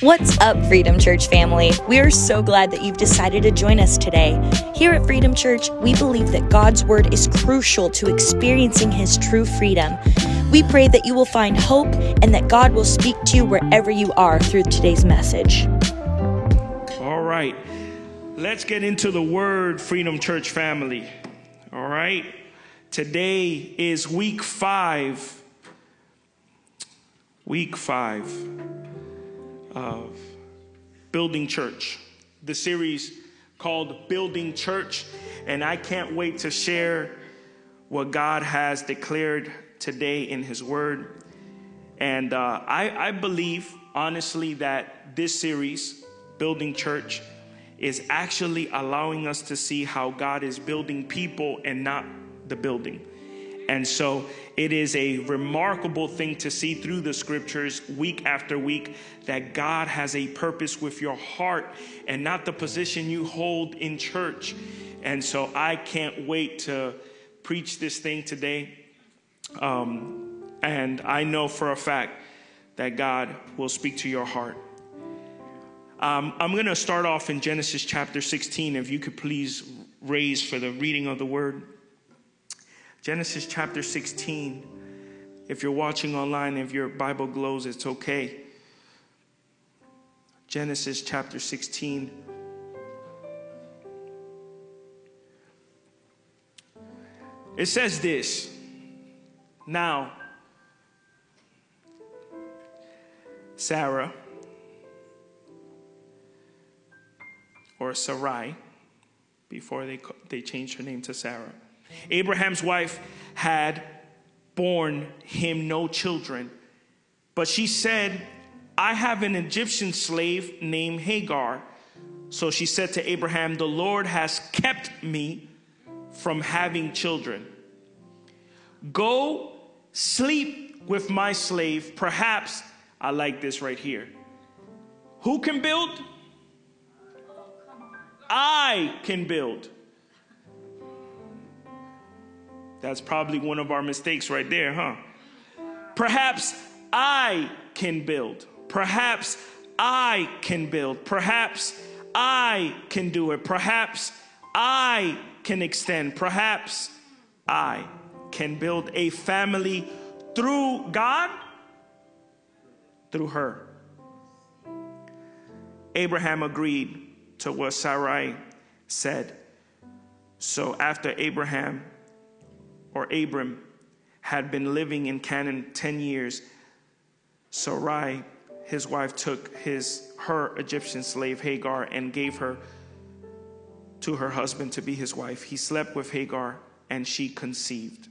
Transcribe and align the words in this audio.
What's 0.00 0.36
up, 0.38 0.62
Freedom 0.66 0.98
Church 0.98 1.26
family? 1.28 1.72
We 1.88 1.98
are 2.00 2.10
so 2.10 2.42
glad 2.42 2.70
that 2.70 2.82
you've 2.82 2.98
decided 2.98 3.42
to 3.44 3.50
join 3.50 3.80
us 3.80 3.96
today. 3.96 4.38
Here 4.74 4.92
at 4.92 5.06
Freedom 5.06 5.34
Church, 5.34 5.70
we 5.80 5.94
believe 5.94 6.32
that 6.32 6.50
God's 6.50 6.84
Word 6.84 7.14
is 7.14 7.28
crucial 7.28 7.88
to 7.90 8.12
experiencing 8.12 8.92
His 8.92 9.16
true 9.16 9.46
freedom. 9.46 9.96
We 10.50 10.62
pray 10.64 10.88
that 10.88 11.06
you 11.06 11.14
will 11.14 11.24
find 11.24 11.58
hope 11.58 11.94
and 12.22 12.34
that 12.34 12.48
God 12.48 12.72
will 12.72 12.84
speak 12.84 13.16
to 13.24 13.36
you 13.38 13.46
wherever 13.46 13.90
you 13.90 14.12
are 14.18 14.38
through 14.38 14.64
today's 14.64 15.06
message. 15.06 15.66
All 17.00 17.22
right, 17.22 17.56
let's 18.36 18.64
get 18.64 18.84
into 18.84 19.10
the 19.10 19.22
Word, 19.22 19.80
Freedom 19.80 20.18
Church 20.18 20.50
family. 20.50 21.08
All 21.72 21.88
right, 21.88 22.26
today 22.90 23.74
is 23.78 24.06
week 24.06 24.42
five. 24.42 25.42
Week 27.46 27.76
five 27.76 28.28
of 29.72 30.18
Building 31.12 31.46
Church, 31.46 31.96
the 32.42 32.56
series 32.56 33.12
called 33.56 34.08
Building 34.08 34.52
Church. 34.52 35.04
And 35.46 35.62
I 35.62 35.76
can't 35.76 36.16
wait 36.16 36.38
to 36.38 36.50
share 36.50 37.12
what 37.88 38.10
God 38.10 38.42
has 38.42 38.82
declared 38.82 39.52
today 39.78 40.24
in 40.24 40.42
His 40.42 40.60
Word. 40.60 41.22
And 41.98 42.32
uh, 42.32 42.62
I, 42.66 42.90
I 42.90 43.12
believe, 43.12 43.72
honestly, 43.94 44.54
that 44.54 45.14
this 45.14 45.40
series, 45.40 46.04
Building 46.38 46.74
Church, 46.74 47.22
is 47.78 48.02
actually 48.10 48.70
allowing 48.70 49.28
us 49.28 49.40
to 49.42 49.54
see 49.54 49.84
how 49.84 50.10
God 50.10 50.42
is 50.42 50.58
building 50.58 51.06
people 51.06 51.60
and 51.64 51.84
not 51.84 52.06
the 52.48 52.56
building. 52.56 53.06
And 53.68 53.86
so 53.86 54.26
it 54.56 54.72
is 54.72 54.96
a 54.96 55.18
remarkable 55.18 56.08
thing 56.08 56.36
to 56.36 56.50
see 56.50 56.74
through 56.74 57.02
the 57.02 57.12
scriptures 57.12 57.82
week 57.90 58.24
after 58.24 58.58
week 58.58 58.96
that 59.26 59.54
God 59.54 59.88
has 59.88 60.16
a 60.16 60.28
purpose 60.28 60.80
with 60.80 61.00
your 61.00 61.16
heart 61.16 61.74
and 62.06 62.22
not 62.24 62.44
the 62.44 62.52
position 62.52 63.10
you 63.10 63.26
hold 63.26 63.74
in 63.74 63.98
church. 63.98 64.54
And 65.02 65.22
so 65.22 65.50
I 65.54 65.76
can't 65.76 66.26
wait 66.26 66.60
to 66.60 66.94
preach 67.42 67.78
this 67.78 67.98
thing 67.98 68.22
today. 68.22 68.78
Um, 69.60 70.42
and 70.62 71.00
I 71.02 71.24
know 71.24 71.48
for 71.48 71.72
a 71.72 71.76
fact 71.76 72.20
that 72.76 72.96
God 72.96 73.34
will 73.56 73.68
speak 73.68 73.98
to 73.98 74.08
your 74.08 74.24
heart. 74.24 74.56
Um, 75.98 76.34
I'm 76.38 76.52
going 76.52 76.66
to 76.66 76.76
start 76.76 77.06
off 77.06 77.30
in 77.30 77.40
Genesis 77.40 77.84
chapter 77.84 78.20
16. 78.20 78.76
If 78.76 78.90
you 78.90 78.98
could 78.98 79.16
please 79.16 79.62
raise 80.02 80.42
for 80.42 80.58
the 80.58 80.70
reading 80.72 81.06
of 81.06 81.18
the 81.18 81.26
word. 81.26 81.62
Genesis 83.06 83.46
chapter 83.46 83.84
16. 83.84 84.66
If 85.46 85.62
you're 85.62 85.70
watching 85.70 86.16
online, 86.16 86.56
if 86.56 86.72
your 86.72 86.88
Bible 86.88 87.28
glows, 87.28 87.64
it's 87.64 87.86
okay. 87.86 88.40
Genesis 90.48 91.02
chapter 91.02 91.38
16. 91.38 92.10
It 97.56 97.66
says 97.66 98.00
this 98.00 98.50
Now, 99.68 100.10
Sarah, 103.54 104.12
or 107.78 107.94
Sarai, 107.94 108.56
before 109.48 109.86
they, 109.86 110.00
they 110.28 110.42
changed 110.42 110.78
her 110.78 110.82
name 110.82 111.02
to 111.02 111.14
Sarah 111.14 111.54
Abraham's 112.10 112.62
wife 112.62 113.00
had 113.34 113.82
borne 114.54 115.06
him 115.24 115.68
no 115.68 115.88
children, 115.88 116.50
but 117.34 117.48
she 117.48 117.66
said, 117.66 118.20
I 118.78 118.94
have 118.94 119.22
an 119.22 119.36
Egyptian 119.36 119.92
slave 119.92 120.62
named 120.62 121.00
Hagar. 121.00 121.62
So 122.28 122.50
she 122.50 122.66
said 122.66 122.92
to 122.94 123.10
Abraham, 123.10 123.54
The 123.54 123.66
Lord 123.66 124.06
has 124.06 124.40
kept 124.52 124.90
me 125.02 125.48
from 126.10 126.40
having 126.40 126.92
children. 126.92 127.46
Go 128.92 129.52
sleep 129.92 130.82
with 130.86 131.08
my 131.10 131.32
slave. 131.32 131.92
Perhaps, 131.96 132.62
I 133.00 133.10
like 133.10 133.40
this 133.40 133.62
right 133.62 133.78
here. 133.78 134.08
Who 135.20 135.40
can 135.40 135.60
build? 135.60 135.90
Oh, 136.98 138.26
I 138.28 138.94
can 139.02 139.26
build. 139.26 139.68
That's 142.80 143.00
probably 143.00 143.38
one 143.38 143.58
of 143.58 143.70
our 143.70 143.82
mistakes 143.82 144.30
right 144.30 144.48
there, 144.48 144.72
huh? 144.72 144.96
Perhaps 145.94 146.54
I 146.92 147.50
can 147.74 148.04
build. 148.04 148.46
Perhaps 148.68 149.38
I 149.78 150.28
can 150.42 150.68
build. 150.70 151.04
Perhaps 151.04 151.80
I 152.14 152.74
can 152.88 153.10
do 153.10 153.32
it. 153.32 153.44
Perhaps 153.44 154.12
I 154.54 155.18
can 155.42 155.62
extend. 155.62 156.16
Perhaps 156.16 156.90
I 157.48 157.86
can 158.30 158.58
build 158.58 158.90
a 158.94 159.10
family 159.10 159.88
through 160.34 160.90
God, 160.92 161.30
through 163.10 163.28
her. 163.28 163.68
Abraham 165.94 166.42
agreed 166.42 167.38
to 167.38 167.52
what 167.52 167.72
Sarai 167.72 168.36
said. 168.86 169.36
So 170.38 170.76
after 170.78 171.14
Abraham 171.16 171.82
or 172.96 173.12
Abram, 173.12 173.62
had 174.22 174.50
been 174.50 174.72
living 174.72 175.04
in 175.04 175.20
Canaan 175.20 175.66
10 175.74 176.00
years, 176.00 176.40
Sarai, 177.50 178.24
his 178.64 178.88
wife, 178.88 179.14
took 179.14 179.54
his, 179.58 180.12
her 180.18 180.56
Egyptian 180.56 181.02
slave 181.02 181.42
Hagar 181.42 181.82
and 181.84 182.10
gave 182.10 182.38
her 182.38 182.56
to 184.00 184.16
her 184.16 184.30
husband 184.30 184.72
to 184.72 184.82
be 184.82 184.94
his 184.94 185.14
wife. 185.14 185.42
He 185.42 185.58
slept 185.58 185.94
with 185.94 186.10
Hagar 186.10 186.58
and 186.88 187.06
she 187.06 187.28
conceived. 187.28 188.08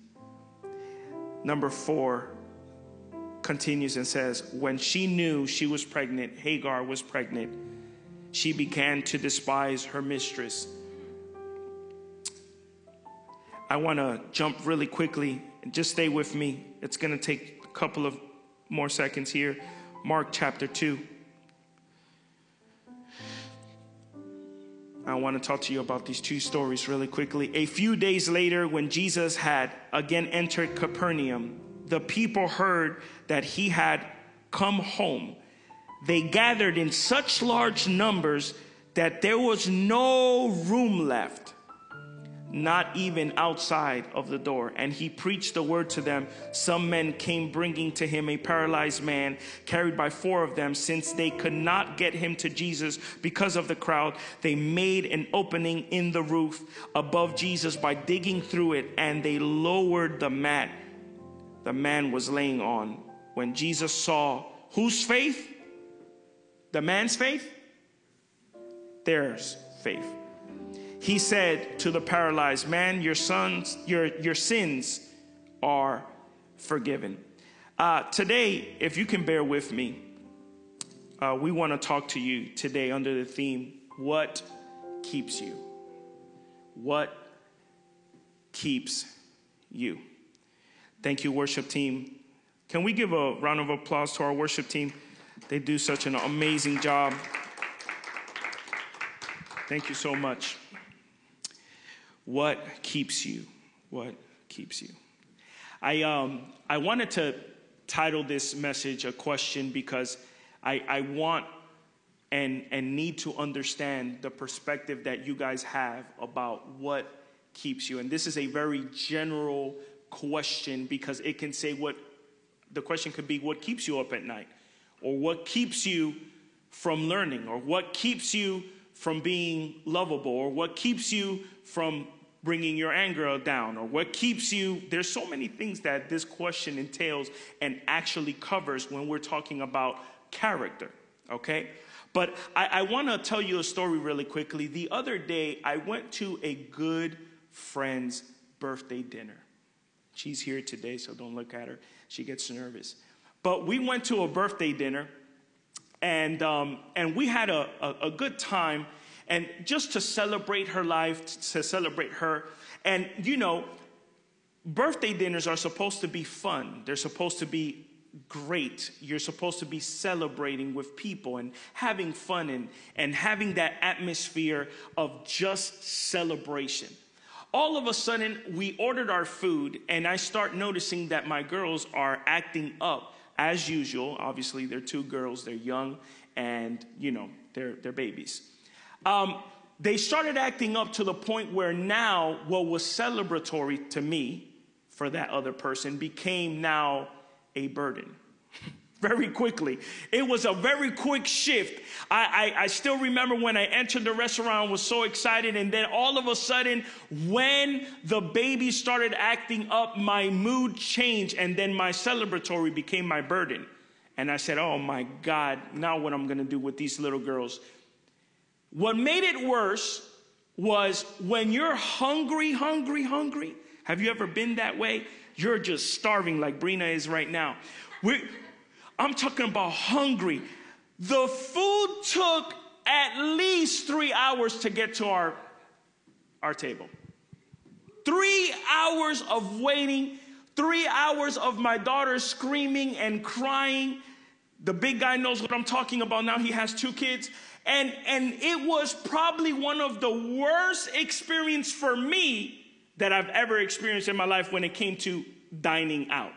Number 1.43 1.69
four 1.71 2.29
continues 3.41 3.97
and 3.97 4.05
says, 4.05 4.43
When 4.53 4.77
she 4.77 5.07
knew 5.07 5.47
she 5.47 5.65
was 5.65 5.83
pregnant, 5.83 6.37
Hagar 6.37 6.83
was 6.83 7.01
pregnant, 7.01 7.57
she 8.31 8.53
began 8.53 9.01
to 9.03 9.17
despise 9.17 9.83
her 9.83 10.03
mistress 10.03 10.67
I 13.69 13.77
want 13.77 13.97
to 13.97 14.21
jump 14.31 14.57
really 14.65 14.85
quickly 14.85 15.41
and 15.63 15.73
just 15.73 15.91
stay 15.91 16.07
with 16.07 16.35
me. 16.35 16.65
It's 16.81 16.97
going 16.97 17.17
to 17.17 17.23
take 17.23 17.61
a 17.63 17.67
couple 17.69 18.05
of 18.05 18.15
more 18.69 18.89
seconds 18.89 19.31
here. 19.31 19.57
Mark 20.03 20.27
chapter 20.31 20.67
2. 20.67 20.99
I 25.07 25.15
want 25.15 25.41
to 25.41 25.47
talk 25.47 25.61
to 25.61 25.73
you 25.73 25.81
about 25.81 26.05
these 26.05 26.21
two 26.21 26.39
stories 26.39 26.87
really 26.87 27.07
quickly. 27.07 27.55
A 27.55 27.65
few 27.65 27.95
days 27.95 28.29
later, 28.29 28.67
when 28.67 28.89
Jesus 28.89 29.35
had 29.35 29.71
again 29.93 30.27
entered 30.27 30.75
Capernaum, 30.75 31.59
the 31.87 31.99
people 31.99 32.47
heard 32.47 33.01
that 33.27 33.43
he 33.43 33.69
had 33.69 34.05
come 34.51 34.75
home. 34.79 35.35
They 36.05 36.21
gathered 36.21 36.77
in 36.77 36.91
such 36.91 37.41
large 37.41 37.87
numbers 37.87 38.53
that 38.93 39.21
there 39.23 39.39
was 39.39 39.67
no 39.67 40.49
room 40.49 41.07
left 41.07 41.54
not 42.55 42.95
even 42.95 43.33
outside 43.35 44.05
of 44.13 44.29
the 44.29 44.39
door. 44.39 44.71
And 44.77 44.93
he 44.93 45.09
preached 45.09 45.55
the 45.55 45.61
word 45.61 45.89
to 45.91 46.01
them. 46.01 46.25
Some 46.53 46.89
men 46.89 47.11
came 47.13 47.51
bringing 47.51 47.91
to 47.93 48.07
him 48.07 48.29
a 48.29 48.37
paralyzed 48.37 49.03
man, 49.03 49.37
carried 49.65 49.97
by 49.97 50.09
four 50.09 50.41
of 50.41 50.55
them. 50.55 50.73
Since 50.73 51.11
they 51.11 51.29
could 51.29 51.53
not 51.53 51.97
get 51.97 52.13
him 52.13 52.37
to 52.37 52.49
Jesus 52.49 52.97
because 53.21 53.57
of 53.57 53.67
the 53.67 53.75
crowd, 53.75 54.15
they 54.41 54.55
made 54.55 55.05
an 55.05 55.27
opening 55.33 55.79
in 55.91 56.13
the 56.13 56.23
roof 56.23 56.63
above 56.95 57.35
Jesus 57.35 57.75
by 57.75 57.93
digging 57.93 58.41
through 58.41 58.73
it, 58.73 58.91
and 58.97 59.21
they 59.21 59.37
lowered 59.37 60.21
the 60.21 60.29
mat 60.29 60.71
the 61.65 61.73
man 61.73 62.11
was 62.11 62.29
laying 62.29 62.61
on. 62.61 63.03
When 63.33 63.53
Jesus 63.53 63.91
saw 63.91 64.45
whose 64.71 65.03
faith? 65.03 65.51
The 66.71 66.81
man's 66.81 67.15
faith? 67.15 67.51
Theirs 69.03 69.57
faith 69.83 70.24
he 71.05 71.19
said 71.19 71.77
to 71.77 71.91
the 71.91 72.01
paralyzed 72.01 72.67
man, 72.67 72.99
Your 72.99 73.13
sons, 73.13 73.77
your, 73.85 74.07
your 74.21 74.33
sins 74.33 74.99
are 75.61 76.03
forgiven. 76.57 77.23
Uh, 77.77 78.01
today, 78.09 78.75
if 78.79 78.97
you 78.97 79.05
can 79.05 79.23
bear 79.23 79.43
with 79.43 79.71
me, 79.71 80.01
uh, 81.21 81.37
we 81.39 81.51
want 81.51 81.79
to 81.79 81.87
talk 81.87 82.07
to 82.07 82.19
you 82.19 82.47
today 82.55 82.89
under 82.89 83.13
the 83.13 83.23
theme 83.23 83.81
What 83.97 84.41
Keeps 85.03 85.39
You? 85.39 85.55
What 86.73 87.15
Keeps 88.51 89.05
You? 89.69 89.99
Thank 91.03 91.23
you, 91.23 91.31
worship 91.31 91.69
team. 91.69 92.15
Can 92.67 92.81
we 92.81 92.93
give 92.93 93.13
a 93.13 93.35
round 93.35 93.59
of 93.59 93.69
applause 93.69 94.13
to 94.13 94.23
our 94.23 94.33
worship 94.33 94.69
team? 94.69 94.91
They 95.49 95.59
do 95.59 95.77
such 95.77 96.07
an 96.07 96.15
amazing 96.15 96.81
job. 96.81 97.13
Thank 99.69 99.87
you 99.87 99.93
so 99.93 100.15
much. 100.15 100.57
What 102.25 102.65
keeps 102.81 103.25
you? 103.25 103.45
What 103.89 104.15
keeps 104.49 104.81
you? 104.81 104.89
I, 105.81 106.01
um, 106.01 106.41
I 106.69 106.77
wanted 106.77 107.11
to 107.11 107.35
title 107.87 108.23
this 108.23 108.55
message 108.55 109.05
a 109.05 109.11
question 109.11 109.69
because 109.69 110.17
I, 110.63 110.83
I 110.87 111.01
want 111.01 111.45
and, 112.31 112.65
and 112.71 112.95
need 112.95 113.19
to 113.19 113.35
understand 113.37 114.19
the 114.21 114.31
perspective 114.31 115.03
that 115.03 115.25
you 115.25 115.35
guys 115.35 115.63
have 115.63 116.05
about 116.19 116.67
what 116.79 117.23
keeps 117.53 117.89
you. 117.89 117.99
And 117.99 118.09
this 118.09 118.27
is 118.27 118.37
a 118.37 118.47
very 118.47 118.87
general 118.93 119.75
question 120.09 120.85
because 120.85 121.19
it 121.21 121.37
can 121.37 121.53
say 121.53 121.73
what 121.73 121.95
the 122.73 122.81
question 122.81 123.11
could 123.11 123.27
be 123.27 123.39
what 123.39 123.61
keeps 123.61 123.87
you 123.87 123.99
up 123.99 124.11
at 124.11 124.23
night, 124.23 124.47
or 125.01 125.17
what 125.17 125.45
keeps 125.45 125.85
you 125.85 126.15
from 126.71 127.07
learning, 127.07 127.47
or 127.47 127.57
what 127.57 127.93
keeps 127.93 128.33
you 128.33 128.63
from 128.93 129.21
being 129.21 129.75
lovable, 129.85 130.31
or 130.31 130.49
what 130.49 130.75
keeps 130.75 131.11
you 131.11 131.39
from 131.63 132.07
bringing 132.45 132.77
your 132.77 132.93
anger 132.93 133.37
down, 133.39 133.75
or 133.75 133.85
what 133.85 134.13
keeps 134.13 134.53
you. 134.53 134.81
There's 134.91 135.11
so 135.11 135.25
many 135.25 135.47
things 135.47 135.81
that 135.81 136.09
this 136.09 136.23
question 136.23 136.77
entails 136.77 137.27
and 137.59 137.81
actually 137.87 138.33
covers 138.33 138.89
when 138.89 139.07
we're 139.07 139.17
talking 139.17 139.61
about 139.61 139.97
character, 140.29 140.91
okay? 141.29 141.71
But 142.13 142.35
I, 142.55 142.67
I 142.67 142.81
want 142.83 143.09
to 143.09 143.17
tell 143.17 143.41
you 143.41 143.59
a 143.59 143.63
story 143.63 143.97
really 143.97 144.23
quickly. 144.23 144.67
The 144.67 144.87
other 144.91 145.17
day, 145.17 145.59
I 145.63 145.77
went 145.77 146.11
to 146.13 146.39
a 146.43 146.53
good 146.53 147.17
friend's 147.51 148.23
birthday 148.59 149.01
dinner. 149.01 149.37
She's 150.13 150.39
here 150.39 150.61
today, 150.61 150.97
so 150.97 151.13
don't 151.13 151.35
look 151.35 151.53
at 151.53 151.67
her. 151.67 151.79
She 152.07 152.23
gets 152.23 152.49
nervous. 152.51 152.95
But 153.41 153.65
we 153.65 153.79
went 153.79 154.05
to 154.05 154.23
a 154.23 154.27
birthday 154.27 154.71
dinner, 154.71 155.09
and, 156.01 156.41
um, 156.43 156.79
and 156.95 157.15
we 157.15 157.27
had 157.27 157.49
a, 157.49 157.69
a, 157.81 158.07
a 158.07 158.11
good 158.11 158.37
time. 158.37 158.85
And 159.27 159.47
just 159.63 159.93
to 159.93 160.01
celebrate 160.01 160.69
her 160.69 160.83
life, 160.83 161.25
to 161.51 161.63
celebrate 161.63 162.11
her. 162.13 162.45
And, 162.83 163.09
you 163.21 163.37
know, 163.37 163.65
birthday 164.65 165.13
dinners 165.13 165.47
are 165.47 165.57
supposed 165.57 166.01
to 166.01 166.07
be 166.07 166.23
fun, 166.23 166.83
they're 166.85 166.95
supposed 166.95 167.39
to 167.39 167.45
be 167.45 167.85
great. 168.29 168.91
You're 169.01 169.19
supposed 169.19 169.59
to 169.59 169.65
be 169.65 169.79
celebrating 169.79 170.73
with 170.73 170.95
people 170.95 171.37
and 171.37 171.51
having 171.73 172.13
fun 172.13 172.49
and, 172.49 172.69
and 172.95 173.13
having 173.13 173.55
that 173.55 173.73
atmosphere 173.81 174.69
of 174.97 175.25
just 175.25 175.83
celebration. 175.83 176.89
All 177.53 177.77
of 177.77 177.87
a 177.87 177.93
sudden, 177.93 178.41
we 178.53 178.75
ordered 178.77 179.09
our 179.09 179.25
food, 179.25 179.79
and 179.87 180.07
I 180.07 180.17
start 180.17 180.55
noticing 180.55 181.09
that 181.09 181.27
my 181.27 181.41
girls 181.41 181.87
are 181.93 182.21
acting 182.25 182.73
up 182.81 183.15
as 183.37 183.69
usual. 183.69 184.17
Obviously, 184.19 184.65
they're 184.65 184.81
two 184.81 185.03
girls, 185.03 185.45
they're 185.45 185.53
young, 185.53 185.97
and 186.35 186.85
you 186.99 187.11
know, 187.11 187.29
they're, 187.53 187.73
they're 187.75 187.91
babies. 187.91 188.49
Um, 189.05 189.41
they 189.79 189.97
started 189.97 190.37
acting 190.37 190.75
up 190.77 190.93
to 190.93 191.03
the 191.03 191.13
point 191.13 191.53
where 191.53 191.73
now 191.73 192.39
what 192.47 192.65
was 192.65 192.83
celebratory 192.83 193.89
to 193.91 194.01
me 194.01 194.49
for 194.89 195.09
that 195.09 195.29
other 195.29 195.51
person 195.51 195.97
became 195.97 196.61
now 196.61 197.09
a 197.55 197.67
burden. 197.67 198.15
very 199.01 199.27
quickly. 199.27 199.77
It 200.11 200.27
was 200.27 200.45
a 200.45 200.53
very 200.53 200.91
quick 200.91 201.25
shift. 201.27 201.81
I, 202.09 202.53
I, 202.57 202.63
I, 202.63 202.67
still 202.67 202.97
remember 202.97 203.35
when 203.35 203.57
I 203.57 203.65
entered 203.65 204.03
the 204.03 204.13
restaurant, 204.13 204.71
was 204.71 204.81
so 204.81 205.03
excited, 205.03 205.55
and 205.55 205.71
then 205.71 205.85
all 205.85 206.17
of 206.17 206.27
a 206.27 206.35
sudden, 206.35 206.85
when 207.27 207.85
the 208.05 208.21
baby 208.21 208.71
started 208.71 209.13
acting 209.15 209.67
up, 209.69 209.97
my 209.97 210.29
mood 210.29 210.75
changed, 210.77 211.35
and 211.35 211.55
then 211.55 211.73
my 211.73 211.91
celebratory 211.91 212.73
became 212.73 213.05
my 213.05 213.21
burden. 213.21 213.65
And 214.17 214.31
I 214.31 214.37
said, 214.37 214.57
Oh 214.57 214.77
my 214.77 215.03
God, 215.21 215.59
now 215.73 215.97
what 215.97 216.13
I'm 216.13 216.25
gonna 216.25 216.43
do 216.43 216.57
with 216.57 216.77
these 216.77 216.99
little 216.99 217.19
girls. 217.19 217.59
What 218.75 218.97
made 218.97 219.23
it 219.23 219.47
worse 219.47 220.05
was 220.57 221.03
when 221.23 221.53
you're 221.53 221.75
hungry, 221.75 222.51
hungry, 222.51 223.03
hungry. 223.03 223.55
Have 223.85 224.01
you 224.01 224.09
ever 224.09 224.27
been 224.27 224.55
that 224.55 224.77
way? 224.77 225.07
You're 225.37 225.59
just 225.59 225.93
starving 225.93 226.41
like 226.41 226.59
Brina 226.59 226.93
is 226.93 227.07
right 227.07 227.29
now. 227.29 227.55
We, 228.03 228.21
I'm 228.99 229.13
talking 229.13 229.47
about 229.47 229.71
hungry. 229.71 230.41
The 230.99 231.25
food 231.27 232.03
took 232.03 232.53
at 232.85 233.17
least 233.17 233.87
three 233.87 234.11
hours 234.11 234.59
to 234.59 234.69
get 234.69 234.95
to 234.95 235.05
our, 235.05 235.35
our 236.43 236.53
table. 236.53 236.89
Three 238.03 238.53
hours 238.69 239.23
of 239.29 239.61
waiting, 239.61 240.17
three 240.57 240.85
hours 240.85 241.37
of 241.37 241.57
my 241.57 241.77
daughter 241.77 242.19
screaming 242.19 242.97
and 242.97 243.23
crying. 243.23 244.01
The 244.65 244.73
big 244.73 244.99
guy 244.99 245.15
knows 245.15 245.41
what 245.41 245.53
I'm 245.53 245.63
talking 245.63 246.01
about 246.01 246.25
now. 246.25 246.37
He 246.37 246.51
has 246.51 246.73
two 246.73 246.91
kids. 246.91 247.29
And, 247.65 247.93
and 248.05 248.33
it 248.41 248.67
was 248.67 248.93
probably 248.93 249.51
one 249.51 249.81
of 249.81 249.99
the 249.99 250.11
worst 250.11 250.89
experience 250.93 251.71
for 251.71 251.95
me 251.95 252.61
that 252.97 253.11
I've 253.11 253.29
ever 253.29 253.59
experienced 253.59 254.07
in 254.07 254.15
my 254.15 254.25
life 254.25 254.51
when 254.51 254.63
it 254.63 254.73
came 254.73 254.97
to 254.97 255.25
dining 255.61 256.09
out. 256.11 256.31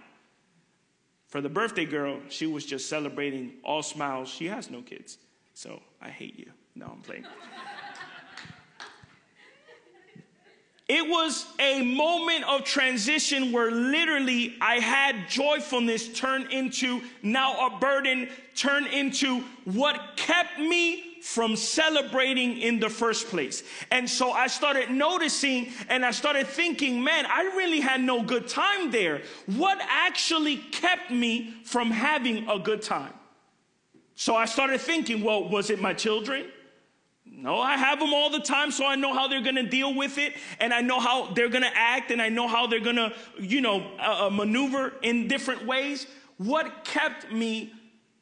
For 1.29 1.43
the 1.43 1.51
birthday 1.51 1.85
girl, 1.85 2.21
she 2.31 2.47
was 2.47 2.65
just 2.65 2.89
celebrating 2.89 3.53
all 3.63 3.83
smiles. 3.83 4.29
She 4.29 4.47
has 4.47 4.71
no 4.71 4.81
kids. 4.81 5.19
So 5.53 5.83
I 6.01 6.09
hate 6.09 6.39
you. 6.39 6.51
No, 6.75 6.87
I'm 6.87 7.03
playing. 7.03 7.27
it 10.89 11.07
was 11.07 11.47
a 11.59 11.83
moment 11.83 12.45
of 12.45 12.65
transition 12.65 13.53
where 13.53 13.71
literally 13.71 14.57
I 14.63 14.77
had 14.77 15.29
joyfulness 15.29 16.09
turn 16.19 16.51
into 16.51 17.03
now 17.23 17.67
a 17.67 17.79
burden, 17.79 18.31
turn 18.55 18.87
into 18.87 19.41
what 19.65 20.01
kept 20.17 20.59
me 20.59 21.08
from 21.23 21.57
celebrating 21.57 22.59
in 22.59 22.81
the 22.81 22.89
first 22.89 23.29
place. 23.29 23.63
And 23.91 24.09
so 24.09 24.31
I 24.33 24.47
started 24.47 24.91
noticing 24.91 25.69
and 25.89 26.05
I 26.05 26.11
started 26.11 26.47
thinking, 26.47 27.03
man, 27.03 27.27
I 27.27 27.43
really 27.57 27.81
had 27.81 28.01
no 28.01 28.23
good 28.23 28.49
time 28.49 28.91
there. 28.91 29.23
What 29.47 29.79
actually 29.81 30.57
kept 30.57 31.11
me 31.11 31.55
from 31.65 31.91
having 31.91 32.49
a 32.49 32.59
good 32.59 32.83
time? 32.83 33.13
So 34.15 34.35
I 34.35 34.47
started 34.47 34.81
thinking, 34.81 35.23
well, 35.23 35.49
was 35.49 35.71
it 35.71 35.81
my 35.81 35.95
children? 35.95 36.47
No, 37.25 37.61
I 37.61 37.77
have 37.77 38.01
them 38.01 38.13
all 38.13 38.31
the 38.31 38.41
time, 38.41 38.73
so 38.73 38.85
I 38.85 38.97
know 38.97 39.15
how 39.15 39.29
they're 39.29 39.43
gonna 39.43 39.63
deal 39.63 39.95
with 39.95 40.19
it, 40.19 40.35
and 40.59 40.75
I 40.75 40.81
know 40.81 40.99
how 40.99 41.27
they're 41.35 41.49
gonna 41.49 41.71
act, 41.73 42.11
and 42.11 42.21
I 42.21 42.29
know 42.29 42.49
how 42.49 42.67
they're 42.67 42.81
gonna, 42.81 43.13
you 43.39 43.61
know, 43.61 43.81
uh, 44.01 44.27
uh 44.27 44.31
maneuver 44.31 44.95
in 45.03 45.29
different 45.29 45.65
ways. 45.65 46.09
What 46.39 46.85
kept 46.85 47.31
me 47.31 47.73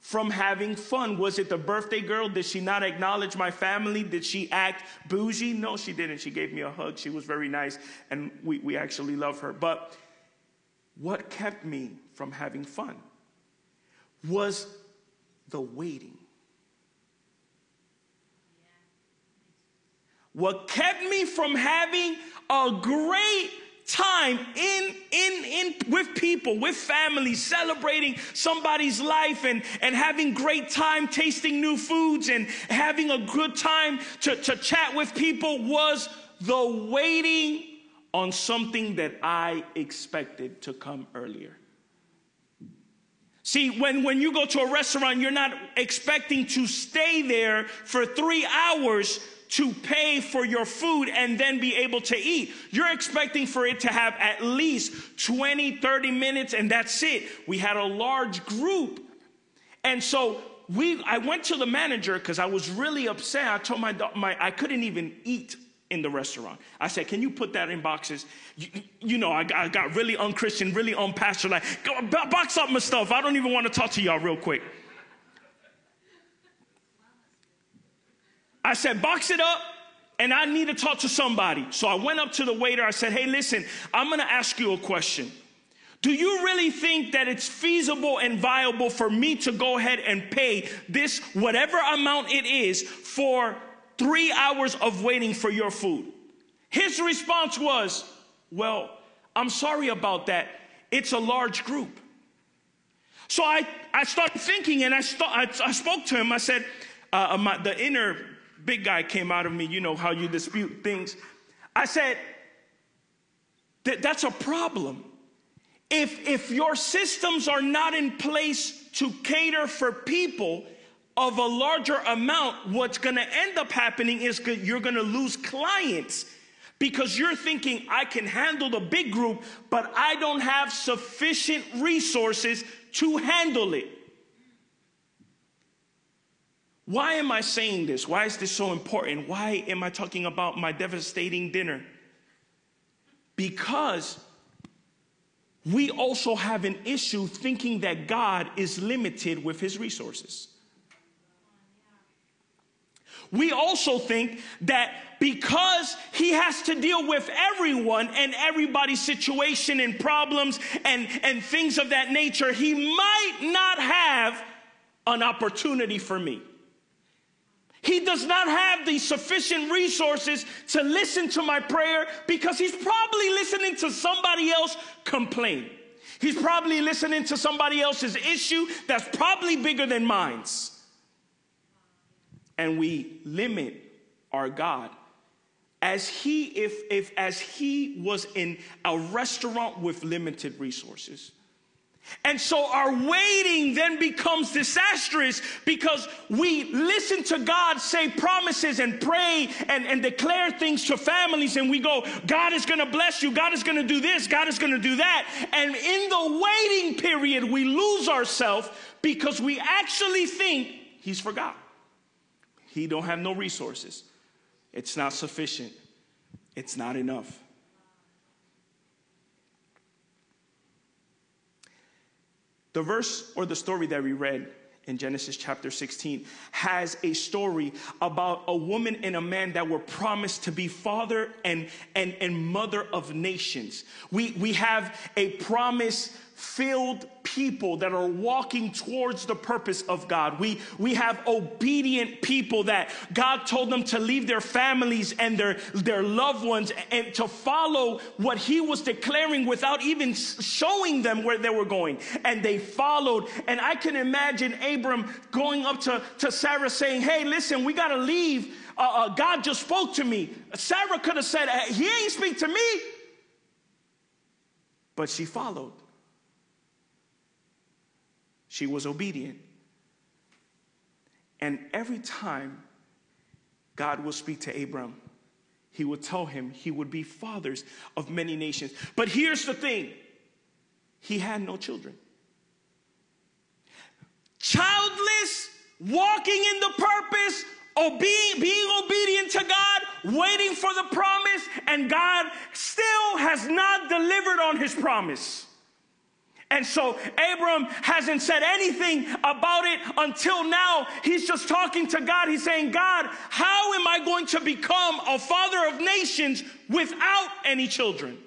from 0.07 0.31
having 0.31 0.77
fun? 0.77 1.19
Was 1.19 1.41
it 1.41 1.49
the 1.49 1.59
birthday 1.59 2.01
girl? 2.01 2.29
Did 2.29 2.45
she 2.45 2.61
not 2.61 2.85
acknowledge 2.85 3.37
my 3.37 3.51
family? 3.51 4.05
Did 4.05 4.25
she 4.25 4.49
act 4.53 4.85
bougie? 5.09 5.53
No, 5.53 5.77
she 5.77 5.93
didn't. 5.93 6.19
She 6.19 6.31
gave 6.31 6.53
me 6.53 6.61
a 6.61 6.71
hug. 6.71 6.97
She 6.97 7.11
was 7.11 7.25
very 7.25 7.49
nice, 7.49 7.81
and 8.13 8.31
we, 8.45 8.61
we 8.61 8.77
actually 8.77 9.17
love 9.17 9.41
her. 9.41 9.53
But 9.53 9.97
what 10.95 11.29
kept 11.29 11.65
me 11.65 11.91
from 12.15 12.31
having 12.31 12.65
fun 12.65 12.95
was 14.29 14.69
the 15.49 15.61
waiting. 15.61 16.17
What 20.35 20.69
kept 20.69 21.03
me 21.03 21.25
from 21.25 21.57
having 21.57 22.17
a 22.49 22.79
great 22.81 23.51
time 23.87 24.39
in, 24.57 24.95
in, 25.13 25.45
in, 25.45 25.75
with 25.89 26.15
people, 26.17 26.59
with 26.59 26.77
families, 26.77 27.43
celebrating 27.43 28.17
somebody's 28.35 29.01
life 29.01 29.45
and, 29.45 29.63
and 29.81 29.95
having 29.95 30.35
great 30.35 30.71
time 30.71 31.07
tasting 31.07 31.61
new 31.61 31.77
foods 31.77 32.29
and 32.29 32.47
having 32.69 33.11
a 33.11 33.19
good 33.19 33.57
time 33.57 34.01
to, 34.21 34.37
to 34.37 34.57
chat 34.57 34.95
with 34.95 35.15
people 35.15 35.63
was 35.65 36.09
the 36.41 36.89
waiting 36.91 37.65
on 38.13 38.33
something 38.33 38.97
that 38.97 39.13
I 39.23 39.63
expected 39.75 40.63
to 40.63 40.73
come 40.73 41.07
earlier. 41.15 41.57
See, 43.43 43.79
when, 43.79 44.03
when 44.03 44.21
you 44.21 44.33
go 44.33 44.45
to 44.45 44.61
a 44.61 44.73
restaurant, 44.73 45.21
you're 45.21 45.31
not 45.31 45.55
expecting 45.77 46.47
to 46.47 46.67
stay 46.67 47.23
there 47.23 47.69
for 47.85 48.05
three 48.05 48.45
hours 48.45 49.21
to 49.49 49.73
pay 49.73 50.21
for 50.21 50.45
your 50.45 50.65
food 50.65 51.09
and 51.09 51.39
then 51.39 51.61
be 51.61 51.75
able 51.77 52.01
to 52.03 52.17
eat. 52.17 52.53
You're 52.71 52.93
expecting 52.93 53.47
for 53.47 53.67
it 53.67 53.81
to 53.81 53.89
have 53.89 54.15
at 54.19 54.43
least 54.43 55.25
20, 55.25 55.77
30 55.77 56.11
minutes, 56.11 56.55
and 56.55 56.71
that's 56.71 57.03
it. 57.03 57.25
We 57.47 57.59
had 57.59 57.77
a 57.77 57.85
large 57.85 58.45
group. 58.45 59.01
And 59.85 60.03
so 60.03 60.41
we, 60.69 61.03
I 61.05 61.19
went 61.19 61.45
to 61.45 61.57
the 61.57 61.67
manager 61.67 62.15
because 62.15 62.39
I 62.39 62.47
was 62.47 62.71
really 62.71 63.09
upset. 63.09 63.47
I 63.49 63.59
told 63.59 63.81
my, 63.81 63.95
my, 64.17 64.37
I 64.41 64.51
couldn't 64.51 64.83
even 64.83 65.15
eat 65.25 65.57
in 65.91 66.03
the 66.03 66.11
restaurant. 66.11 66.61
I 66.81 66.89
said, 66.89 67.07
Can 67.07 67.23
you 67.23 67.31
put 67.31 67.53
that 67.53 67.71
in 67.71 67.81
boxes? 67.81 68.27
You, 68.57 68.69
you 69.01 69.19
know, 69.19 69.31
I 69.31 69.45
got, 69.45 69.59
I 69.59 69.69
got, 69.69 69.95
really 69.95 70.17
unchristian, 70.17 70.75
really 70.75 70.93
unpastor, 70.93 71.49
like, 71.51 71.63
box 72.31 72.59
up 72.59 72.71
my 72.71 72.81
stuff. 72.81 73.13
I 73.13 73.21
don't 73.21 73.37
even 73.37 73.53
want 73.53 73.67
to 73.67 73.73
talk 73.73 73.93
to 73.93 74.03
y'all 74.03 74.19
real 74.19 74.37
quick. 74.37 74.63
I 78.67 78.75
said, 78.75 79.01
box 79.01 79.31
it 79.31 79.41
up 79.41 79.61
and 80.19 80.35
I 80.35 80.45
need 80.45 80.67
to 80.67 80.75
talk 80.75 80.99
to 80.99 81.09
somebody. 81.09 81.69
So 81.71 81.87
I 81.87 81.95
went 81.95 82.19
up 82.19 82.33
to 82.33 82.45
the 82.45 82.53
waiter. 82.53 82.83
I 82.83 82.91
said, 82.91 83.13
hey, 83.13 83.27
listen, 83.27 83.65
I'm 83.95 84.09
going 84.09 84.19
to 84.19 84.31
ask 84.31 84.59
you 84.59 84.73
a 84.73 84.79
question. 84.79 85.31
Do 86.03 86.13
you 86.13 86.43
really 86.45 86.71
think 86.71 87.13
that 87.13 87.29
it's 87.29 87.47
feasible 87.47 88.19
and 88.19 88.41
viable 88.41 88.91
for 88.91 89.09
me 89.09 89.37
to 89.37 89.53
go 89.53 89.79
ahead 89.79 90.01
and 90.01 90.31
pay 90.33 90.69
this, 90.89 91.21
whatever 91.33 91.79
amount 91.79 92.33
it 92.33 92.45
is, 92.45 92.83
for 92.83 93.57
three 93.99 94.33
hours 94.33 94.75
of 94.75 95.05
waiting 95.05 95.33
for 95.33 95.49
your 95.49 95.71
food? 95.71 96.07
His 96.69 97.01
response 97.01 97.61
was, 97.61 98.05
well, 98.51 98.91
I'm 99.37 99.49
sorry 99.49 99.89
about 99.89 100.27
that. 100.27 100.49
It's 100.91 101.13
a 101.13 101.19
large 101.19 101.65
group. 101.65 102.01
So 103.29 103.45
I, 103.45 103.67
I 103.95 104.03
started 104.03 104.41
thinking 104.41 104.83
and 104.83 104.93
I, 104.93 105.03
st- 105.03 105.23
I, 105.23 105.49
I 105.65 105.71
spoke 105.71 106.05
to 106.07 106.17
him. 106.17 106.33
I 106.33 106.39
said, 106.39 106.67
uh, 107.13 107.29
uh, 107.31 107.39
my, 107.39 107.59
the 107.59 107.79
inner 107.81 108.17
big 108.67 108.85
guy 108.85 109.03
came 109.03 109.33
out 109.33 109.47
of 109.47 109.53
me. 109.53 109.65
You 109.65 109.81
know 109.81 109.97
how 109.97 110.11
you 110.11 110.29
dispute 110.29 110.83
things. 110.85 111.17
I 111.75 111.87
said, 111.87 112.19
that, 113.85 114.03
that's 114.03 114.25
a 114.25 114.31
problem. 114.31 115.05
If, 115.89 116.29
if 116.29 116.51
your 116.51 116.75
systems 116.75 117.47
are 117.47 117.63
not 117.63 117.95
in 117.95 118.19
place 118.19 118.89
to 118.95 119.11
cater 119.23 119.69
for 119.69 119.93
people 119.93 120.65
of 121.17 121.39
a 121.39 121.47
larger 121.47 121.95
amount, 121.95 122.69
what's 122.69 122.99
to 123.15 123.23
end 123.23 123.57
up 123.57 123.71
happening 123.71 124.21
is 124.21 124.41
you're 124.41 124.81
to 124.97 125.03
lose 125.03 125.37
clients 125.37 126.27
because 126.79 127.19
you're 127.19 127.37
thinking, 127.37 127.87
I 127.89 128.05
can 128.05 128.27
handle 128.27 128.69
the 128.69 128.81
big 128.81 129.11
group, 129.11 129.43
but 129.71 129.91
I 129.97 130.17
don't 130.17 130.41
have 130.41 130.73
sufficient 130.73 131.65
resources 131.77 132.65
to 132.93 133.17
handle 133.17 133.73
it. 133.75 133.96
Why 136.87 137.15
am 137.15 137.33
I 137.33 137.41
saying 137.41 137.87
this? 137.87 138.07
Why 138.07 138.25
is 138.25 138.37
this 138.37 138.53
so 138.53 138.73
important? 138.73 139.29
Why 139.29 139.65
am 139.67 139.83
I 139.83 139.91
talking 139.91 140.25
about 140.25 140.57
my 140.57 140.71
devastating 140.71 141.51
dinner? 141.51 141.83
Because 143.35 144.19
we 145.71 145.91
also 145.91 146.37
have 146.37 146.65
an 146.65 146.79
issue 146.85 147.27
thinking 147.27 147.81
that 147.81 148.07
God 148.07 148.49
is 148.57 148.81
limited 148.81 149.45
with 149.45 149.59
his 149.59 149.79
resources. 149.79 150.49
We 153.33 153.51
also 153.51 153.99
think 153.99 154.41
that 154.61 154.95
because 155.19 155.97
he 156.13 156.31
has 156.31 156.63
to 156.63 156.81
deal 156.81 157.09
with 157.09 157.29
everyone 157.35 158.09
and 158.15 158.33
everybody's 158.37 159.01
situation 159.01 159.81
and 159.81 159.99
problems 159.99 160.61
and, 160.85 161.09
and 161.25 161.43
things 161.43 161.79
of 161.79 161.91
that 161.91 162.13
nature, 162.13 162.53
he 162.53 162.75
might 162.75 163.39
not 163.43 163.81
have 163.81 164.45
an 165.09 165.25
opportunity 165.25 165.99
for 165.99 166.21
me. 166.21 166.43
He 167.87 168.01
does 168.01 168.27
not 168.27 168.49
have 168.49 168.85
the 168.85 168.99
sufficient 168.99 169.71
resources 169.71 170.45
to 170.71 170.83
listen 170.83 171.29
to 171.31 171.43
my 171.43 171.61
prayer 171.61 172.09
because 172.27 172.59
he's 172.59 172.75
probably 172.75 173.31
listening 173.31 173.77
to 173.77 173.93
somebody 173.93 174.51
else 174.51 174.77
complain. 175.05 175.71
He's 176.21 176.35
probably 176.35 176.81
listening 176.81 177.23
to 177.25 177.37
somebody 177.37 177.81
else's 177.81 178.17
issue 178.17 178.67
that's 178.89 179.09
probably 179.17 179.55
bigger 179.55 179.87
than 179.87 180.05
mine's. 180.05 180.73
And 182.59 182.77
we 182.77 183.21
limit 183.25 183.81
our 184.33 184.49
God 184.49 184.91
as 185.81 186.09
he 186.09 186.47
if 186.47 186.83
if 186.91 187.13
as 187.17 187.39
he 187.39 188.03
was 188.03 188.27
in 188.35 188.59
a 188.85 188.99
restaurant 188.99 189.79
with 189.79 190.03
limited 190.03 190.59
resources 190.59 191.31
and 192.25 192.41
so 192.41 192.67
our 192.73 192.93
waiting 192.93 193.75
then 193.75 193.99
becomes 193.99 194.53
disastrous 194.53 195.43
because 195.65 196.09
we 196.29 196.65
listen 196.73 197.23
to 197.25 197.39
God 197.39 197.79
say 197.79 198.09
promises 198.09 198.81
and 198.81 199.01
pray 199.01 199.49
and, 199.69 199.87
and 199.87 200.03
declare 200.03 200.51
things 200.51 200.87
to 200.87 200.97
families, 200.97 201.57
and 201.57 201.71
we 201.71 201.79
go, 201.79 202.05
God 202.27 202.53
is 202.53 202.67
going 202.67 202.81
to 202.81 202.87
bless 202.87 203.23
you, 203.23 203.33
God 203.33 203.53
is 203.53 203.63
going 203.63 203.77
to 203.77 203.87
do 203.87 204.01
this, 204.01 204.27
God 204.27 204.49
is 204.49 204.59
going 204.59 204.73
to 204.73 204.79
do 204.79 204.97
that. 204.97 205.49
And 205.53 205.75
in 205.75 206.09
the 206.09 206.45
waiting 206.45 207.01
period, 207.01 207.45
we 207.45 207.65
lose 207.65 208.09
ourselves 208.09 208.69
because 209.03 209.41
we 209.41 209.61
actually 209.61 210.27
think 210.27 210.69
He's 211.01 211.21
forgot. 211.21 211.57
He 212.69 212.87
don't 212.87 213.05
have 213.05 213.19
no 213.19 213.33
resources. 213.33 214.05
It's 214.73 214.97
not 214.97 215.13
sufficient. 215.13 215.73
It's 216.55 216.77
not 216.77 216.97
enough. 216.97 217.39
The 222.77 222.83
verse 222.83 223.33
or 223.37 223.47
the 223.47 223.57
story 223.57 223.87
that 223.87 224.03
we 224.03 224.13
read 224.13 224.49
in 224.87 224.99
Genesis 224.99 225.39
chapter 225.39 225.71
16 225.71 226.27
has 226.51 226.99
a 227.03 227.15
story 227.15 227.73
about 228.03 228.43
a 228.49 228.55
woman 228.55 228.97
and 229.03 229.17
a 229.17 229.21
man 229.23 229.55
that 229.55 229.67
were 229.67 229.79
promised 229.79 230.45
to 230.45 230.53
be 230.53 230.69
father 230.69 231.31
and, 231.43 231.71
and, 231.95 232.15
and 232.21 232.37
mother 232.37 232.87
of 232.93 233.15
nations. 233.15 233.85
We, 234.11 234.33
we 234.33 234.53
have 234.53 234.95
a 235.17 235.31
promise 235.31 236.15
filled 236.37 237.07
people 237.23 237.79
that 237.79 237.95
are 237.95 238.07
walking 238.07 238.71
towards 238.71 239.25
the 239.25 239.35
purpose 239.35 239.81
of 239.83 240.07
God. 240.07 240.39
We, 240.39 240.61
we 240.77 240.93
have 240.93 241.19
obedient 241.27 242.21
people 242.21 242.65
that 242.65 242.91
God 243.15 243.47
told 243.47 243.71
them 243.71 243.83
to 243.85 243.99
leave 243.99 244.27
their 244.27 244.43
families 244.43 245.15
and 245.19 245.39
their, 245.39 245.55
their 245.73 246.03
loved 246.03 246.45
ones 246.45 246.73
and 246.91 247.15
to 247.15 247.27
follow 247.27 248.01
what 248.19 248.37
He 248.37 248.61
was 248.61 248.83
declaring 248.83 249.47
without 249.47 249.83
even 249.83 250.13
showing 250.13 251.01
them 251.01 251.25
where 251.25 251.39
they 251.39 251.49
were 251.49 251.65
going. 251.65 251.99
And 252.23 252.43
they 252.43 252.59
followed. 252.59 253.29
And 253.49 253.59
I 253.59 253.75
can 253.75 253.97
imagine 253.97 254.53
Abram 254.63 255.11
going 255.31 255.65
up 255.65 255.81
to, 255.81 256.03
to 256.19 256.31
Sarah 256.31 256.69
saying, 256.69 257.01
Hey, 257.01 257.25
listen, 257.25 257.65
we 257.65 257.73
got 257.73 257.89
to 257.89 257.97
leave. 257.97 258.55
Uh, 258.77 258.83
uh, 258.83 259.09
God 259.15 259.43
just 259.43 259.63
spoke 259.63 259.95
to 259.95 260.05
me. 260.05 260.35
Sarah 260.55 260.99
could 260.99 261.17
have 261.17 261.25
said, 261.25 261.49
He 261.71 261.89
ain't 261.89 262.13
speak 262.13 262.39
to 262.41 262.49
me. 262.49 262.81
But 264.95 265.09
she 265.09 265.25
followed. 265.25 265.73
She 268.49 268.67
was 268.67 268.87
obedient. 268.87 269.39
And 271.41 271.59
every 271.73 271.99
time 271.99 272.63
God 273.75 274.05
would 274.05 274.15
speak 274.15 274.41
to 274.43 274.63
Abram, 274.63 274.95
he 275.71 275.85
would 275.85 276.03
tell 276.03 276.25
him 276.25 276.51
he 276.51 276.71
would 276.71 276.91
be 276.91 277.03
fathers 277.03 277.65
of 277.97 278.09
many 278.09 278.35
nations. 278.37 278.73
But 278.97 279.09
here's 279.09 279.45
the 279.45 279.53
thing 279.53 279.91
he 281.01 281.19
had 281.19 281.43
no 281.43 281.57
children. 281.57 281.97
Childless, 284.39 285.51
walking 285.81 286.45
in 286.55 286.61
the 286.61 286.73
purpose, 286.79 287.45
obe- 287.77 288.01
being 288.41 288.69
obedient 288.83 289.31
to 289.33 289.45
God, 289.45 290.15
waiting 290.17 290.55
for 290.55 290.73
the 290.73 290.85
promise, 290.93 291.43
and 291.67 291.91
God 291.91 292.27
still 292.55 293.19
has 293.19 293.47
not 293.47 293.89
delivered 293.89 294.41
on 294.41 294.57
his 294.57 294.75
promise. 294.75 295.47
And 296.51 296.65
so 296.65 296.97
Abram 297.33 297.65
hasn't 297.83 298.23
said 298.23 298.43
anything 298.45 299.07
about 299.25 299.65
it 299.65 299.81
until 299.97 300.45
now. 300.45 300.87
He's 301.03 301.27
just 301.27 301.49
talking 301.49 301.89
to 301.89 302.01
God. 302.01 302.29
He's 302.29 302.45
saying, 302.45 302.71
God, 302.71 303.07
how 303.31 303.75
am 303.75 303.87
I 303.87 304.01
going 304.05 304.27
to 304.27 304.41
become 304.41 305.01
a 305.09 305.19
father 305.19 305.75
of 305.75 305.81
nations 305.81 306.45
without 306.69 307.29
any 307.45 307.67
children? 307.67 308.19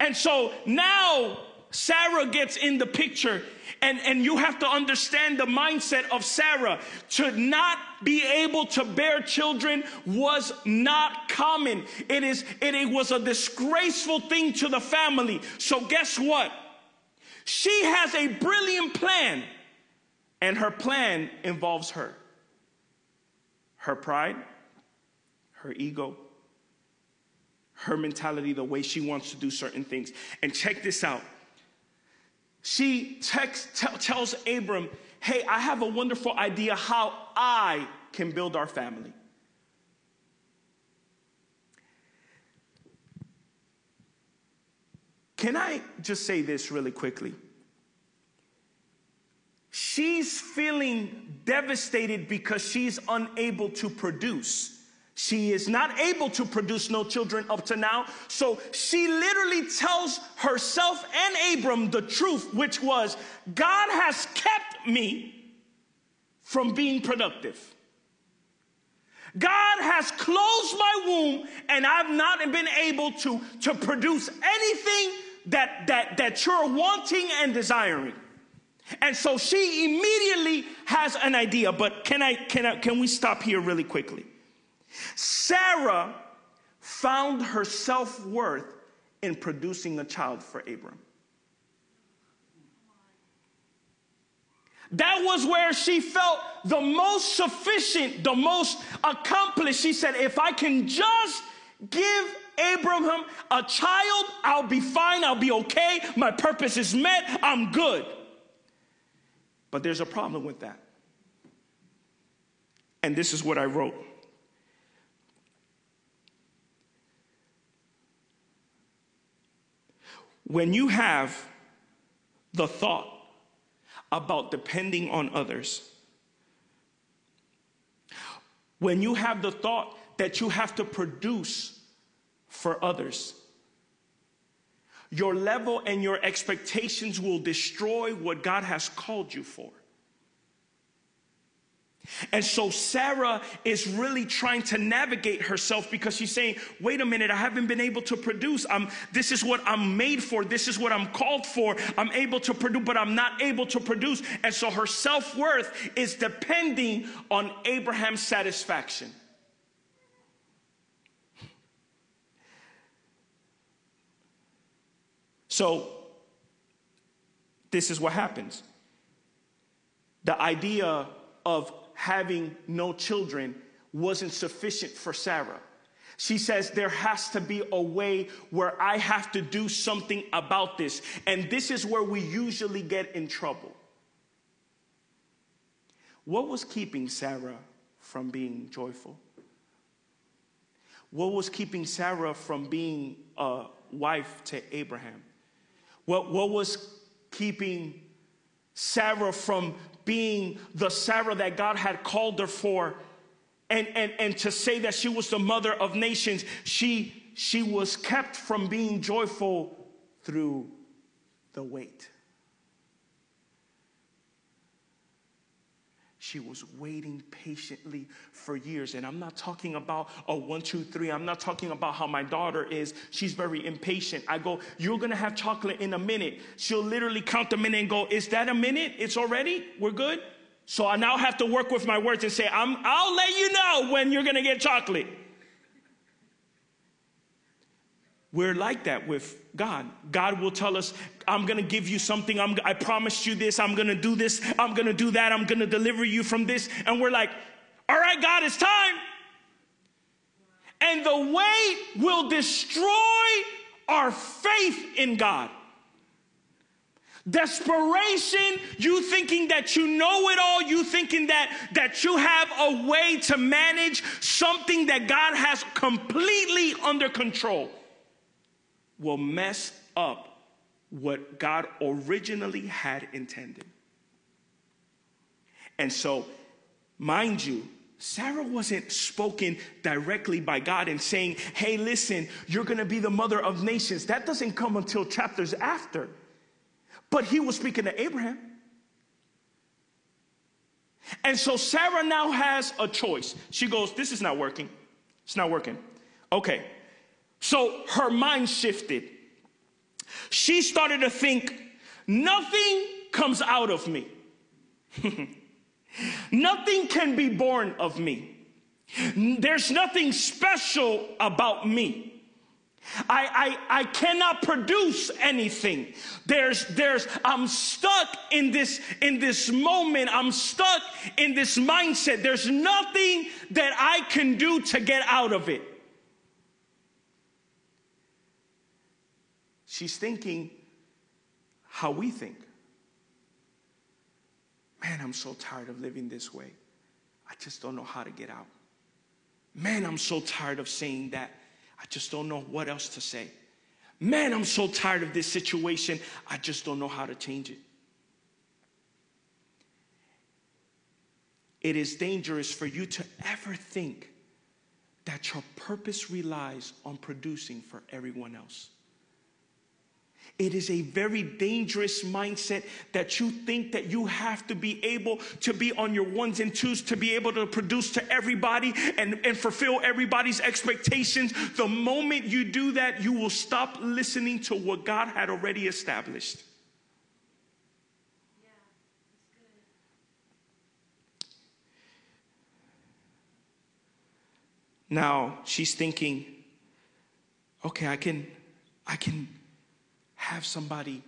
And 0.00 0.16
so 0.16 0.52
now 0.66 1.38
Sarah 1.74 2.26
gets 2.26 2.56
in 2.56 2.78
the 2.78 2.86
picture 2.86 3.42
and, 3.82 3.98
and 4.00 4.24
you 4.24 4.36
have 4.36 4.60
to 4.60 4.66
understand 4.66 5.40
the 5.40 5.44
mindset 5.44 6.08
of 6.10 6.24
Sarah. 6.24 6.78
To 7.10 7.32
not 7.32 7.78
be 8.04 8.22
able 8.22 8.66
to 8.66 8.84
bear 8.84 9.20
children 9.20 9.82
was 10.06 10.52
not 10.64 11.28
common. 11.28 11.84
It 12.08 12.22
is, 12.22 12.44
it, 12.62 12.76
it 12.76 12.88
was 12.88 13.10
a 13.10 13.18
disgraceful 13.18 14.20
thing 14.20 14.52
to 14.54 14.68
the 14.68 14.80
family. 14.80 15.40
So 15.58 15.80
guess 15.80 16.16
what? 16.16 16.52
She 17.44 17.84
has 17.84 18.14
a 18.14 18.28
brilliant 18.28 18.94
plan, 18.94 19.42
and 20.40 20.56
her 20.56 20.70
plan 20.70 21.28
involves 21.42 21.90
her. 21.90 22.14
Her 23.78 23.96
pride, 23.96 24.36
her 25.54 25.72
ego, 25.72 26.16
her 27.74 27.96
mentality, 27.96 28.52
the 28.52 28.64
way 28.64 28.80
she 28.80 29.00
wants 29.00 29.32
to 29.32 29.36
do 29.36 29.50
certain 29.50 29.84
things. 29.84 30.12
And 30.40 30.54
check 30.54 30.82
this 30.82 31.02
out 31.02 31.20
she 32.64 33.18
text, 33.20 33.76
t- 33.76 33.86
tells 33.98 34.34
Abram, 34.46 34.88
Hey, 35.20 35.44
I 35.46 35.60
have 35.60 35.82
a 35.82 35.86
wonderful 35.86 36.32
idea 36.36 36.74
how 36.74 37.12
I 37.36 37.86
can 38.12 38.30
build 38.30 38.56
our 38.56 38.66
family. 38.66 39.12
Can 45.36 45.56
I 45.56 45.82
just 46.00 46.26
say 46.26 46.40
this 46.40 46.70
really 46.70 46.90
quickly? 46.90 47.34
She's 49.70 50.40
feeling 50.40 51.40
devastated 51.44 52.28
because 52.28 52.66
she's 52.66 52.98
unable 53.08 53.68
to 53.70 53.90
produce. 53.90 54.80
She 55.14 55.52
is 55.52 55.68
not 55.68 55.98
able 56.00 56.28
to 56.30 56.44
produce 56.44 56.90
no 56.90 57.04
children 57.04 57.46
up 57.48 57.64
to 57.66 57.76
now. 57.76 58.06
So 58.26 58.58
she 58.72 59.06
literally 59.06 59.68
tells 59.68 60.18
herself 60.36 61.06
and 61.14 61.58
Abram 61.58 61.90
the 61.90 62.02
truth, 62.02 62.52
which 62.52 62.82
was 62.82 63.16
God 63.54 63.90
has 63.90 64.26
kept 64.34 64.88
me 64.88 65.54
from 66.42 66.74
being 66.74 67.00
productive. 67.00 67.74
God 69.38 69.80
has 69.80 70.10
closed 70.12 70.78
my 70.78 71.02
womb 71.06 71.48
and 71.68 71.86
I've 71.86 72.10
not 72.10 72.38
been 72.52 72.68
able 72.68 73.12
to, 73.12 73.40
to 73.62 73.74
produce 73.74 74.28
anything 74.28 75.18
that, 75.46 75.86
that, 75.86 76.16
that 76.16 76.44
you're 76.46 76.68
wanting 76.68 77.28
and 77.42 77.54
desiring. 77.54 78.14
And 79.00 79.16
so 79.16 79.38
she 79.38 79.84
immediately 79.84 80.68
has 80.84 81.16
an 81.16 81.34
idea, 81.34 81.72
but 81.72 82.04
can 82.04 82.22
I, 82.22 82.34
can 82.34 82.66
I, 82.66 82.76
can 82.76 82.98
we 82.98 83.06
stop 83.06 83.42
here 83.42 83.60
really 83.60 83.84
quickly? 83.84 84.26
Sarah 85.14 86.14
found 86.80 87.42
her 87.42 87.64
self 87.64 88.24
worth 88.26 88.74
in 89.22 89.34
producing 89.34 89.98
a 90.00 90.04
child 90.04 90.42
for 90.42 90.60
Abram. 90.60 90.98
That 94.92 95.22
was 95.24 95.44
where 95.44 95.72
she 95.72 96.00
felt 96.00 96.40
the 96.64 96.80
most 96.80 97.36
sufficient, 97.36 98.22
the 98.22 98.34
most 98.34 98.82
accomplished. 99.02 99.80
She 99.80 99.92
said, 99.92 100.14
If 100.14 100.38
I 100.38 100.52
can 100.52 100.86
just 100.86 101.42
give 101.90 102.36
Abraham 102.58 103.24
a 103.50 103.62
child, 103.62 104.26
I'll 104.44 104.62
be 104.62 104.80
fine, 104.80 105.24
I'll 105.24 105.34
be 105.34 105.50
okay, 105.50 106.00
my 106.16 106.30
purpose 106.30 106.76
is 106.76 106.94
met, 106.94 107.40
I'm 107.42 107.72
good. 107.72 108.06
But 109.70 109.82
there's 109.82 110.00
a 110.00 110.06
problem 110.06 110.44
with 110.44 110.60
that. 110.60 110.78
And 113.02 113.16
this 113.16 113.32
is 113.32 113.42
what 113.42 113.58
I 113.58 113.64
wrote. 113.64 113.94
When 120.44 120.72
you 120.74 120.88
have 120.88 121.36
the 122.52 122.68
thought 122.68 123.08
about 124.12 124.50
depending 124.50 125.10
on 125.10 125.30
others, 125.34 125.90
when 128.78 129.02
you 129.02 129.14
have 129.14 129.42
the 129.42 129.52
thought 129.52 129.96
that 130.18 130.40
you 130.40 130.50
have 130.50 130.74
to 130.76 130.84
produce 130.84 131.80
for 132.48 132.82
others, 132.84 133.34
your 135.10 135.34
level 135.34 135.80
and 135.86 136.02
your 136.02 136.22
expectations 136.24 137.20
will 137.20 137.38
destroy 137.38 138.14
what 138.14 138.42
God 138.42 138.64
has 138.64 138.88
called 138.88 139.32
you 139.32 139.42
for. 139.42 139.70
And 142.32 142.44
so 142.44 142.68
Sarah 142.68 143.40
is 143.64 143.86
really 143.86 144.26
trying 144.26 144.62
to 144.64 144.78
navigate 144.78 145.40
herself 145.40 145.90
because 145.90 146.16
she's 146.16 146.32
saying, 146.32 146.56
wait 146.80 147.00
a 147.00 147.06
minute, 147.06 147.30
I 147.30 147.36
haven't 147.36 147.66
been 147.66 147.80
able 147.80 148.02
to 148.02 148.16
produce. 148.16 148.66
I'm, 148.68 148.88
this 149.12 149.32
is 149.32 149.42
what 149.42 149.62
I'm 149.64 149.96
made 149.96 150.22
for. 150.22 150.44
This 150.44 150.68
is 150.68 150.78
what 150.78 150.92
I'm 150.92 151.06
called 151.08 151.46
for. 151.46 151.76
I'm 151.96 152.10
able 152.12 152.40
to 152.40 152.52
produce, 152.52 152.82
but 152.84 152.96
I'm 152.98 153.14
not 153.14 153.40
able 153.40 153.66
to 153.66 153.80
produce. 153.80 154.22
And 154.42 154.52
so 154.52 154.70
her 154.70 154.86
self 154.86 155.36
worth 155.36 155.90
is 155.96 156.14
depending 156.14 157.08
on 157.30 157.50
Abraham's 157.64 158.22
satisfaction. 158.22 159.10
So, 165.48 165.88
this 167.70 167.90
is 167.90 168.00
what 168.00 168.12
happens. 168.12 168.64
The 170.24 170.40
idea 170.40 171.06
of 171.46 171.72
having 171.94 172.54
no 172.66 172.92
children 172.92 173.54
wasn't 173.92 174.32
sufficient 174.32 174.92
for 174.92 175.12
Sarah. 175.12 175.60
She 176.16 176.38
says, 176.38 176.70
There 176.70 176.88
has 176.88 177.28
to 177.30 177.40
be 177.40 177.62
a 177.72 177.80
way 177.80 178.28
where 178.50 178.80
I 178.80 178.98
have 178.98 179.32
to 179.32 179.42
do 179.42 179.68
something 179.68 180.24
about 180.32 180.78
this. 180.78 181.02
And 181.26 181.50
this 181.50 181.70
is 181.70 181.84
where 181.84 182.02
we 182.02 182.20
usually 182.20 182.82
get 182.82 183.14
in 183.14 183.26
trouble. 183.26 183.72
What 186.24 186.48
was 186.48 186.64
keeping 186.64 187.08
Sarah 187.08 187.58
from 187.98 188.30
being 188.30 188.68
joyful? 188.70 189.18
What 191.10 191.32
was 191.32 191.48
keeping 191.48 191.86
Sarah 191.86 192.34
from 192.34 192.66
being 192.66 193.16
a 193.36 193.66
wife 193.92 194.42
to 194.46 194.76
Abraham? 194.76 195.22
What, 196.06 196.30
what 196.30 196.50
was 196.50 196.98
keeping 197.30 198.00
Sarah 198.74 199.32
from 199.32 199.74
being 200.04 200.58
the 200.74 200.88
Sarah 200.88 201.34
that 201.34 201.56
God 201.56 201.76
had 201.76 202.02
called 202.02 202.38
her 202.40 202.46
for? 202.46 202.94
And, 203.70 203.88
and, 203.94 204.12
and 204.18 204.36
to 204.38 204.50
say 204.50 204.80
that 204.80 204.94
she 204.94 205.08
was 205.08 205.30
the 205.30 205.38
mother 205.38 205.72
of 205.74 205.94
nations, 205.94 206.44
she, 206.64 207.32
she 207.34 207.62
was 207.62 207.96
kept 207.96 208.36
from 208.36 208.66
being 208.66 209.00
joyful 209.00 209.88
through 210.22 210.70
the 211.52 211.62
wait. 211.62 212.10
She 216.34 216.40
was 216.40 216.64
waiting 216.80 217.22
patiently 217.30 218.08
for 218.32 218.56
years. 218.56 218.96
And 218.96 219.06
I'm 219.06 219.20
not 219.20 219.36
talking 219.36 219.76
about 219.76 220.08
a 220.26 220.34
one, 220.34 220.62
two, 220.62 220.82
three. 220.82 221.12
I'm 221.12 221.24
not 221.24 221.38
talking 221.38 221.70
about 221.70 221.94
how 221.94 222.08
my 222.08 222.24
daughter 222.24 222.64
is. 222.64 222.92
She's 223.10 223.34
very 223.34 223.64
impatient. 223.64 224.24
I 224.26 224.38
go, 224.38 224.58
You're 224.76 224.98
going 224.98 225.10
to 225.10 225.16
have 225.16 225.36
chocolate 225.36 225.78
in 225.78 225.94
a 225.94 225.98
minute. 225.98 226.40
She'll 226.56 226.82
literally 226.82 227.20
count 227.20 227.50
the 227.50 227.56
minute 227.56 227.78
and 227.78 227.88
go, 227.88 228.08
Is 228.10 228.26
that 228.30 228.48
a 228.48 228.54
minute? 228.54 228.94
It's 228.98 229.16
already? 229.16 229.64
We're 229.78 229.92
good? 229.92 230.24
So 230.66 230.88
I 230.88 230.96
now 230.96 231.16
have 231.16 231.36
to 231.36 231.46
work 231.46 231.70
with 231.70 231.86
my 231.86 231.98
words 231.98 232.24
and 232.24 232.32
say, 232.32 232.48
I'm, 232.48 232.78
I'll 232.82 233.14
let 233.14 233.30
you 233.30 233.52
know 233.52 233.92
when 233.92 234.10
you're 234.10 234.24
going 234.24 234.34
to 234.34 234.42
get 234.42 234.60
chocolate. 234.60 235.06
We're 238.34 238.54
like 238.56 238.84
that 238.84 239.06
with 239.06 239.40
God. 239.54 239.88
God 240.10 240.40
will 240.40 240.50
tell 240.50 240.76
us, 240.76 240.92
I'm 241.28 241.46
going 241.46 241.56
to 241.56 241.62
give 241.62 241.88
you 241.88 242.00
something. 242.00 242.40
I'm, 242.40 242.58
I 242.64 242.74
promised 242.74 243.26
you 243.26 243.36
this. 243.36 243.60
I'm 243.60 243.76
going 243.76 243.86
to 243.86 243.94
do 243.94 244.16
this. 244.16 244.42
I'm 244.58 244.74
going 244.74 244.86
to 244.86 244.92
do 244.92 245.12
that. 245.12 245.30
I'm 245.30 245.44
going 245.44 245.60
to 245.60 245.68
deliver 245.68 246.04
you 246.04 246.24
from 246.24 246.44
this. 246.44 246.68
And 246.84 247.00
we're 247.00 247.12
like, 247.12 247.30
all 247.88 247.96
right, 247.96 248.20
God, 248.20 248.42
it's 248.42 248.56
time. 248.56 248.96
And 250.80 251.06
the 251.06 251.32
wait 251.32 252.02
will 252.04 252.28
destroy 252.28 252.84
our 253.88 254.10
faith 254.10 254.84
in 254.96 255.16
God. 255.16 255.48
Desperation, 257.30 258.58
you 258.78 259.00
thinking 259.00 259.48
that 259.48 259.76
you 259.76 259.86
know 259.86 260.28
it 260.30 260.40
all, 260.40 260.60
you 260.60 260.82
thinking 260.82 261.28
that, 261.28 261.56
that 261.74 262.02
you 262.02 262.16
have 262.16 262.48
a 262.58 262.88
way 262.88 263.18
to 263.18 263.38
manage 263.38 264.02
something 264.20 264.86
that 264.86 265.06
God 265.06 265.36
has 265.36 265.64
completely 265.74 266.74
under 266.82 267.08
control 267.08 267.70
will 268.98 269.16
mess 269.16 269.72
up 269.96 270.38
what 270.90 271.38
God 271.38 271.66
originally 271.80 272.66
had 272.66 273.08
intended. 273.12 273.64
And 275.78 275.92
so, 275.92 276.26
mind 276.98 277.44
you, 277.44 277.68
Sarah 277.98 278.44
wasn't 278.44 278.92
spoken 278.92 279.56
directly 279.82 280.40
by 280.40 280.60
God 280.60 280.88
and 280.88 281.00
saying, 281.00 281.36
Hey, 281.54 281.76
listen, 281.76 282.28
you're 282.46 282.64
gonna 282.64 282.84
be 282.84 282.98
the 282.98 283.10
mother 283.10 283.42
of 283.42 283.62
nations. 283.62 284.06
That 284.06 284.26
doesn't 284.26 284.52
come 284.52 284.76
until 284.76 285.04
chapters 285.04 285.54
after. 285.54 286.08
But 287.10 287.24
he 287.24 287.40
was 287.40 287.56
speaking 287.56 287.84
to 287.84 288.00
Abraham. 288.00 288.38
And 291.22 291.38
so 291.38 291.56
Sarah 291.56 292.02
now 292.02 292.30
has 292.30 292.72
a 292.78 292.88
choice. 292.88 293.34
She 293.50 293.66
goes, 293.66 293.92
This 293.94 294.12
is 294.12 294.22
not 294.22 294.38
working. 294.38 294.68
It's 295.24 295.36
not 295.36 295.50
working. 295.50 295.78
Okay, 296.32 296.64
so 297.44 297.82
her 297.88 298.08
mind 298.08 298.48
shifted. 298.48 299.04
She 300.30 300.62
started 300.62 301.02
to 301.02 301.10
think, 301.10 301.60
nothing 302.06 302.86
comes 303.12 303.42
out 303.42 303.68
of 303.70 303.86
me. 303.86 304.06
nothing 306.32 306.86
can 306.86 307.16
be 307.16 307.28
born 307.28 307.74
of 307.78 308.00
me. 308.00 308.34
There's 309.14 309.70
nothing 309.70 310.12
special 310.12 311.06
about 311.20 311.68
me. 311.68 312.22
I, 313.10 313.58
I, 313.68 313.80
I 313.80 313.84
cannot 313.84 314.40
produce 314.40 315.10
anything. 315.20 315.92
There's, 316.24 316.66
there's, 316.68 317.06
I'm 317.26 317.46
stuck 317.46 318.08
in 318.30 318.52
this, 318.52 318.80
in 319.02 319.18
this 319.18 319.50
moment. 319.50 320.08
I'm 320.10 320.32
stuck 320.32 320.80
in 321.18 321.34
this 321.34 321.58
mindset. 321.58 322.22
There's 322.22 322.48
nothing 322.48 323.26
that 323.50 323.74
I 323.78 324.00
can 324.08 324.38
do 324.38 324.62
to 324.62 324.80
get 324.80 325.02
out 325.06 325.34
of 325.34 325.50
it. 325.50 325.73
She's 329.74 329.96
thinking 329.96 330.52
how 331.64 331.90
we 331.90 332.12
think. 332.12 332.36
Man, 334.80 335.00
I'm 335.02 335.12
so 335.12 335.34
tired 335.34 335.68
of 335.68 335.80
living 335.80 336.08
this 336.08 336.32
way. 336.32 336.52
I 337.28 337.34
just 337.40 337.60
don't 337.60 337.74
know 337.74 337.82
how 337.82 338.04
to 338.04 338.12
get 338.12 338.30
out. 338.30 338.46
Man, 339.52 339.84
I'm 339.84 339.98
so 339.98 340.20
tired 340.20 340.60
of 340.60 340.68
saying 340.68 341.10
that. 341.10 341.32
I 341.76 341.86
just 341.88 342.12
don't 342.12 342.28
know 342.28 342.42
what 342.42 342.68
else 342.68 342.88
to 342.90 343.00
say. 343.00 343.26
Man, 343.98 344.32
I'm 344.32 344.44
so 344.44 344.68
tired 344.68 345.02
of 345.02 345.12
this 345.12 345.26
situation. 345.26 345.98
I 346.28 346.36
just 346.36 346.64
don't 346.64 346.78
know 346.78 346.86
how 346.86 347.04
to 347.04 347.16
change 347.16 347.50
it. 347.50 347.58
It 351.62 351.74
is 351.74 351.96
dangerous 351.96 352.52
for 352.52 352.66
you 352.66 352.86
to 352.86 353.04
ever 353.26 353.56
think 353.56 354.10
that 355.04 355.34
your 355.34 355.42
purpose 355.56 356.12
relies 356.12 356.74
on 356.84 356.96
producing 356.96 357.60
for 357.60 357.82
everyone 357.90 358.36
else. 358.36 358.68
It 360.36 360.52
is 360.52 360.68
a 360.68 360.82
very 360.82 361.22
dangerous 361.22 362.02
mindset 362.02 362.64
that 362.90 363.20
you 363.20 363.30
think 363.30 363.70
that 363.70 363.86
you 363.86 364.06
have 364.06 364.44
to 364.48 364.56
be 364.56 364.84
able 364.84 365.18
to 365.40 365.52
be 365.52 365.72
on 365.72 365.94
your 365.94 366.08
ones 366.08 366.40
and 366.40 366.52
twos 366.52 366.82
to 366.82 366.96
be 366.96 367.14
able 367.14 367.32
to 367.34 367.46
produce 367.46 367.92
to 367.92 368.12
everybody 368.12 368.74
and, 368.98 369.24
and 369.24 369.36
fulfill 369.36 369.80
everybody's 369.84 370.40
expectations. 370.40 371.32
The 371.56 371.68
moment 371.68 372.24
you 372.24 372.44
do 372.44 372.72
that, 372.72 373.00
you 373.00 373.12
will 373.12 373.30
stop 373.30 373.78
listening 373.80 374.40
to 374.40 374.56
what 374.56 374.84
God 374.84 375.06
had 375.06 375.30
already 375.30 375.68
established. 375.68 376.42
Now 384.90 385.38
she's 385.44 385.74
thinking, 385.74 386.26
okay, 387.64 387.86
I 387.86 387.96
can, 387.96 388.26
I 388.86 388.96
can 388.96 389.28
have 390.24 390.44
somebody 390.44 391.02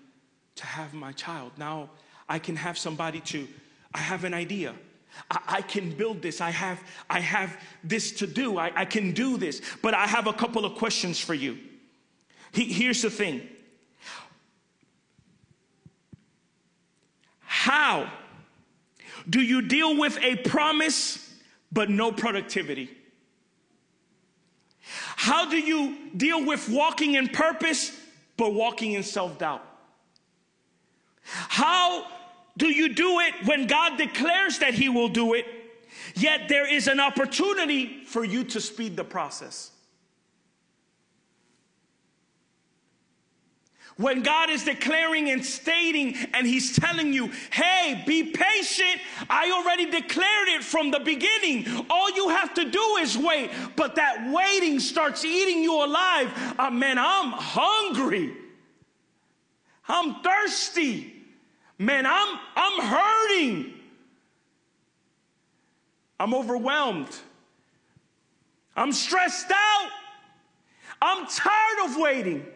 to 0.57 0.67
have 0.67 0.95
my 0.95 1.13
child. 1.13 1.53
Now 1.57 1.91
I 2.29 2.39
can 2.39 2.57
have 2.57 2.77
somebody 2.77 3.21
to 3.21 3.47
I 3.95 3.99
have 3.99 4.25
an 4.25 4.35
idea. 4.35 4.75
I, 5.31 5.63
can 5.63 5.91
build 5.91 6.21
this. 6.21 6.43
I 6.43 6.51
have, 6.51 6.79
I 7.09 7.21
have 7.21 7.59
this 7.83 8.13
to 8.13 8.27
do. 8.27 8.59
I, 8.59 8.71
I 8.77 8.85
can 8.85 9.13
do 9.13 9.39
this. 9.39 9.63
But 9.81 9.95
I 9.95 10.07
have 10.07 10.27
a 10.27 10.33
couple 10.35 10.67
of 10.67 10.75
questions 10.75 11.19
for 11.19 11.33
you. 11.33 11.57
He, 12.53 12.71
here's 12.71 13.01
the 13.01 13.09
thing 13.09 13.49
How 17.41 18.13
do 19.29 19.41
you 19.41 19.63
deal 19.63 19.97
with 19.99 20.19
a 20.19 20.37
promise 20.37 21.35
but 21.73 21.89
no 21.89 22.13
productivity? 22.13 22.91
How 25.17 25.49
do 25.49 25.57
you 25.57 25.97
deal 26.15 26.45
with 26.45 26.69
walking 26.69 27.15
in 27.15 27.29
purpose 27.29 27.99
but 28.37 28.55
walking 28.55 28.93
in 28.93 29.03
self 29.03 29.39
doubt? 29.39 29.65
How 31.23 32.07
do 32.57 32.69
you 32.69 32.95
do 32.95 33.21
it 33.21 33.35
when 33.47 33.67
God 33.67 33.99
declares 33.99 34.59
that 34.61 34.75
He 34.75 34.89
will 34.89 35.09
do 35.09 35.35
it, 35.35 35.47
yet 36.15 36.49
there 36.49 36.73
is 36.73 36.87
an 36.89 37.01
opportunity 37.01 38.05
for 38.05 38.25
you 38.25 38.45
to 38.45 38.61
speed 38.61 38.97
the 38.97 39.05
process? 39.05 39.73
When 43.97 44.23
God 44.23 44.51
is 44.51 44.65
declaring 44.65 45.31
and 45.31 45.45
stating, 45.45 46.17
and 46.35 46.47
He's 46.47 46.77
telling 46.77 47.15
you, 47.15 47.31
hey, 47.51 48.03
be 48.07 48.25
patient. 48.25 49.01
I 49.31 49.51
already 49.51 49.87
declared 49.87 50.49
it 50.49 50.63
from 50.63 50.91
the 50.91 51.01
beginning. 51.01 51.87
All 51.89 52.11
you 52.11 52.29
have 52.29 52.53
to 52.55 52.71
do 52.71 52.97
is 53.01 53.17
wait. 53.17 53.51
But 53.75 53.95
that 53.95 54.31
waiting 54.31 54.81
starts 54.81 55.25
eating 55.25 55.63
you 55.63 55.83
alive. 55.83 56.31
Uh, 56.59 56.71
man, 56.71 56.99
I'm 56.99 57.33
hungry. 57.33 58.35
I'm 59.89 60.17
thirsty. 60.17 61.15
Man, 61.79 62.05
I'm, 62.05 62.39
I'm 62.55 62.83
hurting. 62.83 63.75
I'm 66.21 66.35
overwhelmed. 66.35 67.15
I'm 68.77 68.93
stressed 68.93 69.51
out. 69.51 69.91
I'm 71.01 71.27
tired 71.27 71.91
of 71.91 71.97
waiting. 71.97 72.47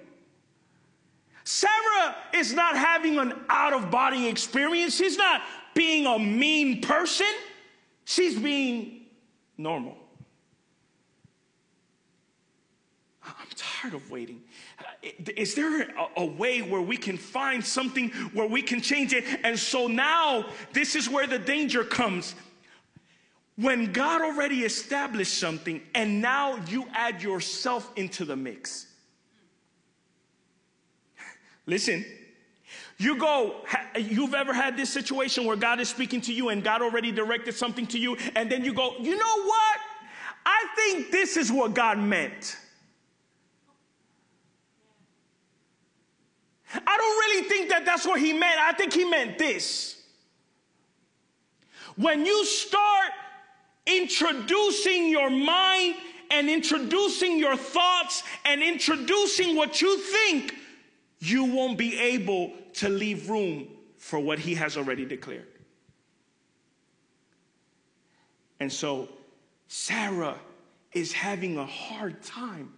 Sarah 1.51 2.15
is 2.33 2.53
not 2.53 2.77
having 2.77 3.19
an 3.19 3.35
out 3.49 3.73
of 3.73 3.91
body 3.91 4.29
experience. 4.29 4.95
She's 4.95 5.19
not 5.19 5.43
being 5.75 6.07
a 6.07 6.17
mean 6.17 6.81
person. 6.81 7.27
She's 8.05 8.39
being 8.39 9.07
normal. 9.59 9.97
I'm 13.25 13.35
tired 13.57 13.95
of 13.95 14.09
waiting. 14.13 14.43
Uh, 14.79 15.09
is 15.37 15.57
there 15.57 15.83
a, 15.83 16.09
a, 16.19 16.25
way 16.25 16.63
where 16.63 16.83
we 16.83 16.97
can 16.97 17.17
find 17.17 17.65
something 17.65 18.11
where 18.33 18.47
we 18.47 18.63
can 18.63 18.81
change 18.81 19.13
it? 19.13 19.25
And 19.43 19.59
so 19.59 19.89
now 19.89 20.47
this 20.73 20.95
is 20.95 21.11
where 21.11 21.27
the 21.27 21.41
danger 21.41 21.83
comes. 21.83 22.37
When 23.57 23.93
God 23.93 24.23
already 24.23 24.61
established 24.61 25.37
something 25.37 25.83
and 25.97 26.23
now 26.23 26.65
you 26.69 26.87
add 26.95 27.25
yourself 27.25 27.91
into 27.97 28.25
the 28.25 28.37
mix. 28.37 28.87
Listen, 31.67 32.05
you 32.99 33.17
go, 33.17 33.65
you've 33.97 34.35
ever 34.35 34.53
had 34.53 34.77
this 34.77 34.93
situation 34.93 35.45
where 35.45 35.57
God 35.57 35.81
is 35.81 35.89
speaking 35.89 36.21
to 36.23 36.33
you 36.33 36.51
and 36.51 36.63
God 36.63 36.83
already 36.83 37.13
directed 37.13 37.55
something 37.55 37.87
to 37.89 37.99
you, 37.99 38.17
and 38.37 38.51
then 38.51 38.65
you 38.65 38.73
go, 38.75 38.95
you 38.99 39.17
know 39.17 39.43
what? 39.45 39.81
I 40.45 40.67
think 40.77 41.11
this 41.11 41.37
is 41.37 41.51
what 41.51 41.75
God 41.75 41.99
meant. 41.99 42.57
I 46.73 46.97
don't 46.97 47.19
really 47.19 47.49
think 47.49 47.71
that 47.71 47.85
that's 47.85 48.07
what 48.07 48.21
he 48.21 48.33
meant. 48.33 48.61
I 48.61 48.73
think 48.73 48.93
he 48.93 49.05
meant 49.05 49.39
this. 49.39 49.97
When 51.97 52.25
you 52.25 52.45
start 52.45 53.11
introducing 53.87 55.09
your 55.09 55.31
mind 55.31 55.97
and 56.31 56.49
introducing 56.49 57.39
your 57.39 57.57
thoughts 57.57 58.23
and 58.45 58.63
introducing 58.63 59.57
what 59.57 59.83
you 59.83 59.99
think 59.99 60.55
you 61.21 61.45
won't 61.45 61.79
be 61.79 61.99
able 61.99 62.53
to 62.75 62.89
leave 62.89 63.31
room 63.31 63.69
for 63.99 64.19
what 64.19 64.39
he 64.39 64.55
has 64.55 64.77
already 64.77 65.05
declared. 65.05 65.47
And 68.59 68.73
so 68.73 69.09
Sarah 69.69 70.39
is 70.93 71.13
having 71.13 71.59
a 71.59 71.65
hard 71.65 72.23
time. 72.23 72.73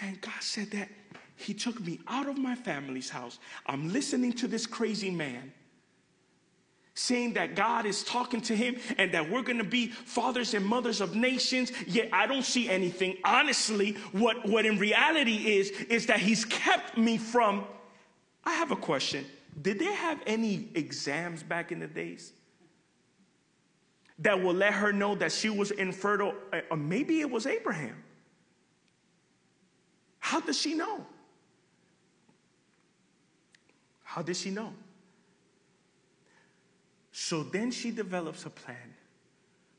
Man, 0.00 0.18
God 0.20 0.40
said 0.40 0.70
that 0.72 0.88
He 1.36 1.54
took 1.54 1.80
me 1.80 2.00
out 2.06 2.28
of 2.28 2.38
my 2.38 2.54
family's 2.54 3.10
house. 3.10 3.38
I'm 3.66 3.92
listening 3.92 4.32
to 4.34 4.48
this 4.48 4.66
crazy 4.66 5.10
man 5.10 5.52
saying 6.96 7.34
that 7.34 7.54
God 7.54 7.84
is 7.84 8.02
talking 8.02 8.40
to 8.40 8.56
him 8.56 8.76
and 8.96 9.12
that 9.12 9.30
we're 9.30 9.42
going 9.42 9.58
to 9.58 9.64
be 9.64 9.88
fathers 9.88 10.54
and 10.54 10.64
mothers 10.64 11.00
of 11.00 11.14
nations. 11.14 11.70
Yet 11.86 12.08
I 12.12 12.26
don't 12.26 12.44
see 12.44 12.68
anything. 12.68 13.18
Honestly, 13.22 13.92
what, 14.12 14.48
what 14.48 14.64
in 14.64 14.78
reality 14.78 15.58
is, 15.58 15.70
is 15.70 16.06
that 16.06 16.18
he's 16.18 16.44
kept 16.46 16.96
me 16.96 17.18
from. 17.18 17.64
I 18.44 18.54
have 18.54 18.70
a 18.70 18.76
question. 18.76 19.26
Did 19.60 19.78
they 19.78 19.92
have 19.92 20.20
any 20.26 20.68
exams 20.74 21.42
back 21.42 21.70
in 21.70 21.80
the 21.80 21.86
days? 21.86 22.32
That 24.20 24.42
will 24.42 24.54
let 24.54 24.72
her 24.72 24.92
know 24.92 25.14
that 25.16 25.32
she 25.32 25.50
was 25.50 25.72
infertile, 25.72 26.34
uh, 26.50 26.60
or 26.70 26.78
maybe 26.78 27.20
it 27.20 27.30
was 27.30 27.46
Abraham. 27.46 28.02
How 30.18 30.40
does 30.40 30.58
she 30.58 30.74
know? 30.74 31.04
How 34.02 34.22
did 34.22 34.36
she 34.36 34.50
know? 34.50 34.72
So 37.18 37.42
then 37.42 37.70
she 37.70 37.92
develops 37.92 38.44
a 38.44 38.50
plan 38.50 38.94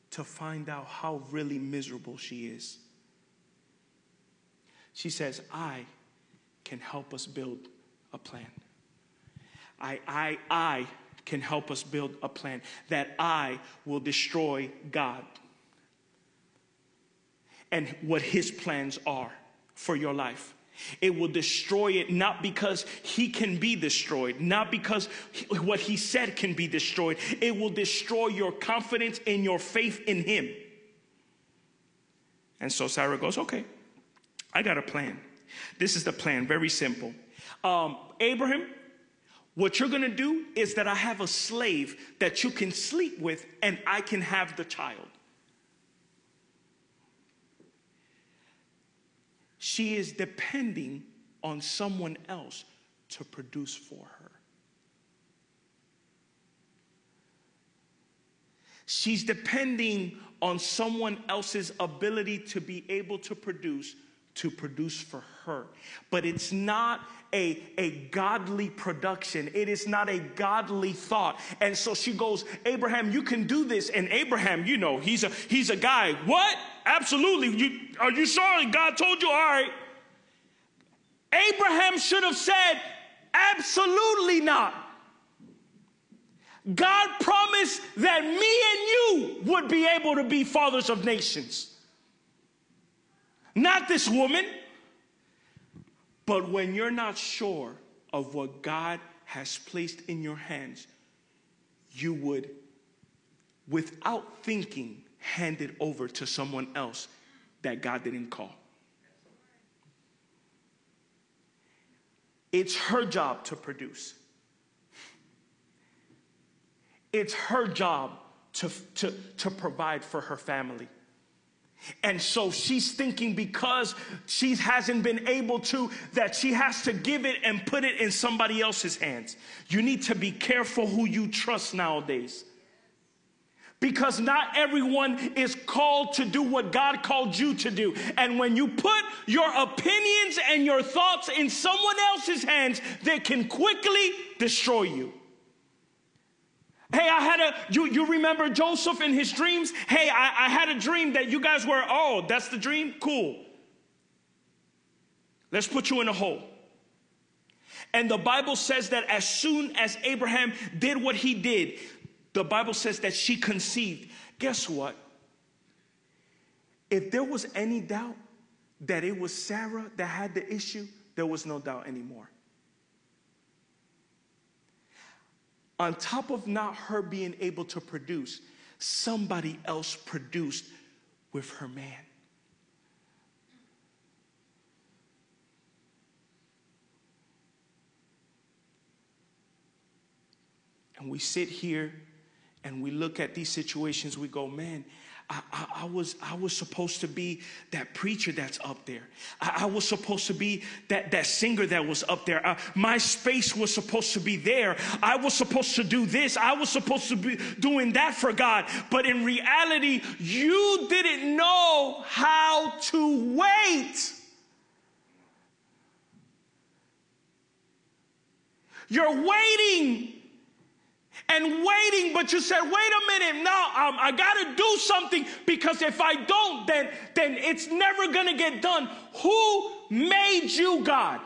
to 0.09 0.23
find 0.23 0.69
out 0.69 0.87
how 0.87 1.21
really 1.29 1.59
miserable 1.59 2.17
she 2.17 2.47
is. 2.47 2.79
She 4.93 5.11
says, 5.11 5.43
I 5.53 5.85
can 6.63 6.79
help 6.79 7.13
us 7.13 7.27
build 7.27 7.59
a 8.11 8.17
plan. 8.17 8.47
I, 9.79 9.99
I, 10.07 10.39
I 10.49 10.87
can 11.25 11.39
help 11.39 11.69
us 11.69 11.83
build 11.83 12.15
a 12.23 12.27
plan 12.27 12.63
that 12.89 13.13
I 13.19 13.59
will 13.85 13.99
destroy 13.99 14.71
God 14.91 15.23
and 17.71 17.87
what 18.01 18.23
his 18.23 18.49
plans 18.49 18.97
are 19.05 19.31
for 19.75 19.95
your 19.95 20.15
life. 20.15 20.55
It 21.01 21.17
will 21.17 21.27
destroy 21.27 21.93
it 21.93 22.11
not 22.11 22.41
because 22.41 22.85
he 23.03 23.29
can 23.29 23.57
be 23.57 23.75
destroyed, 23.75 24.39
not 24.39 24.71
because 24.71 25.07
what 25.61 25.79
he 25.79 25.97
said 25.97 26.35
can 26.35 26.53
be 26.53 26.67
destroyed. 26.67 27.17
It 27.41 27.55
will 27.55 27.69
destroy 27.69 28.27
your 28.27 28.51
confidence 28.51 29.19
in 29.25 29.43
your 29.43 29.59
faith 29.59 30.01
in 30.07 30.23
him. 30.23 30.49
And 32.59 32.71
so 32.71 32.87
Sarah 32.87 33.17
goes, 33.17 33.37
Okay, 33.37 33.65
I 34.53 34.61
got 34.61 34.77
a 34.77 34.81
plan. 34.81 35.19
This 35.79 35.95
is 35.95 36.03
the 36.03 36.13
plan, 36.13 36.47
very 36.47 36.69
simple. 36.69 37.13
Um, 37.63 37.97
Abraham, 38.19 38.67
what 39.55 39.79
you're 39.79 39.89
gonna 39.89 40.09
do 40.09 40.45
is 40.55 40.75
that 40.75 40.87
I 40.87 40.95
have 40.95 41.21
a 41.21 41.27
slave 41.27 42.15
that 42.19 42.43
you 42.43 42.51
can 42.51 42.71
sleep 42.71 43.19
with, 43.19 43.45
and 43.61 43.79
I 43.87 44.01
can 44.01 44.21
have 44.21 44.55
the 44.55 44.65
child. 44.65 45.07
She 49.67 49.97
is 49.97 50.13
depending 50.13 51.03
on 51.43 51.59
someone 51.59 52.15
else 52.29 52.63
to 53.09 53.25
produce 53.25 53.75
for 53.75 54.05
her. 54.19 54.31
She's 58.85 59.25
depending 59.25 60.19
on 60.41 60.57
someone 60.57 61.21
else's 61.27 61.73
ability 61.81 62.39
to 62.47 62.61
be 62.61 62.85
able 62.87 63.19
to 63.19 63.35
produce 63.35 63.97
to 64.37 64.51
produce 64.51 64.99
for 64.99 65.23
her. 65.45 65.65
But 66.09 66.25
it's 66.25 66.51
not 66.51 67.01
a, 67.33 67.61
a 67.77 67.91
godly 68.11 68.69
production. 68.69 69.49
It 69.53 69.69
is 69.69 69.87
not 69.87 70.09
a 70.09 70.19
godly 70.19 70.93
thought. 70.93 71.39
And 71.59 71.75
so 71.75 71.93
she 71.93 72.13
goes, 72.13 72.45
Abraham, 72.65 73.11
you 73.11 73.21
can 73.21 73.47
do 73.47 73.65
this. 73.65 73.89
And 73.89 74.07
Abraham, 74.09 74.65
you 74.65 74.77
know, 74.77 74.99
he's 74.99 75.23
a 75.23 75.29
he's 75.29 75.69
a 75.69 75.75
guy. 75.75 76.13
What? 76.25 76.57
Absolutely. 76.85 77.49
You, 77.55 77.79
are 77.99 78.11
you 78.11 78.25
sorry? 78.25 78.65
God 78.67 78.97
told 78.97 79.21
you, 79.21 79.29
all 79.29 79.35
right. 79.35 79.71
Abraham 81.33 81.99
should 81.99 82.23
have 82.23 82.37
said, 82.37 82.81
absolutely 83.33 84.39
not. 84.39 84.73
God 86.73 87.09
promised 87.21 87.81
that 87.97 88.23
me 88.23 88.29
and 88.29 89.43
you 89.45 89.51
would 89.51 89.69
be 89.69 89.87
able 89.87 90.15
to 90.15 90.23
be 90.23 90.43
fathers 90.43 90.89
of 90.89 91.05
nations. 91.05 91.76
Not 93.57 93.87
this 93.87 94.07
woman. 94.07 94.45
But 96.27 96.49
when 96.49 96.75
you're 96.75 96.91
not 96.91 97.17
sure 97.17 97.73
of 98.13 98.35
what 98.35 98.61
God 98.61 98.99
has 99.25 99.57
placed 99.57 100.01
in 100.01 100.21
your 100.21 100.35
hands, 100.35 100.85
you 101.91 102.13
would, 102.13 102.49
without 103.67 104.43
thinking, 104.43 105.03
hand 105.17 105.61
it 105.61 105.75
over 105.79 106.07
to 106.07 106.27
someone 106.27 106.67
else 106.75 107.07
that 107.63 107.81
God 107.81 108.03
didn't 108.03 108.29
call. 108.29 108.53
It's 112.51 112.75
her 112.75 113.05
job 113.05 113.43
to 113.45 113.55
produce. 113.55 114.13
it's 117.13 117.33
her 117.33 117.67
job 117.67 118.11
to, 118.53 118.69
to, 118.95 119.13
to 119.37 119.49
provide 119.49 120.03
for 120.03 120.21
her 120.21 120.37
family. 120.37 120.87
And 122.03 122.21
so 122.21 122.51
she's 122.51 122.91
thinking 122.91 123.33
because 123.33 123.95
she 124.25 124.55
hasn't 124.55 125.03
been 125.03 125.27
able 125.27 125.59
to, 125.59 125.89
that 126.13 126.35
she 126.35 126.53
has 126.53 126.83
to 126.83 126.93
give 126.93 127.25
it 127.25 127.37
and 127.43 127.65
put 127.65 127.83
it 127.83 127.99
in 128.01 128.11
somebody 128.11 128.61
else's 128.61 128.97
hands. 128.97 129.37
You 129.69 129.81
need 129.81 130.03
to 130.03 130.15
be 130.15 130.31
careful 130.31 130.87
who 130.87 131.05
you 131.05 131.27
trust 131.27 131.73
nowadays. 131.73 132.43
Because 133.79 134.19
not 134.19 134.57
everyone 134.57 135.33
is 135.35 135.55
called 135.67 136.13
to 136.13 136.25
do 136.25 136.41
what 136.41 136.71
God 136.71 137.03
called 137.03 137.37
you 137.37 137.53
to 137.55 137.69
do. 137.69 137.95
And 138.17 138.39
when 138.39 138.55
you 138.55 138.69
put 138.69 139.03
your 139.27 139.49
opinions 139.55 140.39
and 140.49 140.65
your 140.65 140.81
thoughts 140.81 141.29
in 141.29 141.49
someone 141.49 141.95
else's 142.11 142.43
hands, 142.43 142.81
they 143.03 143.19
can 143.19 143.47
quickly 143.47 144.11
destroy 144.39 144.83
you. 144.83 145.13
Hey, 146.91 147.09
I 147.09 147.19
had 147.19 147.39
a, 147.39 147.55
you, 147.69 147.85
you 147.85 148.05
remember 148.05 148.49
Joseph 148.49 149.01
in 149.01 149.13
his 149.13 149.33
dreams? 149.33 149.71
Hey, 149.87 150.09
I, 150.09 150.45
I 150.45 150.49
had 150.49 150.69
a 150.69 150.79
dream 150.79 151.13
that 151.13 151.27
you 151.27 151.41
guys 151.41 151.65
were, 151.65 151.83
oh, 151.87 152.25
that's 152.27 152.47
the 152.47 152.57
dream? 152.57 152.95
Cool. 153.01 153.43
Let's 155.51 155.67
put 155.67 155.89
you 155.89 155.99
in 156.01 156.07
a 156.07 156.13
hole. 156.13 156.43
And 157.93 158.09
the 158.09 158.17
Bible 158.17 158.55
says 158.55 158.89
that 158.89 159.05
as 159.09 159.27
soon 159.27 159.75
as 159.75 159.97
Abraham 160.03 160.53
did 160.79 161.01
what 161.01 161.15
he 161.15 161.33
did, 161.33 161.79
the 162.33 162.43
Bible 162.43 162.73
says 162.73 162.99
that 162.99 163.13
she 163.13 163.35
conceived. 163.35 164.09
Guess 164.39 164.69
what? 164.69 164.95
If 166.89 167.11
there 167.11 167.23
was 167.23 167.47
any 167.53 167.81
doubt 167.81 168.15
that 168.81 169.03
it 169.03 169.17
was 169.17 169.33
Sarah 169.33 169.89
that 169.97 170.05
had 170.05 170.33
the 170.33 170.53
issue, 170.53 170.87
there 171.15 171.25
was 171.25 171.45
no 171.45 171.59
doubt 171.59 171.87
anymore. 171.87 172.29
On 175.79 175.95
top 175.95 176.31
of 176.31 176.47
not 176.47 176.75
her 176.75 177.01
being 177.01 177.35
able 177.39 177.65
to 177.65 177.79
produce, 177.79 178.41
somebody 178.79 179.59
else 179.65 179.95
produced 179.95 180.65
with 181.33 181.49
her 181.51 181.67
man. 181.67 181.93
And 190.99 191.11
we 191.11 191.19
sit 191.19 191.47
here 191.47 191.93
and 192.63 192.81
we 192.81 192.91
look 192.91 193.19
at 193.19 193.35
these 193.35 193.49
situations, 193.49 194.17
we 194.17 194.27
go, 194.27 194.47
man, 194.47 194.83
I, 195.29 195.41
I, 195.51 195.65
I, 195.81 195.85
was, 195.85 196.15
I 196.21 196.35
was 196.35 196.55
supposed 196.55 197.01
to 197.01 197.07
be 197.07 197.41
that 197.71 197.93
preacher 197.93 198.31
that's 198.31 198.59
up 198.63 198.85
there. 198.85 199.01
I, 199.41 199.63
I 199.63 199.65
was 199.65 199.85
supposed 199.85 200.27
to 200.27 200.33
be 200.33 200.63
that, 200.87 201.11
that 201.11 201.25
singer 201.25 201.65
that 201.65 201.85
was 201.85 202.05
up 202.07 202.25
there. 202.25 202.45
Uh, 202.45 202.57
my 202.75 202.97
space 202.97 203.53
was 203.53 203.73
supposed 203.73 204.13
to 204.13 204.21
be 204.21 204.37
there. 204.37 204.77
I 205.03 205.17
was 205.17 205.33
supposed 205.33 205.75
to 205.75 205.83
do 205.83 206.05
this. 206.05 206.37
I 206.37 206.53
was 206.53 206.69
supposed 206.69 207.09
to 207.09 207.17
be 207.17 207.37
doing 207.59 207.93
that 207.93 208.15
for 208.15 208.31
God. 208.31 208.65
But 208.89 209.05
in 209.05 209.25
reality, 209.25 210.01
you 210.17 210.87
didn't 210.89 211.35
know 211.35 212.03
how 212.05 212.73
to 212.79 213.35
wait. 213.37 214.13
You're 218.87 219.11
waiting 219.11 220.13
and 221.29 221.65
waiting, 221.65 222.13
but 222.13 222.31
you 222.31 222.39
said, 222.39 222.61
wait 222.61 222.71
a 222.71 223.19
minute, 223.19 223.43
now 223.43 223.65
um, 223.75 223.97
I 223.99 224.13
got 224.15 224.33
to 224.35 224.55
do 224.55 224.77
something 224.79 225.25
because 225.45 225.81
if 225.81 225.99
I 225.99 226.15
don't, 226.15 226.65
then, 226.65 226.89
then 227.15 227.35
it's 227.37 227.67
never 227.67 228.11
going 228.11 228.27
to 228.27 228.33
get 228.33 228.61
done. 228.61 228.89
Who 229.21 229.71
made 229.89 230.47
you 230.47 230.83
God? 230.83 231.19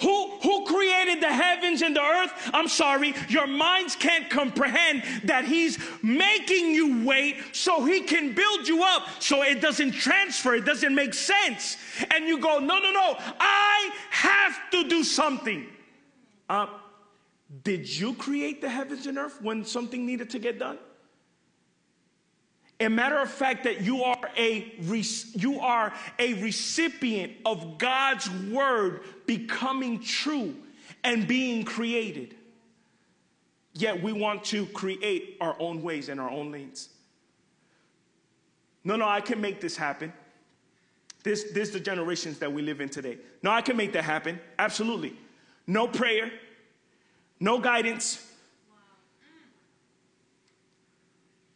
Who, 0.00 0.30
who 0.38 0.64
created 0.64 1.22
the 1.22 1.30
heavens 1.30 1.82
and 1.82 1.94
the 1.94 2.00
earth? 2.00 2.32
I'm 2.54 2.68
sorry, 2.68 3.14
your 3.28 3.46
minds 3.46 3.96
can't 3.96 4.30
comprehend 4.30 5.02
that 5.24 5.44
He's 5.44 5.78
making 6.02 6.70
you 6.70 7.04
wait 7.04 7.36
so 7.52 7.84
He 7.84 8.00
can 8.00 8.34
build 8.34 8.66
you 8.66 8.82
up 8.82 9.08
so 9.18 9.42
it 9.42 9.60
doesn't 9.60 9.92
transfer, 9.92 10.54
it 10.54 10.64
doesn't 10.64 10.94
make 10.94 11.12
sense. 11.12 11.76
And 12.10 12.24
you 12.26 12.38
go, 12.38 12.60
no, 12.60 12.78
no, 12.78 12.90
no, 12.92 13.16
I 13.38 13.90
have 14.08 14.70
to 14.70 14.88
do 14.88 15.04
something. 15.04 15.66
Uh, 16.48 16.66
did 17.64 17.88
you 17.88 18.14
create 18.14 18.60
the 18.60 18.68
heavens 18.68 19.06
and 19.06 19.18
earth 19.18 19.40
when 19.42 19.64
something 19.64 20.06
needed 20.06 20.30
to 20.30 20.38
get 20.38 20.58
done? 20.58 20.78
A 22.78 22.88
matter 22.88 23.18
of 23.18 23.30
fact 23.30 23.64
that 23.64 23.82
you 23.82 24.04
are 24.04 24.30
a 24.38 24.72
you 25.34 25.60
are 25.60 25.92
a 26.18 26.34
recipient 26.42 27.32
of 27.44 27.76
God's 27.76 28.30
word 28.30 29.00
becoming 29.26 30.00
true 30.00 30.54
and 31.04 31.28
being 31.28 31.64
created. 31.64 32.36
Yet 33.74 34.02
we 34.02 34.12
want 34.12 34.44
to 34.44 34.66
create 34.66 35.36
our 35.40 35.54
own 35.58 35.82
ways 35.82 36.08
and 36.08 36.20
our 36.20 36.30
own 36.30 36.50
lanes. 36.50 36.88
No, 38.82 38.96
no, 38.96 39.06
I 39.06 39.20
can 39.20 39.40
make 39.40 39.60
this 39.60 39.76
happen. 39.76 40.12
This, 41.22 41.52
this 41.52 41.68
is 41.68 41.74
the 41.74 41.80
generations 41.80 42.38
that 42.38 42.50
we 42.52 42.62
live 42.62 42.80
in 42.80 42.88
today. 42.88 43.18
No, 43.42 43.50
I 43.50 43.60
can 43.60 43.76
make 43.76 43.92
that 43.92 44.04
happen. 44.04 44.40
Absolutely. 44.58 45.14
No 45.66 45.86
prayer, 45.86 46.32
no 47.40 47.58
guidance. 47.58 48.26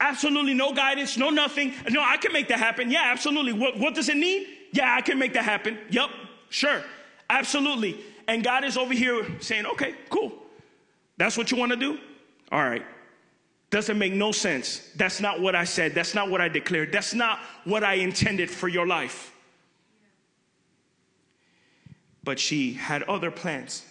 Absolutely 0.00 0.54
no 0.54 0.72
guidance, 0.72 1.16
no 1.16 1.30
nothing. 1.30 1.72
No, 1.90 2.02
I 2.02 2.16
can 2.16 2.32
make 2.32 2.48
that 2.48 2.58
happen. 2.58 2.90
Yeah, 2.90 3.04
absolutely. 3.06 3.52
What, 3.52 3.78
what 3.78 3.94
does 3.94 4.08
it 4.08 4.16
need? 4.16 4.48
Yeah, 4.72 4.94
I 4.94 5.00
can 5.00 5.18
make 5.18 5.34
that 5.34 5.44
happen. 5.44 5.78
Yep, 5.90 6.10
sure, 6.50 6.82
absolutely. 7.30 8.00
And 8.26 8.42
God 8.42 8.64
is 8.64 8.76
over 8.76 8.92
here 8.92 9.24
saying, 9.40 9.66
okay, 9.66 9.94
cool. 10.10 10.32
That's 11.16 11.36
what 11.38 11.50
you 11.50 11.56
want 11.56 11.72
to 11.72 11.76
do? 11.76 11.98
All 12.50 12.62
right. 12.62 12.84
Doesn't 13.70 13.98
make 13.98 14.12
no 14.12 14.32
sense. 14.32 14.90
That's 14.96 15.20
not 15.20 15.40
what 15.40 15.54
I 15.54 15.64
said. 15.64 15.94
That's 15.94 16.14
not 16.14 16.30
what 16.30 16.40
I 16.40 16.48
declared. 16.48 16.92
That's 16.92 17.14
not 17.14 17.40
what 17.64 17.84
I 17.84 17.94
intended 17.94 18.50
for 18.50 18.68
your 18.68 18.86
life. 18.86 19.32
But 22.22 22.38
she 22.38 22.72
had 22.72 23.02
other 23.04 23.30
plans 23.30 23.84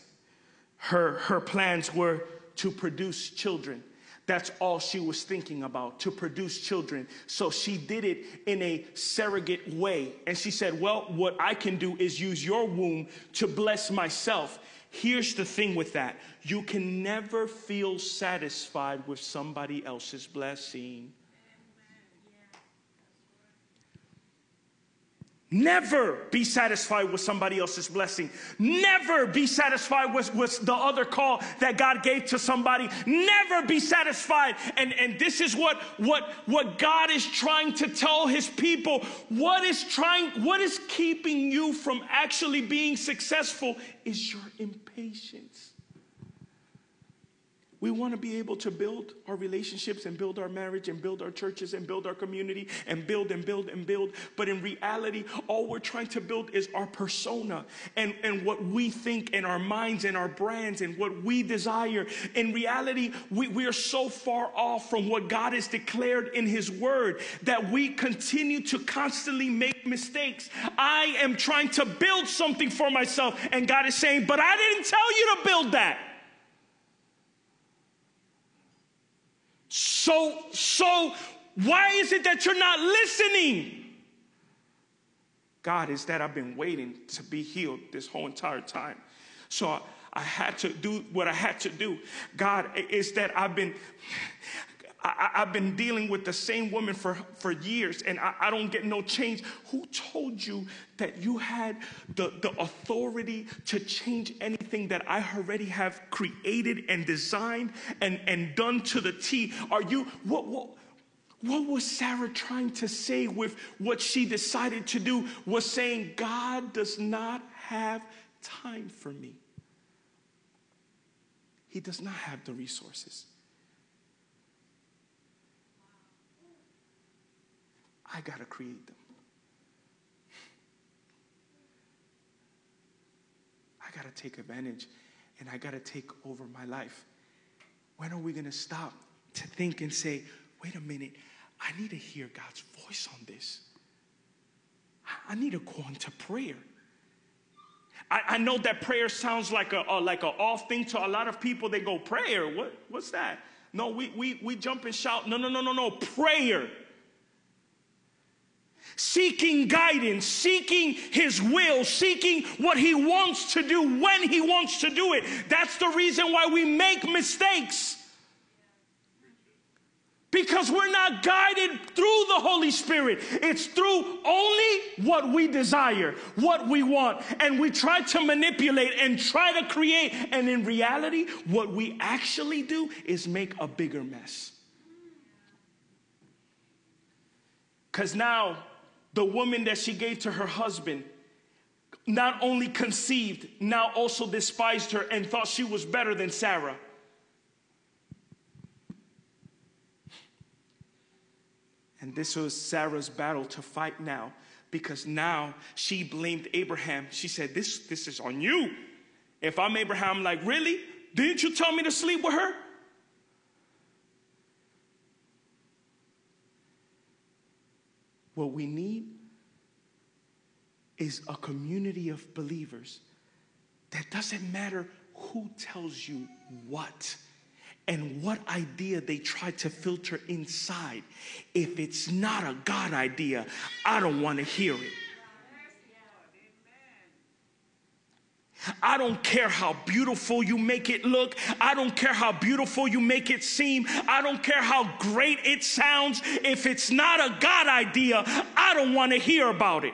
her, 0.84 1.14
her 1.14 1.40
plans 1.40 1.94
were 1.94 2.26
to 2.58 2.70
produce 2.70 3.30
children. 3.30 3.82
That's 4.26 4.52
all 4.60 4.80
she 4.80 5.00
was 5.00 5.24
thinking 5.24 5.64
about, 5.64 5.98
to 6.02 6.12
produce 6.12 6.60
children. 6.60 7.08
So 7.26 7.50
she 7.50 7.78
did 7.78 8.04
it 8.04 8.26
in 8.48 8.62
a 8.62 8.86
surrogate 8.94 9.74
way. 9.76 10.12
And 10.28 10.38
she 10.38 10.52
said, 10.52 10.80
Well, 10.80 11.06
what 11.08 11.38
I 11.40 11.54
can 11.54 11.78
do 11.78 11.96
is 11.98 12.20
use 12.20 12.46
your 12.46 12.68
womb 12.68 13.08
to 13.34 13.48
bless 13.48 13.92
myself. 13.92 14.60
Here's 14.90 15.36
the 15.36 15.46
thing 15.46 15.74
with 15.74 15.94
that 15.94 16.18
you 16.42 16.62
can 16.64 17.02
never 17.02 17.48
feel 17.48 17.98
satisfied 17.98 19.08
with 19.08 19.22
somebody 19.22 19.86
else's 19.86 20.28
blessing. 20.28 21.14
Never 25.54 26.14
be 26.32 26.44
satisfied 26.44 27.12
with 27.12 27.22
somebody 27.22 27.60
else's 27.60 27.88
blessing. 27.88 28.32
Never 28.58 29.28
be 29.28 29.46
satisfied 29.46 30.12
with, 30.12 30.34
with 30.34 30.66
the 30.66 30.74
other 30.74 31.06
call 31.06 31.44
that 31.60 31.78
God 31.78 32.02
gave 32.02 32.26
to 32.26 32.40
somebody. 32.40 32.90
Never 33.06 33.68
be 33.68 33.80
satisfied. 33.80 34.56
And, 34.78 34.94
and 34.94 35.20
this 35.20 35.42
is 35.42 35.56
what, 35.56 35.80
what, 35.98 36.28
what 36.48 36.80
God 36.80 37.12
is 37.12 37.24
trying 37.24 37.76
to 37.76 37.88
tell 37.88 38.26
his 38.26 38.50
people. 38.50 39.06
What 39.30 39.64
is 39.64 39.84
trying, 39.84 40.44
what 40.44 40.60
is 40.60 40.82
keeping 40.88 41.52
you 41.52 41.72
from 41.72 42.02
actually 42.10 42.62
being 42.62 42.98
successful 42.98 43.78
is 44.06 44.34
your 44.34 44.42
impatience. 44.58 45.73
We 47.84 47.92
want 47.92 48.14
to 48.14 48.18
be 48.18 48.38
able 48.38 48.56
to 48.56 48.72
build 48.72 49.12
our 49.28 49.36
relationships 49.36 50.06
and 50.06 50.18
build 50.18 50.40
our 50.40 50.48
marriage 50.48 50.88
and 50.88 51.02
build 51.02 51.22
our 51.22 51.32
churches 51.32 51.74
and 51.74 51.86
build 51.86 52.08
our 52.08 52.14
community 52.14 52.70
and 52.88 53.06
build 53.06 53.30
and 53.30 53.44
build 53.44 53.68
and 53.68 53.86
build. 53.86 54.12
But 54.38 54.48
in 54.48 54.62
reality, 54.62 55.26
all 55.50 55.68
we're 55.68 55.80
trying 55.80 56.08
to 56.08 56.22
build 56.22 56.52
is 56.52 56.70
our 56.74 56.88
persona 56.88 57.66
and, 57.98 58.16
and 58.24 58.46
what 58.46 58.64
we 58.64 58.90
think 58.90 59.32
in 59.32 59.44
our 59.44 59.60
minds 59.60 60.06
and 60.06 60.16
our 60.16 60.30
brands 60.30 60.80
and 60.80 60.98
what 60.98 61.24
we 61.24 61.44
desire. 61.44 62.08
In 62.36 62.54
reality, 62.54 63.12
we, 63.30 63.50
we 63.50 63.66
are 63.66 63.74
so 63.74 64.08
far 64.08 64.50
off 64.56 64.90
from 64.90 65.10
what 65.10 65.28
God 65.28 65.52
has 65.52 65.68
declared 65.68 66.30
in 66.30 66.48
His 66.48 66.72
Word 66.72 67.20
that 67.42 67.70
we 67.70 67.90
continue 67.90 68.62
to 68.68 68.80
constantly 68.80 69.50
make 69.50 69.86
mistakes. 69.86 70.50
I 70.78 71.18
am 71.20 71.36
trying 71.36 71.68
to 71.72 71.84
build 71.84 72.30
something 72.30 72.70
for 72.70 72.90
myself, 72.90 73.38
and 73.52 73.68
God 73.68 73.86
is 73.86 73.96
saying, 73.96 74.24
But 74.26 74.40
I 74.40 74.56
didn't 74.56 74.86
tell 74.86 75.20
you 75.20 75.36
to 75.36 75.44
build 75.44 75.72
that. 75.74 76.13
So, 79.76 80.38
so 80.52 81.16
why 81.56 81.94
is 81.94 82.12
it 82.12 82.24
that 82.26 82.46
you're 82.46 82.60
not 82.60 82.80
listening? 82.80 83.86
God, 85.64 85.90
is 85.90 86.06
that 86.06 86.22
I've 86.22 86.36
been 86.36 86.56
waiting 86.56 86.94
to 87.08 87.24
be 87.24 87.42
healed 87.42 87.80
this 87.92 88.06
whole 88.06 88.28
entire 88.28 88.62
time. 88.62 89.02
So 89.50 89.70
I, 89.70 89.82
I 90.14 90.22
had 90.22 90.60
to 90.60 90.70
do 90.70 91.04
what 91.12 91.28
I 91.28 91.34
had 91.34 91.60
to 91.62 91.70
do. 91.70 91.98
God, 92.38 92.70
is 92.92 93.14
that 93.14 93.36
I've 93.36 93.56
been 93.56 93.74
I, 95.04 95.32
have 95.34 95.52
been 95.52 95.76
dealing 95.76 96.08
with 96.08 96.24
the 96.24 96.32
same 96.32 96.72
woman 96.72 96.94
for, 96.94 97.16
for 97.36 97.52
years 97.52 98.02
and 98.04 98.18
I, 98.20 98.34
I, 98.40 98.50
don't 98.50 98.72
get 98.72 98.86
no 98.86 99.02
change. 99.02 99.44
Who 99.70 99.86
told 99.88 100.44
you 100.46 100.66
that 100.98 101.18
you 101.18 101.38
had 101.38 101.78
the, 102.16 102.32
the 102.42 102.52
authority 102.52 103.48
to 103.66 103.80
change 103.80 104.34
anything 104.40 104.88
that 104.88 105.04
I 105.08 105.26
already 105.36 105.66
have 105.66 106.02
created 106.10 106.86
and 106.88 107.06
designed 107.06 107.74
and, 108.00 108.20
and 108.28 108.56
done 108.56 108.82
to 108.82 109.02
the 109.02 109.12
T? 109.12 109.52
Are 109.72 109.82
you, 109.82 110.06
what, 110.24 110.48
what, 110.48 110.70
what 111.42 111.68
was 111.68 111.86
Sarah 111.86 112.30
trying 112.30 112.70
to 112.72 112.88
say 112.88 113.28
with 113.28 113.58
what 113.80 114.00
she 114.00 114.26
decided 114.26 114.88
to 114.88 115.00
do? 115.00 115.28
Was 115.46 115.70
saying, 115.70 116.14
God 116.16 116.72
does 116.72 116.98
not 116.98 117.44
have 117.56 118.06
time 118.42 118.88
for 118.88 119.12
me. 119.12 119.36
He 121.68 121.82
does 121.82 122.02
not 122.02 122.14
have 122.14 122.46
the 122.46 122.54
resources. 122.54 123.26
I 128.14 128.22
got 128.22 128.40
to 128.40 128.46
create 128.46 128.86
them. 128.86 128.96
I 133.82 133.96
got 133.96 134.04
to 134.04 134.22
take 134.22 134.38
advantage 134.38 134.88
and 135.40 135.50
I 135.50 135.58
got 135.58 135.72
to 135.72 135.80
take 135.80 136.10
over 136.26 136.44
my 136.54 136.66
life. 136.66 137.06
When 137.98 138.12
are 138.12 138.18
we 138.18 138.32
going 138.34 138.46
to 138.46 138.52
stop 138.52 138.94
to 139.34 139.48
think 139.48 139.82
and 139.82 139.94
say, 139.94 140.24
wait 140.64 140.76
a 140.76 140.82
minute, 140.82 141.12
I 141.60 141.80
need 141.80 141.90
to 141.90 141.96
hear 141.96 142.30
God's 142.34 142.64
voice 142.86 143.08
on 143.14 143.20
this? 143.26 143.62
I 145.28 145.36
need 145.36 145.52
to 145.52 145.60
go 145.60 145.84
into 145.88 146.12
prayer. 146.12 146.56
I, 148.10 148.22
I 148.30 148.38
know 148.38 148.58
that 148.60 148.82
prayer 148.82 149.10
sounds 149.10 149.52
like 149.52 149.74
a, 149.74 149.84
a 149.88 150.00
like 150.00 150.24
an 150.24 150.34
off 150.40 150.68
thing 150.68 150.86
to 150.86 151.06
a 151.06 151.08
lot 151.08 151.28
of 151.28 151.40
people. 151.40 151.70
They 151.70 151.80
go, 151.80 151.98
prayer, 151.98 152.56
what, 152.56 152.78
what's 152.90 153.12
that? 153.12 153.40
No, 153.74 153.90
we, 153.90 154.14
we, 154.16 154.40
we 154.44 154.56
jump 154.56 154.86
and 154.86 154.94
shout, 154.94 155.28
no, 155.28 155.36
no, 155.36 155.50
no, 155.50 155.62
no, 155.62 155.74
no, 155.74 155.90
prayer 155.92 156.70
seeking 158.96 159.68
guidance, 159.68 160.26
seeking 160.26 160.94
his 160.94 161.42
will, 161.42 161.84
seeking 161.84 162.44
what 162.58 162.78
he 162.78 162.94
wants 162.94 163.54
to 163.54 163.68
do 163.68 164.00
when 164.00 164.30
he 164.30 164.42
wants 164.42 164.82
to 164.82 164.90
do 164.90 165.14
it. 165.14 165.24
That's 165.50 165.78
the 165.78 165.90
reason 165.90 166.32
why 166.32 166.48
we 166.48 166.66
make 166.66 167.04
mistakes. 167.04 167.98
Because 170.32 170.72
we're 170.72 170.90
not 170.90 171.22
guided 171.22 171.80
through 171.92 172.26
the 172.28 172.40
Holy 172.40 172.72
Spirit. 172.72 173.20
It's 173.34 173.68
through 173.68 174.18
only 174.26 174.80
what 175.04 175.30
we 175.30 175.48
desire, 175.48 176.16
what 176.38 176.68
we 176.68 176.82
want. 176.82 177.22
And 177.40 177.60
we 177.60 177.70
try 177.70 178.02
to 178.02 178.26
manipulate 178.26 178.94
and 179.00 179.20
try 179.20 179.62
to 179.62 179.68
create. 179.68 180.12
And 180.32 180.50
in 180.50 180.66
reality, 180.66 181.28
what 181.46 181.72
we 181.72 181.98
actually 182.00 182.64
do 182.64 182.90
is 183.06 183.28
make 183.28 183.54
a 183.60 183.68
bigger 183.68 184.04
mess. 184.04 184.54
Because 187.92 188.16
now 188.16 188.58
the 189.14 189.26
woman 189.26 189.66
that 189.66 189.78
she 189.78 189.94
gave 189.94 190.20
to 190.20 190.32
her 190.32 190.46
husband 190.46 191.04
not 192.06 192.38
only 192.42 192.68
conceived, 192.68 193.48
now 193.62 193.92
also 193.96 194.28
despised 194.28 194.92
her 194.92 195.02
and 195.12 195.26
thought 195.26 195.48
she 195.48 195.64
was 195.64 195.86
better 195.86 196.14
than 196.14 196.30
Sarah. 196.30 196.76
And 202.02 202.14
this 202.14 202.36
was 202.36 202.60
Sarah's 202.60 203.08
battle 203.08 203.46
to 203.46 203.62
fight 203.62 204.02
now 204.02 204.34
because 204.72 205.06
now 205.06 205.54
she 205.76 206.04
blamed 206.04 206.50
Abraham. 206.54 207.08
She 207.12 207.30
said, 207.30 207.54
This, 207.54 207.80
this 207.88 208.10
is 208.10 208.20
on 208.20 208.42
you. 208.42 208.72
If 209.40 209.58
I'm 209.58 209.78
Abraham, 209.78 210.18
I'm 210.18 210.24
like, 210.24 210.44
Really? 210.44 210.82
Didn't 211.16 211.44
you 211.44 211.56
tell 211.56 211.72
me 211.72 211.84
to 211.84 211.92
sleep 211.92 212.24
with 212.24 212.34
her? 212.34 212.54
What 218.36 218.52
we 218.52 218.66
need 218.66 219.06
is 220.98 221.22
a 221.28 221.36
community 221.36 222.10
of 222.10 222.34
believers 222.34 223.00
that 223.92 224.10
doesn't 224.12 224.52
matter 224.52 224.88
who 225.14 225.50
tells 225.58 226.08
you 226.08 226.28
what 226.68 227.16
and 227.88 228.24
what 228.24 228.40
idea 228.48 229.02
they 229.02 229.18
try 229.18 229.52
to 229.52 229.70
filter 229.70 230.20
inside. 230.28 231.04
If 231.54 231.80
it's 231.80 232.10
not 232.10 232.44
a 232.44 232.56
God 232.66 232.94
idea, 232.94 233.46
I 233.86 234.00
don't 234.00 234.22
want 234.22 234.40
to 234.40 234.46
hear 234.46 234.74
it. 234.74 234.92
I 238.82 238.98
don't 238.98 239.22
care 239.24 239.50
how 239.50 239.76
beautiful 239.86 240.44
you 240.44 240.58
make 240.58 240.90
it 240.90 241.06
look. 241.06 241.36
I 241.60 241.74
don't 241.74 241.96
care 241.96 242.14
how 242.14 242.32
beautiful 242.32 242.88
you 242.88 243.02
make 243.02 243.30
it 243.30 243.44
seem. 243.44 243.86
I 244.08 244.22
don't 244.22 244.42
care 244.42 244.62
how 244.62 244.90
great 245.00 245.40
it 245.44 245.64
sounds. 245.64 246.22
If 246.26 246.66
it's 246.66 246.92
not 246.92 247.20
a 247.20 247.38
God 247.40 247.68
idea, 247.68 248.24
I 248.56 248.74
don't 248.74 248.94
want 248.94 249.12
to 249.12 249.18
hear 249.18 249.50
about 249.50 249.84
it. 249.84 249.94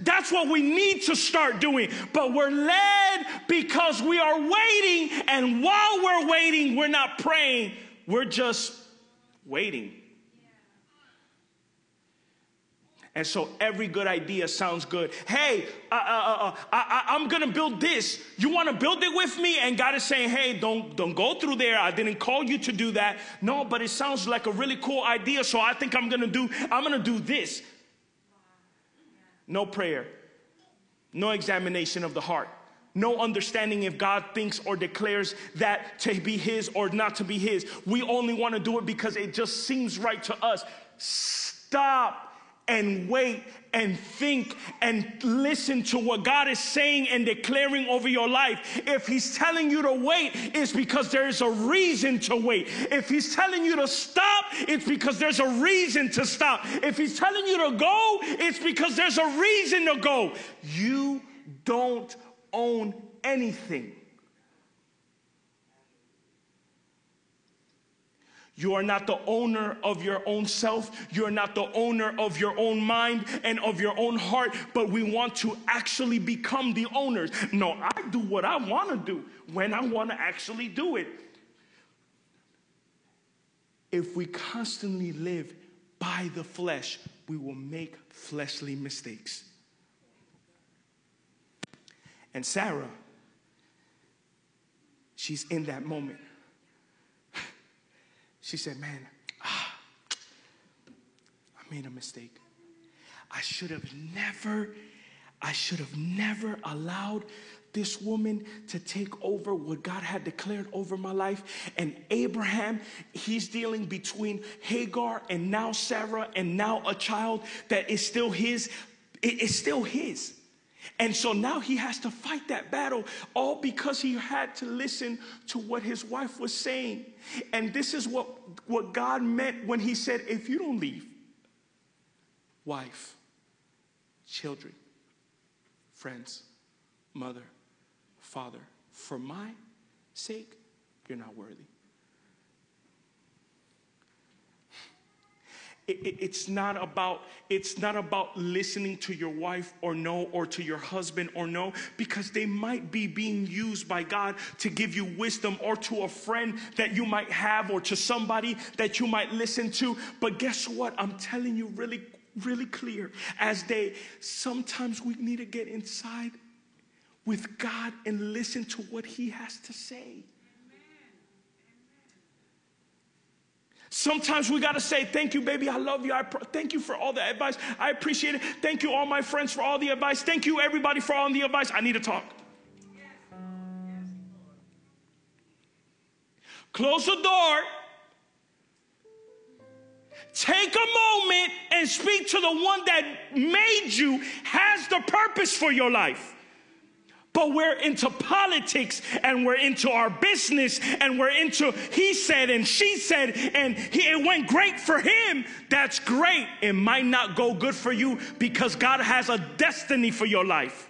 That's 0.00 0.30
what 0.30 0.48
we 0.48 0.62
need 0.62 1.02
to 1.04 1.16
start 1.16 1.60
doing. 1.60 1.90
But 2.12 2.32
we're 2.32 2.50
led 2.50 3.26
because 3.48 4.02
we 4.02 4.18
are 4.18 4.38
waiting. 4.38 5.22
And 5.26 5.62
while 5.62 6.02
we're 6.02 6.28
waiting, 6.28 6.76
we're 6.76 6.88
not 6.88 7.18
praying, 7.18 7.72
we're 8.06 8.24
just 8.24 8.74
waiting. 9.46 9.99
And 13.14 13.26
so 13.26 13.48
every 13.58 13.88
good 13.88 14.06
idea 14.06 14.46
sounds 14.46 14.84
good. 14.84 15.12
Hey, 15.26 15.66
uh, 15.90 15.94
uh, 15.94 15.98
uh, 15.98 16.50
uh 16.50 16.56
I, 16.72 17.16
am 17.16 17.26
gonna 17.26 17.48
build 17.48 17.80
this. 17.80 18.22
You 18.38 18.50
wanna 18.50 18.72
build 18.72 19.02
it 19.02 19.12
with 19.12 19.36
me? 19.38 19.58
And 19.58 19.76
God 19.76 19.96
is 19.96 20.04
saying, 20.04 20.30
hey, 20.30 20.58
don't, 20.58 20.94
don't 20.94 21.14
go 21.14 21.34
through 21.34 21.56
there. 21.56 21.78
I 21.78 21.90
didn't 21.90 22.20
call 22.20 22.44
you 22.44 22.56
to 22.58 22.72
do 22.72 22.92
that. 22.92 23.18
No, 23.42 23.64
but 23.64 23.82
it 23.82 23.90
sounds 23.90 24.28
like 24.28 24.46
a 24.46 24.52
really 24.52 24.76
cool 24.76 25.02
idea. 25.02 25.42
So 25.42 25.60
I 25.60 25.74
think 25.74 25.96
I'm 25.96 26.08
gonna 26.08 26.28
do, 26.28 26.48
I'm 26.70 26.84
gonna 26.84 27.00
do 27.00 27.18
this. 27.18 27.62
No 29.48 29.66
prayer, 29.66 30.06
no 31.12 31.30
examination 31.30 32.04
of 32.04 32.14
the 32.14 32.20
heart, 32.20 32.48
no 32.94 33.16
understanding 33.16 33.82
if 33.82 33.98
God 33.98 34.24
thinks 34.34 34.60
or 34.64 34.76
declares 34.76 35.34
that 35.56 35.98
to 36.00 36.14
be 36.20 36.36
His 36.36 36.70
or 36.74 36.88
not 36.90 37.16
to 37.16 37.24
be 37.24 37.38
His. 37.38 37.66
We 37.86 38.02
only 38.02 38.34
wanna 38.34 38.60
do 38.60 38.78
it 38.78 38.86
because 38.86 39.16
it 39.16 39.34
just 39.34 39.66
seems 39.66 39.98
right 39.98 40.22
to 40.22 40.44
us. 40.44 40.62
Stop 40.98 42.29
and 42.68 43.08
wait 43.08 43.42
and 43.72 43.98
think 43.98 44.56
and 44.80 45.06
listen 45.22 45.82
to 45.82 45.98
what 45.98 46.24
God 46.24 46.48
is 46.48 46.58
saying 46.58 47.08
and 47.08 47.24
declaring 47.24 47.86
over 47.88 48.08
your 48.08 48.28
life. 48.28 48.80
If 48.86 49.06
He's 49.06 49.36
telling 49.36 49.70
you 49.70 49.82
to 49.82 49.92
wait, 49.92 50.32
it's 50.34 50.72
because 50.72 51.10
there 51.10 51.28
is 51.28 51.40
a 51.40 51.50
reason 51.50 52.18
to 52.20 52.36
wait. 52.36 52.68
If 52.90 53.08
He's 53.08 53.34
telling 53.34 53.64
you 53.64 53.76
to 53.76 53.88
stop, 53.88 54.44
it's 54.52 54.86
because 54.86 55.18
there's 55.18 55.40
a 55.40 55.48
reason 55.48 56.10
to 56.12 56.26
stop. 56.26 56.60
If 56.82 56.96
He's 56.96 57.18
telling 57.18 57.46
you 57.46 57.70
to 57.70 57.76
go, 57.76 58.18
it's 58.22 58.58
because 58.58 58.96
there's 58.96 59.18
a 59.18 59.26
reason 59.26 59.86
to 59.86 60.00
go. 60.00 60.32
You 60.62 61.20
don't 61.64 62.14
own 62.52 62.94
anything. 63.24 63.92
You 68.60 68.74
are 68.74 68.82
not 68.82 69.06
the 69.06 69.18
owner 69.26 69.78
of 69.82 70.04
your 70.04 70.22
own 70.26 70.44
self. 70.44 70.90
You're 71.10 71.30
not 71.30 71.54
the 71.54 71.72
owner 71.72 72.14
of 72.18 72.38
your 72.38 72.52
own 72.58 72.78
mind 72.78 73.24
and 73.42 73.58
of 73.60 73.80
your 73.80 73.98
own 73.98 74.18
heart, 74.18 74.54
but 74.74 74.90
we 74.90 75.02
want 75.02 75.34
to 75.36 75.56
actually 75.66 76.18
become 76.18 76.74
the 76.74 76.86
owners. 76.94 77.30
No, 77.52 77.72
I 77.80 78.02
do 78.10 78.18
what 78.18 78.44
I 78.44 78.58
want 78.58 78.90
to 78.90 78.98
do 78.98 79.24
when 79.54 79.72
I 79.72 79.80
want 79.80 80.10
to 80.10 80.20
actually 80.20 80.68
do 80.68 80.96
it. 80.96 81.06
If 83.90 84.14
we 84.14 84.26
constantly 84.26 85.12
live 85.12 85.54
by 85.98 86.30
the 86.34 86.44
flesh, 86.44 86.98
we 87.28 87.38
will 87.38 87.54
make 87.54 87.96
fleshly 88.10 88.76
mistakes. 88.76 89.44
And 92.34 92.44
Sarah, 92.44 92.90
she's 95.16 95.44
in 95.44 95.64
that 95.64 95.86
moment. 95.86 96.18
She 98.50 98.56
said, 98.56 98.80
Man, 98.80 98.98
ah, 99.44 99.76
I 100.90 101.72
made 101.72 101.86
a 101.86 101.90
mistake. 101.90 102.34
I 103.30 103.40
should 103.42 103.70
have 103.70 103.84
never, 104.12 104.70
I 105.40 105.52
should 105.52 105.78
have 105.78 105.96
never 105.96 106.58
allowed 106.64 107.26
this 107.72 108.02
woman 108.02 108.44
to 108.66 108.80
take 108.80 109.22
over 109.22 109.54
what 109.54 109.84
God 109.84 110.02
had 110.02 110.24
declared 110.24 110.66
over 110.72 110.96
my 110.96 111.12
life. 111.12 111.70
And 111.78 111.94
Abraham, 112.10 112.80
he's 113.12 113.46
dealing 113.46 113.84
between 113.84 114.42
Hagar 114.62 115.22
and 115.30 115.48
now 115.48 115.70
Sarah 115.70 116.28
and 116.34 116.56
now 116.56 116.82
a 116.88 116.94
child 116.96 117.44
that 117.68 117.88
is 117.88 118.04
still 118.04 118.32
his. 118.32 118.68
It's 119.22 119.54
still 119.54 119.84
his. 119.84 120.39
And 120.98 121.14
so 121.14 121.32
now 121.32 121.60
he 121.60 121.76
has 121.76 121.98
to 122.00 122.10
fight 122.10 122.48
that 122.48 122.70
battle, 122.70 123.04
all 123.34 123.60
because 123.60 124.00
he 124.00 124.14
had 124.14 124.54
to 124.56 124.66
listen 124.66 125.18
to 125.48 125.58
what 125.58 125.82
his 125.82 126.04
wife 126.04 126.40
was 126.40 126.54
saying. 126.54 127.06
And 127.52 127.72
this 127.72 127.94
is 127.94 128.08
what, 128.08 128.28
what 128.66 128.92
God 128.92 129.22
meant 129.22 129.66
when 129.66 129.80
he 129.80 129.94
said, 129.94 130.22
If 130.28 130.48
you 130.48 130.58
don't 130.58 130.80
leave, 130.80 131.06
wife, 132.64 133.16
children, 134.26 134.74
friends, 135.92 136.44
mother, 137.14 137.44
father, 138.18 138.60
for 138.92 139.18
my 139.18 139.50
sake, 140.14 140.56
you're 141.08 141.18
not 141.18 141.34
worthy. 141.36 141.64
It's 145.88 146.48
not 146.48 146.80
about 146.80 147.22
it's 147.48 147.78
not 147.78 147.96
about 147.96 148.36
listening 148.36 148.96
to 148.98 149.12
your 149.12 149.30
wife 149.30 149.74
or 149.82 149.94
no 149.94 150.28
or 150.32 150.46
to 150.46 150.62
your 150.62 150.78
husband 150.78 151.30
or 151.34 151.46
no 151.46 151.72
because 151.96 152.30
they 152.30 152.46
might 152.46 152.90
be 152.92 153.06
being 153.06 153.46
used 153.46 153.88
by 153.88 154.02
God 154.02 154.36
to 154.58 154.68
give 154.68 154.94
you 154.94 155.04
wisdom 155.18 155.58
or 155.62 155.76
to 155.76 156.02
a 156.02 156.08
friend 156.08 156.58
that 156.76 156.94
you 156.94 157.04
might 157.04 157.30
have 157.30 157.70
or 157.70 157.80
to 157.82 157.96
somebody 157.96 158.56
that 158.76 159.00
you 159.00 159.06
might 159.06 159.32
listen 159.32 159.70
to. 159.72 159.96
But 160.20 160.38
guess 160.38 160.68
what? 160.68 160.94
I'm 160.98 161.18
telling 161.18 161.56
you 161.56 161.68
really 161.68 162.02
really 162.44 162.66
clear. 162.66 163.10
As 163.38 163.64
they 163.64 163.94
sometimes 164.20 165.02
we 165.02 165.14
need 165.14 165.38
to 165.38 165.44
get 165.44 165.66
inside 165.66 166.32
with 167.24 167.58
God 167.58 167.92
and 168.06 168.32
listen 168.32 168.64
to 168.66 168.82
what 168.82 169.04
he 169.04 169.30
has 169.30 169.58
to 169.60 169.72
say 169.72 170.24
Sometimes 173.90 174.48
we 174.48 174.60
got 174.60 174.72
to 174.72 174.80
say, 174.80 175.04
Thank 175.04 175.34
you, 175.34 175.42
baby. 175.42 175.68
I 175.68 175.76
love 175.76 176.06
you. 176.06 176.12
I 176.12 176.22
pr- 176.22 176.44
thank 176.52 176.72
you 176.72 176.80
for 176.80 176.94
all 176.94 177.12
the 177.12 177.22
advice. 177.22 177.58
I 177.78 177.90
appreciate 177.90 178.36
it. 178.36 178.42
Thank 178.62 178.84
you, 178.84 178.92
all 178.92 179.04
my 179.04 179.20
friends, 179.20 179.52
for 179.52 179.62
all 179.62 179.78
the 179.78 179.88
advice. 179.88 180.22
Thank 180.22 180.46
you, 180.46 180.60
everybody, 180.60 181.00
for 181.00 181.14
all 181.14 181.32
the 181.32 181.42
advice. 181.42 181.70
I 181.74 181.80
need 181.80 181.94
to 181.94 182.00
talk. 182.00 182.24
Close 186.72 187.04
the 187.04 187.16
door. 187.20 187.60
Take 190.32 190.74
a 190.74 190.78
moment 190.78 191.52
and 191.72 191.88
speak 191.88 192.28
to 192.28 192.40
the 192.40 192.52
one 192.52 192.84
that 192.86 193.16
made 193.34 193.90
you, 193.90 194.22
has 194.44 194.86
the 194.86 195.02
purpose 195.08 195.56
for 195.56 195.72
your 195.72 195.90
life. 195.90 196.36
But 197.32 197.54
we're 197.54 197.74
into 197.74 198.10
politics 198.10 199.02
and 199.22 199.46
we're 199.46 199.54
into 199.54 199.88
our 199.88 200.10
business 200.10 200.80
and 201.00 201.18
we're 201.18 201.30
into 201.30 201.70
he 201.92 202.12
said 202.12 202.50
and 202.50 202.66
she 202.66 202.96
said 202.98 203.36
and 203.54 203.76
he, 203.78 204.00
it 204.00 204.26
went 204.26 204.48
great 204.48 204.80
for 204.80 204.98
him. 204.98 205.44
That's 205.68 206.00
great. 206.00 206.48
It 206.60 206.72
might 206.72 207.04
not 207.04 207.36
go 207.36 207.54
good 207.54 207.74
for 207.74 207.92
you 207.92 208.18
because 208.38 208.74
God 208.74 209.00
has 209.00 209.28
a 209.28 209.38
destiny 209.56 210.10
for 210.10 210.26
your 210.26 210.44
life. 210.44 210.88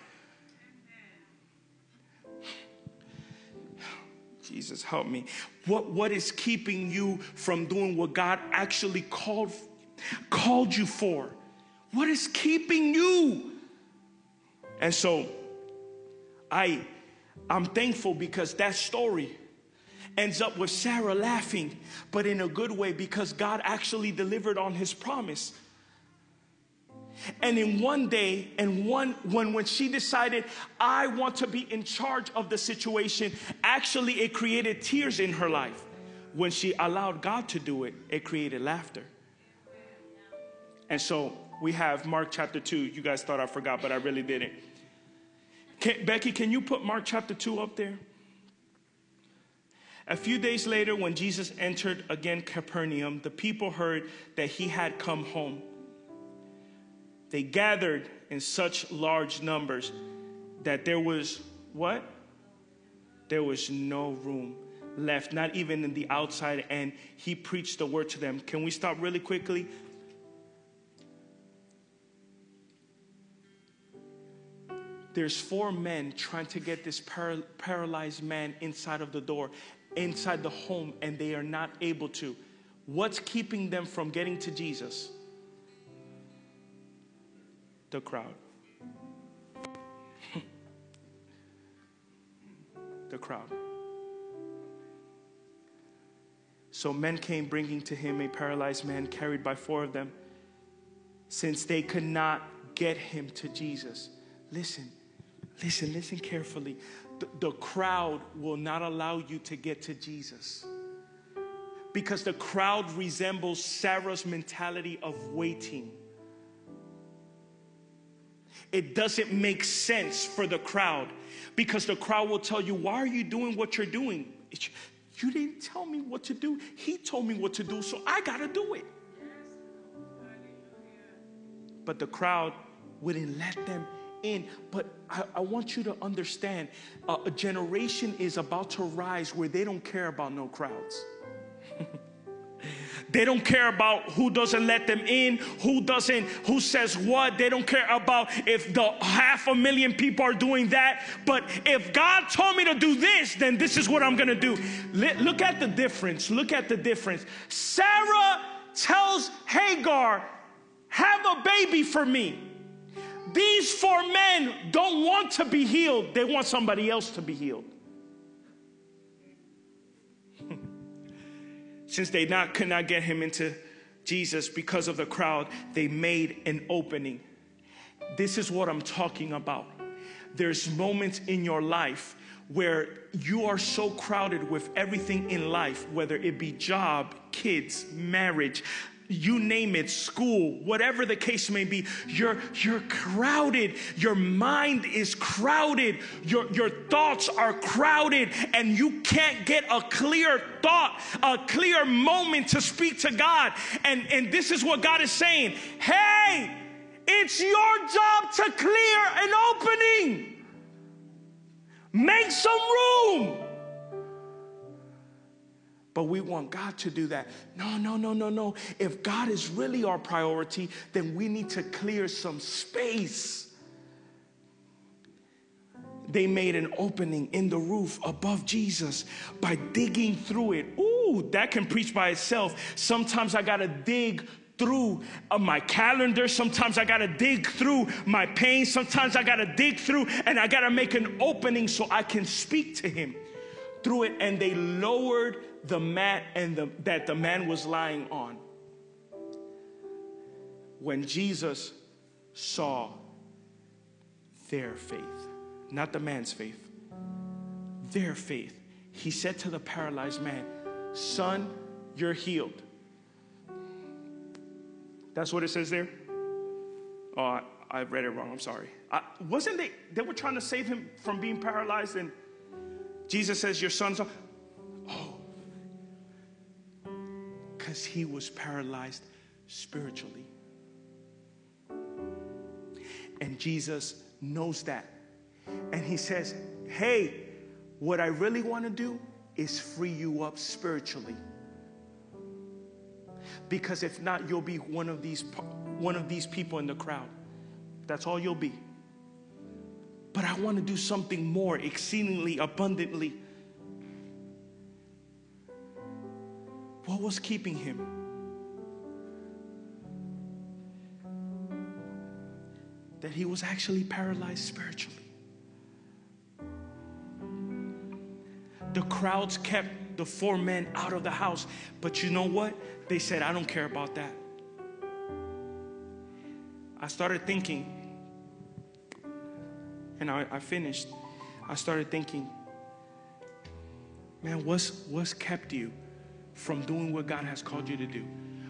Jesus, 4.43 4.83
help 4.83 5.07
me. 5.07 5.27
What, 5.67 5.91
what 5.91 6.11
is 6.11 6.33
keeping 6.33 6.91
you 6.91 7.19
from 7.19 7.67
doing 7.67 7.97
what 7.97 8.15
God 8.15 8.41
actually 8.51 9.03
called, 9.03 9.53
called 10.31 10.75
you 10.75 10.87
for? 10.87 11.31
What 11.93 12.09
is 12.09 12.29
keeping 12.29 12.95
you? 12.95 13.53
And 14.81 14.93
so, 14.93 15.27
I, 16.51 16.87
I'm 17.49 17.67
thankful 17.67 18.15
because 18.15 18.55
that 18.55 18.75
story 18.75 19.37
ends 20.17 20.41
up 20.41 20.57
with 20.57 20.71
Sarah 20.71 21.15
laughing, 21.15 21.79
but 22.11 22.27
in 22.27 22.41
a 22.41 22.49
good 22.49 22.71
way 22.71 22.93
because 22.93 23.33
God 23.33 23.61
actually 23.65 24.13
delivered 24.13 24.59
on 24.59 24.75
his 24.75 24.93
promise. 24.93 25.53
And 27.43 27.59
in 27.59 27.81
one 27.81 28.09
day, 28.09 28.49
and 28.59 28.87
one 28.87 29.13
when 29.25 29.53
when 29.53 29.67
she 29.67 29.89
decided 29.89 30.45
I 30.81 31.07
want 31.07 31.37
to 31.37 31.47
be 31.47 31.71
in 31.73 31.83
charge 31.83 32.31
of 32.35 32.49
the 32.49 32.57
situation, 32.57 33.33
actually 33.63 34.23
it 34.23 34.33
created 34.33 34.81
tears 34.81 35.21
in 35.21 35.33
her 35.35 35.51
life. 35.51 35.83
When 36.33 36.51
she 36.51 36.73
allowed 36.79 37.21
God 37.21 37.49
to 37.49 37.59
do 37.59 37.85
it, 37.85 37.95
it 38.09 38.25
created 38.25 38.63
laughter. 38.63 39.05
And 40.89 41.01
so 41.01 41.37
we 41.61 41.73
have 41.73 42.07
Mark 42.07 42.31
chapter 42.31 42.59
2. 42.59 42.77
You 42.77 43.03
guys 43.03 43.23
thought 43.23 43.39
I 43.39 43.47
forgot, 43.47 43.83
but 43.83 43.93
I 43.93 43.97
really 43.97 44.23
didn't. 44.23 44.53
Can, 45.81 46.05
Becky, 46.05 46.31
can 46.31 46.53
you 46.53 46.61
put 46.61 46.85
Mark 46.85 47.05
chapter 47.05 47.35
2 47.35 47.59
up 47.59 47.77
there? 47.77 47.99
A 50.07 50.17
few 50.17 50.39
days 50.39 50.67
later, 50.67 50.95
when 50.95 51.15
Jesus 51.15 51.53
entered 51.59 52.05
again 52.09 52.43
Capernaum, 52.43 53.21
the 53.23 53.31
people 53.31 53.71
heard 53.71 54.11
that 54.37 54.49
he 54.49 54.69
had 54.69 54.99
come 54.99 55.25
home. 55.25 55.63
They 57.31 57.43
gathered 57.43 58.09
in 58.29 58.41
such 58.41 58.91
large 58.91 59.41
numbers 59.41 59.93
that 60.65 60.85
there 60.85 61.01
was 61.01 61.41
what? 61.73 62.03
There 63.29 63.43
was 63.43 63.71
no 63.71 64.11
room 64.11 64.57
left, 64.97 65.33
not 65.33 65.55
even 65.55 65.85
in 65.85 65.95
the 65.95 66.09
outside, 66.11 66.65
and 66.69 66.93
he 67.17 67.35
preached 67.35 67.79
the 67.79 67.87
word 67.87 68.09
to 68.11 68.19
them. 68.19 68.41
Can 68.41 68.65
we 68.65 68.71
stop 68.73 68.97
really 69.01 69.21
quickly? 69.21 69.69
There's 75.15 75.41
four 75.41 75.73
men 75.73 76.13
trying 76.17 76.47
to 76.47 76.61
get 76.61 76.85
this 76.85 77.01
par- 77.01 77.39
paralyzed 77.59 78.23
man 78.23 78.55
inside 78.61 79.01
of 79.01 79.11
the 79.13 79.21
door, 79.21 79.51
inside 79.97 80.43
the 80.43 80.51
home, 80.51 80.93
and 81.03 81.19
they 81.19 81.35
are 81.35 81.43
not 81.43 81.71
able 81.81 82.09
to. 82.11 82.37
What's 82.87 83.19
keeping 83.19 83.71
them 83.71 83.87
from 83.87 84.11
getting 84.11 84.39
to 84.41 84.51
Jesus? 84.51 85.11
The 87.91 88.01
crowd. 88.01 88.35
the 93.11 93.19
crowd. 93.19 93.53
So 96.71 96.93
men 96.93 97.19
came 97.19 97.47
bringing 97.47 97.81
to 97.83 97.97
him 97.97 98.21
a 98.21 98.29
paralyzed 98.29 98.85
man 98.85 99.09
carried 99.09 99.43
by 99.43 99.57
four 99.57 99.83
of 99.83 99.93
them, 99.93 100.13
since 101.29 101.65
they 101.65 101.83
could 101.83 102.05
not 102.05 102.43
get 102.75 102.97
him 102.97 103.29
to 103.31 103.49
Jesus. 103.49 104.11
Listen, 104.53 104.91
Listen, 105.63 105.93
listen 105.93 106.19
carefully. 106.19 106.77
The, 107.19 107.29
the 107.41 107.51
crowd 107.53 108.21
will 108.35 108.57
not 108.57 108.83
allow 108.83 109.19
you 109.19 109.39
to 109.41 109.57
get 109.57 109.83
to 109.83 109.95
Jesus 109.95 110.65
because 111.93 112.23
the 112.23 112.33
crowd 112.35 112.91
resembles 112.93 113.63
Sarah's 113.63 114.25
mentality 114.25 114.99
of 115.03 115.15
waiting. 115.33 115.91
It 118.73 118.95
doesn't 118.95 119.33
make 119.33 119.65
sense 119.65 120.25
for 120.25 120.47
the 120.47 120.59
crowd 120.59 121.09
because 121.57 121.87
the 121.87 121.97
crowd 121.97 122.29
will 122.29 122.39
tell 122.39 122.61
you, 122.61 122.75
Why 122.75 122.95
are 122.95 123.07
you 123.07 123.25
doing 123.25 123.57
what 123.57 123.77
you're 123.77 123.87
doing? 123.87 124.33
You 125.19 125.31
didn't 125.31 125.61
tell 125.61 125.85
me 125.85 126.01
what 126.01 126.23
to 126.25 126.35
do. 126.35 126.59
He 126.77 126.97
told 126.97 127.27
me 127.27 127.35
what 127.35 127.53
to 127.55 127.65
do, 127.65 127.83
so 127.83 128.01
I 128.07 128.21
got 128.23 128.39
to 128.39 128.49
do 128.49 128.75
it. 128.75 128.85
But 131.85 131.99
the 131.99 132.07
crowd 132.07 132.53
wouldn't 133.01 133.37
let 133.39 133.55
them 133.67 133.87
in. 134.23 134.47
But 134.71 134.87
I, 135.09 135.25
I 135.37 135.41
want 135.41 135.77
you 135.77 135.83
to 135.85 135.97
understand 136.03 136.69
a 137.09 137.31
generation 137.31 138.15
is 138.19 138.37
about 138.37 138.71
to 138.71 138.85
rise 138.85 139.35
where 139.35 139.49
they 139.49 139.65
don't 139.65 139.85
care 139.85 140.09
about 140.09 140.33
no 140.33 140.49
crowds. 140.49 141.05
They 143.13 143.25
don't 143.25 143.45
care 143.45 143.69
about 143.69 144.13
who 144.13 144.31
doesn't 144.31 144.67
let 144.67 144.87
them 144.87 145.01
in, 145.01 145.39
who 145.63 145.81
doesn't, 145.81 146.25
who 146.47 146.61
says 146.61 146.97
what. 146.97 147.39
They 147.39 147.49
don't 147.49 147.67
care 147.67 147.91
about 147.91 148.29
if 148.47 148.73
the 148.73 148.93
half 149.01 149.49
a 149.49 149.55
million 149.55 149.95
people 149.95 150.25
are 150.25 150.35
doing 150.35 150.69
that. 150.69 151.05
But 151.27 151.45
if 151.67 151.93
God 151.93 152.29
told 152.29 152.57
me 152.57 152.65
to 152.65 152.75
do 152.75 152.97
this, 152.97 153.35
then 153.35 153.59
this 153.59 153.77
is 153.77 153.89
what 153.89 154.03
I'm 154.03 154.17
going 154.17 154.29
to 154.29 154.35
do. 154.35 154.57
Look 154.93 155.43
at 155.43 155.61
the 155.61 155.67
difference. 155.67 156.31
Look 156.31 156.53
at 156.53 156.69
the 156.69 156.77
difference. 156.77 157.27
Sarah 157.49 158.43
tells 158.75 159.31
Hagar, 159.47 160.25
have 160.89 161.27
a 161.27 161.43
baby 161.43 161.83
for 161.83 162.07
me. 162.07 162.50
These 163.33 163.73
four 163.75 164.07
men 164.09 164.55
don't 164.71 165.05
want 165.05 165.33
to 165.33 165.45
be 165.45 165.65
healed, 165.65 166.15
they 166.15 166.25
want 166.25 166.47
somebody 166.47 166.91
else 166.91 167.11
to 167.11 167.23
be 167.23 167.35
healed. 167.35 167.65
Since 171.87 172.11
they 172.11 172.27
not, 172.27 172.55
could 172.55 172.69
not 172.69 172.89
get 172.89 173.03
him 173.03 173.23
into 173.23 173.55
Jesus 174.05 174.49
because 174.49 174.89
of 174.89 174.97
the 174.97 175.07
crowd, 175.07 175.49
they 175.73 175.87
made 175.87 176.43
an 176.47 176.65
opening. 176.69 177.21
This 178.17 178.39
is 178.39 178.51
what 178.51 178.69
I'm 178.69 178.83
talking 178.83 179.35
about. 179.35 179.67
There's 180.35 180.71
moments 180.71 181.21
in 181.27 181.45
your 181.45 181.63
life 181.63 182.17
where 182.49 182.89
you 183.13 183.45
are 183.45 183.59
so 183.59 183.91
crowded 183.91 184.49
with 184.51 184.71
everything 184.75 185.31
in 185.31 185.51
life, 185.51 185.89
whether 185.91 186.17
it 186.17 186.39
be 186.39 186.53
job, 186.53 187.15
kids, 187.31 187.87
marriage, 187.93 188.65
you 189.11 189.39
name 189.39 189.75
it, 189.75 189.91
school, 189.91 190.53
whatever 190.61 191.05
the 191.05 191.17
case 191.17 191.51
may 191.51 191.65
be, 191.65 191.87
you're, 192.07 192.39
you're 192.55 192.81
crowded. 192.89 193.77
Your 193.97 194.15
mind 194.15 194.85
is 194.85 195.15
crowded. 195.15 195.99
Your, 196.25 196.51
your 196.53 196.71
thoughts 196.71 197.29
are 197.29 197.53
crowded, 197.53 198.31
and 198.55 198.69
you 198.79 199.01
can't 199.01 199.45
get 199.45 199.65
a 199.71 199.81
clear 199.83 200.43
thought, 200.63 201.01
a 201.23 201.39
clear 201.49 201.85
moment 201.85 202.49
to 202.49 202.61
speak 202.61 203.01
to 203.01 203.13
God. 203.13 203.53
And, 203.85 204.07
and 204.13 204.33
this 204.33 204.51
is 204.51 204.65
what 204.65 204.83
God 204.83 205.01
is 205.01 205.11
saying 205.11 205.57
Hey, 205.81 206.57
it's 207.07 207.41
your 207.41 207.79
job 207.89 208.33
to 208.37 208.53
clear 208.53 208.99
an 209.17 209.31
opening. 209.51 210.37
Make 211.93 212.31
some 212.31 212.53
room. 212.53 213.50
But 215.93 216.05
we 216.05 216.21
want 216.21 216.51
God 216.51 216.79
to 216.79 216.91
do 216.91 217.07
that. 217.09 217.29
No, 217.57 217.77
no, 217.77 217.97
no, 217.97 218.13
no, 218.13 218.31
no. 218.31 218.55
If 218.79 219.03
God 219.03 219.29
is 219.29 219.49
really 219.51 219.85
our 219.85 219.99
priority, 219.99 220.69
then 220.93 221.15
we 221.15 221.29
need 221.29 221.51
to 221.51 221.63
clear 221.63 222.07
some 222.07 222.39
space. 222.39 223.49
They 226.09 226.27
made 226.27 226.57
an 226.57 226.73
opening 226.79 227.29
in 227.33 227.49
the 227.49 227.59
roof 227.59 227.99
above 228.05 228.45
Jesus 228.45 229.05
by 229.41 229.57
digging 229.73 230.17
through 230.17 230.53
it. 230.53 230.67
Ooh, 230.79 231.29
that 231.33 231.51
can 231.51 231.67
preach 231.67 231.93
by 231.93 232.11
itself. 232.11 232.55
Sometimes 232.77 233.35
I 233.35 233.43
got 233.43 233.59
to 233.59 233.69
dig 233.69 234.27
through 234.59 235.03
uh, 235.31 235.39
my 235.39 235.59
calendar. 235.59 236.29
Sometimes 236.29 236.79
I 236.79 236.85
got 236.85 236.99
to 236.99 237.09
dig 237.09 237.47
through 237.47 237.89
my 238.07 238.27
pain. 238.27 238.67
Sometimes 238.67 239.17
I 239.17 239.23
got 239.23 239.37
to 239.37 239.47
dig 239.47 239.79
through 239.79 240.07
and 240.27 240.39
I 240.39 240.47
got 240.47 240.61
to 240.61 240.71
make 240.71 240.95
an 240.95 241.17
opening 241.21 241.67
so 241.67 241.87
I 241.91 242.03
can 242.03 242.25
speak 242.25 242.77
to 242.77 242.89
him 242.89 243.15
through 243.83 244.05
it. 244.05 244.13
And 244.21 244.39
they 244.39 244.55
lowered 244.55 245.45
the 245.65 245.81
mat 245.81 246.25
and 246.35 246.57
the, 246.57 246.69
that 246.85 247.07
the 247.07 247.15
man 247.15 247.47
was 247.47 247.67
lying 247.67 248.09
on. 248.11 248.39
When 250.79 251.05
Jesus 251.05 251.73
saw 252.33 252.91
their 254.49 254.75
faith, 254.75 255.29
not 255.71 255.93
the 255.93 256.01
man's 256.01 256.33
faith, 256.33 256.59
their 257.91 258.15
faith, 258.15 258.59
he 258.93 259.11
said 259.11 259.39
to 259.41 259.51
the 259.51 259.61
paralyzed 259.61 260.23
man, 260.23 260.45
Son, 260.93 261.53
you're 261.97 262.13
healed. 262.13 262.63
That's 265.15 265.33
what 265.33 265.43
it 265.43 265.49
says 265.49 265.71
there? 265.71 265.89
Oh, 267.17 267.23
I, 267.23 267.43
I 267.71 267.83
read 267.83 268.05
it 268.05 268.11
wrong. 268.11 268.31
I'm 268.33 268.39
sorry. 268.39 268.69
I, 268.91 269.03
wasn't 269.29 269.59
they, 269.59 269.71
they 269.93 270.03
were 270.03 270.15
trying 270.15 270.35
to 270.35 270.41
save 270.41 270.67
him 270.67 270.89
from 271.03 271.21
being 271.21 271.41
paralyzed 271.41 271.97
and 271.97 272.11
Jesus 273.11 273.41
says, 273.41 273.61
Your 273.61 273.71
son's, 273.71 274.01
oh, 274.01 275.15
because 277.59 277.85
he 277.85 278.05
was 278.05 278.31
paralyzed 278.31 279.03
spiritually. 279.49 280.25
And 283.21 283.37
Jesus 283.39 284.05
knows 284.21 284.63
that. 284.63 284.87
And 285.73 285.85
he 285.85 285.97
says, 285.97 286.37
Hey, 286.69 287.25
what 287.81 288.01
I 288.01 288.07
really 288.07 288.43
want 288.43 288.65
to 288.65 288.71
do 288.71 288.99
is 289.35 289.59
free 289.59 289.91
you 289.91 290.23
up 290.23 290.39
spiritually 290.39 291.17
because 293.49 293.83
if 293.83 294.01
not 294.01 294.29
you'll 294.29 294.41
be 294.41 294.57
one 294.57 294.89
of 294.89 295.03
these 295.03 295.25
one 295.79 295.97
of 295.97 296.09
these 296.09 296.27
people 296.27 296.59
in 296.59 296.67
the 296.67 296.75
crowd 296.75 297.09
that's 297.87 298.07
all 298.07 298.19
you'll 298.19 298.35
be 298.35 298.53
but 300.21 300.29
i 300.29 300.35
want 300.35 300.55
to 300.55 300.63
do 300.63 300.77
something 300.77 301.25
more 301.25 301.57
exceedingly 301.57 302.37
abundantly 302.37 303.15
what 306.85 307.01
was 307.01 307.19
keeping 307.19 307.57
him 307.57 307.79
that 313.01 313.13
he 313.13 313.25
was 313.25 313.43
actually 313.43 313.83
paralyzed 313.83 314.45
spiritually 314.45 315.07
the 318.75 318.83
crowds 318.83 319.39
kept 319.39 319.71
the 319.97 320.05
four 320.05 320.37
men 320.37 320.69
out 320.75 320.93
of 320.93 321.03
the 321.03 321.11
house. 321.11 321.47
But 321.81 322.03
you 322.03 322.11
know 322.11 322.25
what? 322.25 322.55
They 322.89 322.99
said, 322.99 323.21
I 323.21 323.33
don't 323.33 323.47
care 323.47 323.65
about 323.65 323.95
that. 323.97 324.15
I 326.81 326.89
started 326.89 327.27
thinking, 327.27 327.80
and 330.01 330.11
I, 330.11 330.27
I 330.31 330.39
finished. 330.39 330.89
I 331.49 331.55
started 331.55 331.91
thinking, 331.91 332.29
man, 334.23 334.45
what's, 334.45 334.87
what's 334.89 335.15
kept 335.15 335.53
you 335.53 335.73
from 336.35 336.63
doing 336.63 336.93
what 336.93 337.07
God 337.07 337.25
has 337.25 337.43
called 337.43 337.69
you 337.69 337.77
to 337.77 337.87
do? 337.87 338.05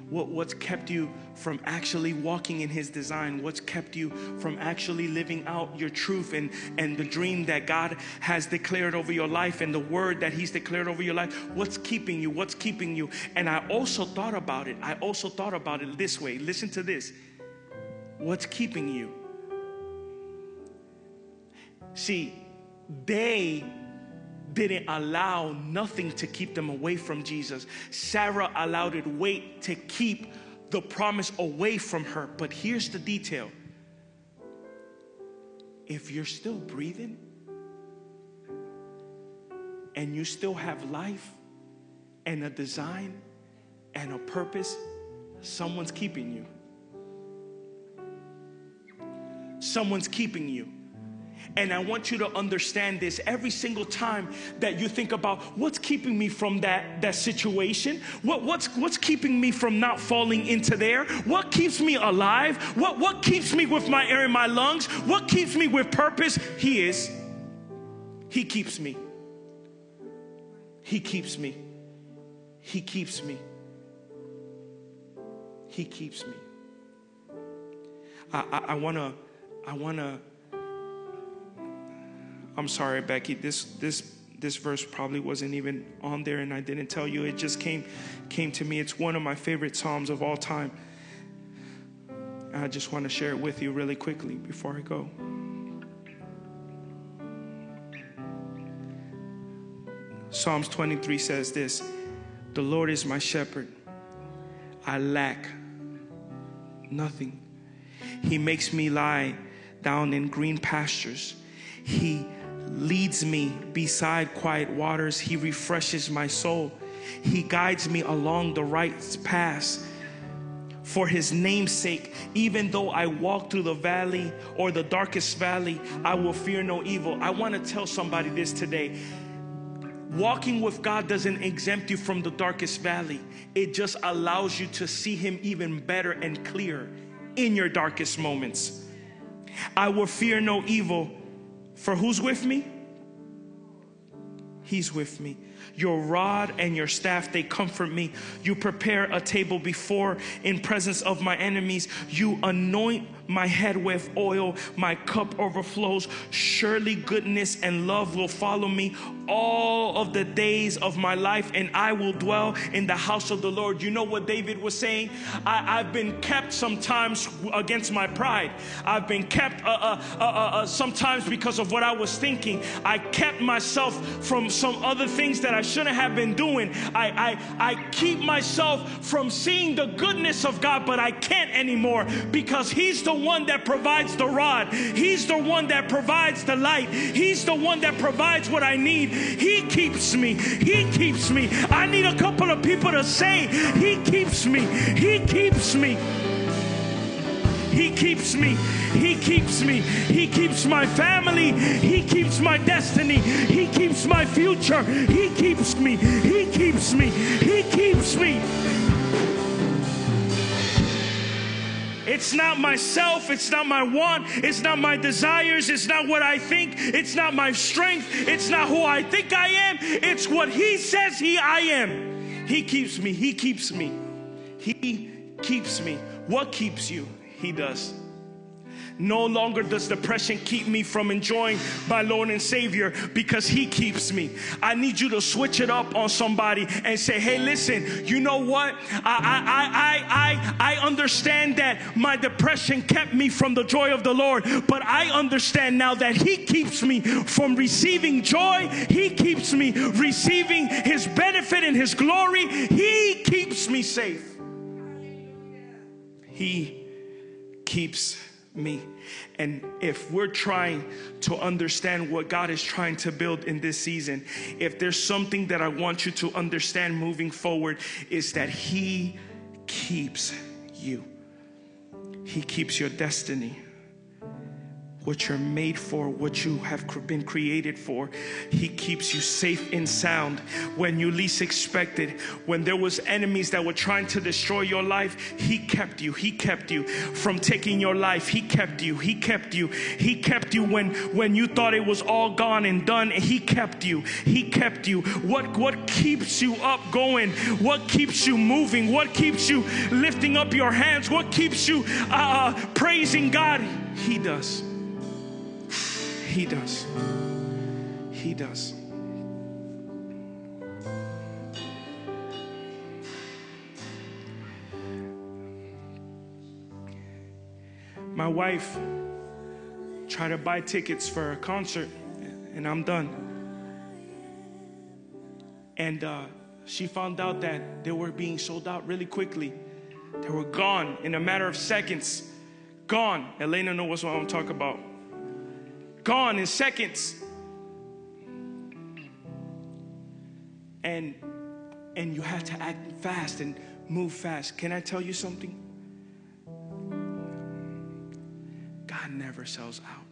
What, 0.09 0.27
what's 0.27 0.55
kept 0.55 0.91
you 0.91 1.09
from 1.37 1.61
actually 1.65 2.15
walking 2.15 2.63
in 2.63 2.69
His 2.69 2.91
design? 2.91 3.43
What's 3.43 3.61
kept 3.61 3.95
you 3.95 4.11
from 4.41 4.59
actually 4.59 5.07
living 5.07 5.47
out 5.47 5.79
your 5.79 5.89
truth 5.89 6.33
and, 6.33 6.51
and 6.79 6.97
the 6.97 7.05
dream 7.05 7.45
that 7.47 7.69
God 7.69 7.97
has 8.19 8.47
declared 8.47 8.97
over 8.97 9.13
your 9.13 9.29
life 9.29 9.61
and 9.61 9.73
the 9.73 9.79
word 9.79 10.19
that 10.21 10.33
He's 10.33 10.51
declared 10.51 10.89
over 10.89 11.01
your 11.01 11.15
life? 11.15 11.33
What's 11.55 11.79
keeping 11.79 12.21
you? 12.21 12.29
What's 12.29 12.57
keeping 12.57 12.97
you? 12.97 13.09
And 13.37 13.49
I 13.49 13.65
also 13.69 14.05
thought 14.05 14.35
about 14.35 14.67
it. 14.67 14.77
I 14.83 14.95
also 14.95 15.29
thought 15.29 15.55
about 15.55 15.81
it 15.81 15.97
this 15.97 16.21
way. 16.21 16.39
Listen 16.39 16.69
to 16.71 16.83
this. 16.83 17.13
What's 18.19 18.47
keeping 18.47 18.89
you? 18.89 19.20
See, 21.95 22.47
they 23.07 23.65
didn't 24.53 24.89
allow 24.89 25.53
nothing 25.53 26.13
to 26.13 26.27
keep 26.27 26.55
them 26.55 26.69
away 26.69 26.97
from 26.97 27.23
Jesus. 27.23 27.67
Sarah 27.91 28.51
allowed 28.57 28.95
it 28.95 29.07
weight 29.07 29.63
to 29.63 29.75
keep 29.75 30.33
the 30.71 30.81
promise 30.81 31.33
away 31.39 31.79
from 31.79 32.05
her. 32.05 32.29
But 32.37 32.53
here's 32.53 32.89
the 32.89 32.99
detail 32.99 33.51
if 35.87 36.11
you're 36.11 36.25
still 36.25 36.59
breathing 36.59 37.19
and 39.97 40.15
you 40.15 40.25
still 40.25 40.55
have 40.55 40.89
life 40.91 41.33
and 42.27 42.45
a 42.45 42.51
design 42.51 43.21
and 43.95 44.13
a 44.13 44.19
purpose, 44.19 44.77
someone's 45.41 45.91
keeping 45.91 46.33
you. 46.33 46.47
Someone's 49.59 50.09
keeping 50.09 50.49
you. 50.49 50.69
And 51.57 51.73
I 51.73 51.79
want 51.79 52.11
you 52.11 52.19
to 52.19 52.37
understand 52.37 53.01
this 53.01 53.21
every 53.27 53.51
single 53.51 53.85
time 53.85 54.33
that 54.61 54.79
you 54.79 54.89
think 54.89 55.13
about 55.13 55.43
what's 55.59 55.79
keeping 55.79 56.17
me 56.17 56.29
from 56.29 56.61
that, 56.61 57.03
that 57.03 57.15
situation, 57.15 58.01
what, 58.23 58.43
what's, 58.43 58.69
what's 58.77 58.97
keeping 58.97 59.41
me 59.41 59.51
from 59.51 59.81
not 59.81 59.99
falling 59.99 60.47
into 60.47 60.77
there, 60.77 61.05
what 61.25 61.51
keeps 61.51 61.81
me 61.81 61.97
alive, 61.97 62.57
what, 62.77 62.99
what 62.99 63.23
keeps 63.23 63.55
me 63.55 63.67
with 63.67 63.89
my 63.89 64.07
air 64.07 64.25
in 64.25 64.31
my 64.31 64.47
lungs, 64.47 64.87
what 65.07 65.29
keeps 65.29 65.57
me 65.57 65.67
with 65.67 65.91
purpose. 65.91 66.37
He 66.59 66.87
is. 66.89 67.11
He 68.29 68.45
keeps 68.45 68.79
me. 68.79 68.97
He 70.83 71.01
keeps 71.01 71.37
me. 71.37 71.57
He 72.61 72.81
keeps 72.81 73.23
me. 73.23 73.39
He 75.69 75.85
keeps 75.85 76.25
me. 76.25 76.35
I, 78.33 78.45
I, 78.53 78.59
I 78.69 78.75
wanna, 78.75 79.15
I 79.67 79.73
wanna 79.75 80.21
I'm 82.61 82.69
sorry, 82.69 83.01
Becky. 83.01 83.33
This 83.33 83.65
this 83.65 84.17
this 84.39 84.57
verse 84.57 84.85
probably 84.85 85.19
wasn't 85.19 85.55
even 85.55 85.83
on 86.03 86.25
there 86.25 86.41
and 86.41 86.53
I 86.53 86.61
didn't 86.61 86.89
tell 86.89 87.09
you. 87.09 87.25
It 87.25 87.39
just 87.39 87.59
came 87.59 87.87
came 88.29 88.53
to 88.53 88.67
me. 88.67 88.81
It's 88.81 88.99
one 88.99 89.17
of 89.17 89.23
my 89.23 89.35
favorite 89.35 89.75
psalms 89.75 90.11
of 90.11 90.23
all 90.23 90.37
time. 90.37 90.71
I 92.53 92.69
just 92.69 92.93
want 92.93 93.05
to 93.05 93.09
share 93.09 93.31
it 93.31 93.39
with 93.39 93.63
you 93.63 93.73
really 93.73 93.97
quickly 93.97 94.35
before 94.35 94.77
I 94.77 94.81
go. 94.81 95.09
Psalms 100.29 100.69
23 100.69 101.17
says 101.17 101.53
this 101.53 101.83
The 102.53 102.61
Lord 102.61 102.91
is 102.91 103.07
my 103.07 103.19
shepherd. 103.19 103.69
I 104.87 104.99
lack 104.99 105.49
nothing. 106.91 107.41
He 108.23 108.37
makes 108.37 108.75
me 108.75 108.91
lie 108.91 109.35
down 109.81 110.13
in 110.13 110.29
green 110.29 110.59
pastures. 110.59 111.37
He 111.85 112.27
leads 112.77 113.25
me 113.25 113.53
beside 113.73 114.35
quiet 114.35 114.71
waters. 114.71 115.19
He 115.19 115.37
refreshes 115.37 116.11
my 116.11 116.27
soul. 116.27 116.73
He 117.23 117.43
guides 117.43 117.89
me 117.89 118.03
along 118.03 118.55
the 118.55 118.65
right 118.65 119.19
path. 119.25 119.87
For 120.83 121.07
his 121.07 121.33
name's 121.33 121.73
sake, 121.73 122.15
even 122.35 122.71
though 122.71 122.91
I 122.91 123.07
walk 123.07 123.51
through 123.51 123.63
the 123.63 123.75
valley 123.75 124.33
or 124.57 124.73
the 124.73 124.83
darkest 124.83 125.39
valley, 125.39 125.81
I 126.05 126.15
will 126.15 126.33
fear 126.33 126.63
no 126.63 126.83
evil. 126.83 127.17
I 127.21 127.31
want 127.31 127.55
to 127.55 127.61
tell 127.73 127.87
somebody 127.87 128.29
this 128.31 128.53
today. 128.53 128.99
Walking 130.11 130.61
with 130.61 130.83
God 130.83 131.07
doesn't 131.07 131.43
exempt 131.45 131.91
you 131.91 131.97
from 131.97 132.23
the 132.23 132.33
darkest 132.33 132.81
valley, 132.81 133.21
it 133.55 133.73
just 133.73 133.97
allows 134.03 134.59
you 134.59 134.67
to 134.69 134.89
see 134.89 135.15
him 135.15 135.39
even 135.43 135.79
better 135.79 136.13
and 136.13 136.45
clearer 136.45 136.89
in 137.37 137.55
your 137.55 137.69
darkest 137.69 138.19
moments. 138.19 138.87
I 139.77 139.89
will 139.89 140.07
fear 140.07 140.41
no 140.41 140.65
evil 140.67 141.11
for 141.81 141.97
who's 141.97 142.21
with 142.21 142.45
me? 142.45 142.67
He's 144.63 144.95
with 144.95 145.19
me. 145.19 145.37
Your 145.75 145.99
rod 146.01 146.55
and 146.59 146.77
your 146.77 146.87
staff, 146.87 147.33
they 147.33 147.43
comfort 147.43 147.91
me. 147.91 148.13
You 148.45 148.55
prepare 148.55 149.11
a 149.11 149.21
table 149.21 149.59
before 149.59 150.19
in 150.45 150.61
presence 150.61 151.01
of 151.03 151.23
my 151.23 151.37
enemies. 151.37 151.89
You 152.09 152.39
anoint 152.43 153.09
my 153.31 153.47
head 153.47 153.77
with 153.77 154.11
oil. 154.17 154.57
My 154.77 154.95
cup 154.95 155.39
overflows. 155.39 156.09
Surely 156.31 156.97
goodness 156.97 157.61
and 157.63 157.87
love 157.87 158.17
will 158.17 158.29
follow 158.29 158.69
me 158.69 158.97
all 159.29 159.97
of 159.97 160.13
the 160.13 160.25
days 160.25 160.77
of 160.79 160.97
my 160.97 161.15
life, 161.15 161.51
and 161.55 161.71
I 161.73 161.93
will 161.93 162.13
dwell 162.13 162.57
in 162.73 162.87
the 162.87 162.97
house 162.97 163.31
of 163.31 163.41
the 163.41 163.51
Lord. 163.51 163.81
You 163.81 163.91
know 163.91 164.03
what 164.03 164.27
David 164.27 164.61
was 164.61 164.77
saying? 164.77 165.11
I, 165.47 165.79
have 165.81 165.93
been 165.93 166.21
kept 166.21 166.53
sometimes 166.53 167.29
against 167.55 167.93
my 167.93 168.07
pride. 168.07 168.51
I've 168.85 169.07
been 169.07 169.23
kept 169.23 169.65
uh 169.65 169.69
uh, 169.71 170.03
uh, 170.19 170.23
uh, 170.23 170.25
uh, 170.25 170.67
sometimes 170.67 171.29
because 171.29 171.59
of 171.59 171.71
what 171.71 171.83
I 171.83 171.93
was 171.93 172.19
thinking. 172.19 172.63
I 172.85 172.99
kept 172.99 173.41
myself 173.41 173.95
from 174.25 174.51
some 174.51 174.85
other 174.85 175.07
things 175.07 175.41
that 175.43 175.55
I 175.55 175.63
shouldn't 175.63 175.95
have 175.95 176.17
been 176.17 176.35
doing. 176.35 176.73
I, 176.95 177.39
I, 177.59 177.73
I 177.73 177.91
keep 177.93 178.19
myself 178.19 179.05
from 179.05 179.31
seeing 179.31 179.77
the 179.77 179.87
goodness 179.87 180.45
of 180.45 180.61
God, 180.61 180.85
but 180.85 180.99
I 180.99 181.13
can't 181.13 181.51
anymore 181.53 182.07
because 182.33 182.71
He's 182.71 183.03
the 183.03 183.15
one 183.21 183.47
that 183.47 183.65
provides 183.65 184.17
the 184.17 184.27
rod. 184.27 184.73
He's 184.73 185.27
the 185.27 185.39
one 185.39 185.69
that 185.69 185.89
provides 185.89 186.45
the 186.45 186.57
light. 186.57 186.89
He's 186.89 187.45
the 187.45 187.55
one 187.55 187.81
that 187.81 187.99
provides 187.99 188.49
what 188.51 188.63
I 188.63 188.77
need. 188.77 189.11
He 189.11 189.63
keeps 189.63 190.15
me. 190.15 190.35
He 190.35 190.91
keeps 190.91 191.31
me. 191.31 191.49
I 191.71 191.87
need 191.87 192.07
a 192.07 192.17
couple 192.17 192.51
of 192.51 192.63
people 192.63 192.91
to 192.91 193.05
say, 193.05 193.47
He 193.79 194.03
keeps 194.03 194.47
me. 194.47 194.61
He 194.61 195.21
keeps 195.21 195.75
me. 195.75 195.97
He 197.71 197.91
keeps 197.91 198.35
me. 198.35 198.57
He 198.93 199.15
keeps 199.15 199.63
me. 199.63 199.81
He 199.81 200.27
keeps 200.27 200.67
my 200.67 200.87
family. 200.87 201.53
He 201.53 202.03
keeps 202.03 202.41
my 202.41 202.59
destiny. 202.59 203.19
He 203.19 203.69
keeps 203.69 204.07
my 204.07 204.25
future. 204.25 204.83
He 204.83 205.31
keeps 205.31 205.77
me. 205.77 205.97
He 205.97 206.47
keeps 206.51 206.93
me. 206.93 207.11
He 207.11 207.63
keeps 207.63 208.17
me. 208.17 208.41
It's 212.11 212.35
not 212.35 212.59
myself. 212.59 213.31
It's 213.31 213.51
not 213.51 213.67
my 213.69 213.85
want. 213.85 214.27
It's 214.43 214.63
not 214.63 214.79
my 214.81 214.97
desires. 214.97 215.71
It's 215.71 215.87
not 215.87 216.09
what 216.09 216.23
I 216.23 216.39
think. 216.39 216.75
It's 216.77 217.15
not 217.15 217.35
my 217.35 217.53
strength. 217.53 218.09
It's 218.27 218.49
not 218.49 218.69
who 218.69 218.83
I 218.83 219.05
think 219.05 219.33
I 219.33 219.47
am. 219.47 219.79
It's 219.81 220.27
what 220.27 220.49
He 220.49 220.77
says 220.77 221.21
He 221.21 221.39
I 221.39 221.61
am. 221.61 222.47
He 222.49 222.65
keeps 222.65 222.99
me. 222.99 223.13
He 223.13 223.33
keeps 223.33 223.71
me. 223.71 223.93
He 224.59 225.11
keeps 225.41 225.81
me. 225.81 225.99
What 226.27 226.51
keeps 226.51 226.91
you? 226.91 227.07
He 227.39 227.53
does. 227.53 227.95
No 229.01 229.25
longer 229.25 229.63
does 229.63 229.89
depression 229.89 230.39
keep 230.45 230.67
me 230.67 230.83
from 230.83 231.11
enjoying 231.11 231.59
my 231.89 232.03
Lord 232.03 232.29
and 232.29 232.41
Savior 232.41 232.93
because 233.15 233.47
He 233.47 233.67
keeps 233.67 234.13
me. 234.13 234.31
I 234.63 234.75
need 234.75 235.01
you 235.01 235.09
to 235.11 235.21
switch 235.23 235.61
it 235.61 235.71
up 235.71 235.95
on 235.95 236.11
somebody 236.11 236.67
and 236.85 237.01
say, 237.01 237.19
hey, 237.19 237.39
listen, 237.39 238.07
you 238.07 238.21
know 238.21 238.39
what? 238.39 238.75
I, 238.93 239.01
I, 239.05 240.35
I, 240.37 240.75
I, 240.75 240.75
I 240.75 240.87
understand 240.87 241.57
that 241.57 241.97
my 241.97 242.17
depression 242.17 242.83
kept 242.83 243.15
me 243.15 243.31
from 243.31 243.55
the 243.55 243.65
joy 243.65 243.93
of 243.93 244.05
the 244.05 244.13
Lord, 244.13 244.45
but 244.67 244.85
I 244.85 245.11
understand 245.11 245.79
now 245.79 245.95
that 245.95 246.17
He 246.17 246.37
keeps 246.37 246.83
me 246.83 247.01
from 247.01 247.57
receiving 247.57 248.23
joy. 248.23 248.69
He 248.91 249.09
keeps 249.09 249.55
me 249.55 249.73
receiving 249.73 250.69
His 250.69 251.07
benefit 251.07 251.65
and 251.65 251.75
His 251.75 251.95
glory. 251.95 252.47
He 252.49 253.23
keeps 253.25 253.69
me 253.69 253.83
safe. 253.83 254.37
He 256.29 256.87
keeps 257.65 258.17
me. 258.55 258.83
And 259.41 259.65
if 259.81 260.11
we're 260.11 260.27
trying 260.27 260.85
to 261.23 261.35
understand 261.35 262.11
what 262.11 262.29
God 262.29 262.51
is 262.51 262.63
trying 262.63 262.97
to 262.97 263.11
build 263.11 263.45
in 263.45 263.59
this 263.59 263.79
season, 263.79 264.23
if 264.59 264.79
there's 264.79 265.03
something 265.03 265.47
that 265.47 265.63
I 265.63 265.69
want 265.69 266.05
you 266.05 266.13
to 266.13 266.35
understand 266.35 266.95
moving 266.95 267.31
forward, 267.31 267.79
is 268.11 268.35
that 268.35 268.51
He 268.51 269.19
keeps 269.67 270.35
you. 270.75 271.03
He 272.27 272.43
keeps 272.43 272.79
your 272.79 272.91
destiny 272.91 273.57
what 275.05 275.29
you're 275.29 275.39
made 275.39 275.79
for, 275.79 276.09
what 276.09 276.45
you 276.45 276.59
have 276.59 276.85
been 277.07 277.25
created 277.25 277.79
for. 277.79 278.11
He 278.51 278.69
keeps 278.69 279.15
you 279.15 279.21
safe 279.21 279.73
and 279.73 279.89
sound 279.89 280.41
when 280.77 280.99
you 281.01 281.11
least 281.11 281.41
expected. 281.41 282.21
When 282.47 282.65
there 282.65 282.77
was 282.77 283.01
enemies 283.01 283.51
that 283.51 283.65
were 283.65 283.73
trying 283.73 284.07
to 284.09 284.21
destroy 284.21 284.61
your 284.61 284.83
life, 284.83 285.35
he 285.39 285.59
kept 285.59 286.01
you. 286.03 286.13
He 286.13 286.31
kept 286.31 286.71
you 286.71 286.87
from 286.87 287.39
taking 287.39 287.81
your 287.81 287.95
life. 287.95 288.29
He 288.29 288.43
kept 288.43 288.83
you. 288.83 288.97
He 288.97 289.15
kept 289.15 289.55
you. 289.55 289.69
He 289.69 290.17
kept 290.17 290.55
you 290.55 290.65
when 290.65 290.95
when 291.17 291.35
you 291.35 291.47
thought 291.47 291.73
it 291.73 291.85
was 291.85 292.03
all 292.03 292.35
gone 292.35 292.67
and 292.67 292.87
done. 292.87 293.11
He 293.11 293.39
kept 293.39 293.85
you. 293.85 294.03
He 294.25 294.43
kept 294.43 294.87
you. 294.87 295.01
What 295.01 295.57
what 295.57 295.87
keeps 295.87 296.43
you 296.43 296.57
up 296.57 296.81
going? 296.93 297.31
What 297.59 297.89
keeps 297.89 298.27
you 298.27 298.37
moving? 298.37 298.93
What 298.93 299.15
keeps 299.15 299.49
you 299.49 299.65
lifting 299.91 300.37
up 300.37 300.53
your 300.53 300.73
hands? 300.73 301.09
What 301.09 301.33
keeps 301.33 301.67
you 301.67 301.85
uh, 302.11 302.53
praising 302.75 303.31
God? 303.31 303.63
He 303.95 304.19
does. 304.19 304.70
He 306.31 306.47
does. 306.47 306.87
He 308.13 308.35
does. 308.35 308.75
My 318.15 318.29
wife 318.29 318.79
tried 320.07 320.29
to 320.29 320.39
buy 320.39 320.61
tickets 320.61 321.09
for 321.09 321.33
a 321.33 321.37
concert, 321.37 321.89
and 322.55 322.67
I'm 322.67 322.85
done. 322.85 323.09
And 325.79 326.05
uh, 326.05 326.27
she 326.65 326.87
found 326.87 327.19
out 327.19 327.41
that 327.41 327.83
they 327.83 327.91
were 327.91 328.13
being 328.13 328.39
sold 328.39 328.69
out 328.69 328.87
really 328.87 329.07
quickly. 329.07 329.53
They 330.23 330.29
were 330.29 330.45
gone 330.45 330.97
in 331.03 331.17
a 331.17 331.21
matter 331.21 331.49
of 331.49 331.57
seconds. 331.57 332.23
Gone. 332.87 333.33
Elena 333.41 333.75
knows 333.75 334.05
what 334.05 334.15
I'm 334.15 334.29
talking 334.29 334.53
about 334.53 334.90
gone 336.05 336.39
in 336.39 336.47
seconds. 336.47 337.15
And 340.83 341.15
and 341.97 342.15
you 342.15 342.23
have 342.23 342.45
to 342.45 342.63
act 342.63 342.93
fast 343.01 343.41
and 343.41 343.59
move 343.89 344.13
fast. 344.13 344.57
Can 344.57 344.73
I 344.73 344.81
tell 344.81 345.01
you 345.01 345.13
something? 345.13 345.57
God 348.87 349.11
never 349.11 349.45
sells 349.45 349.81
out. 349.87 350.05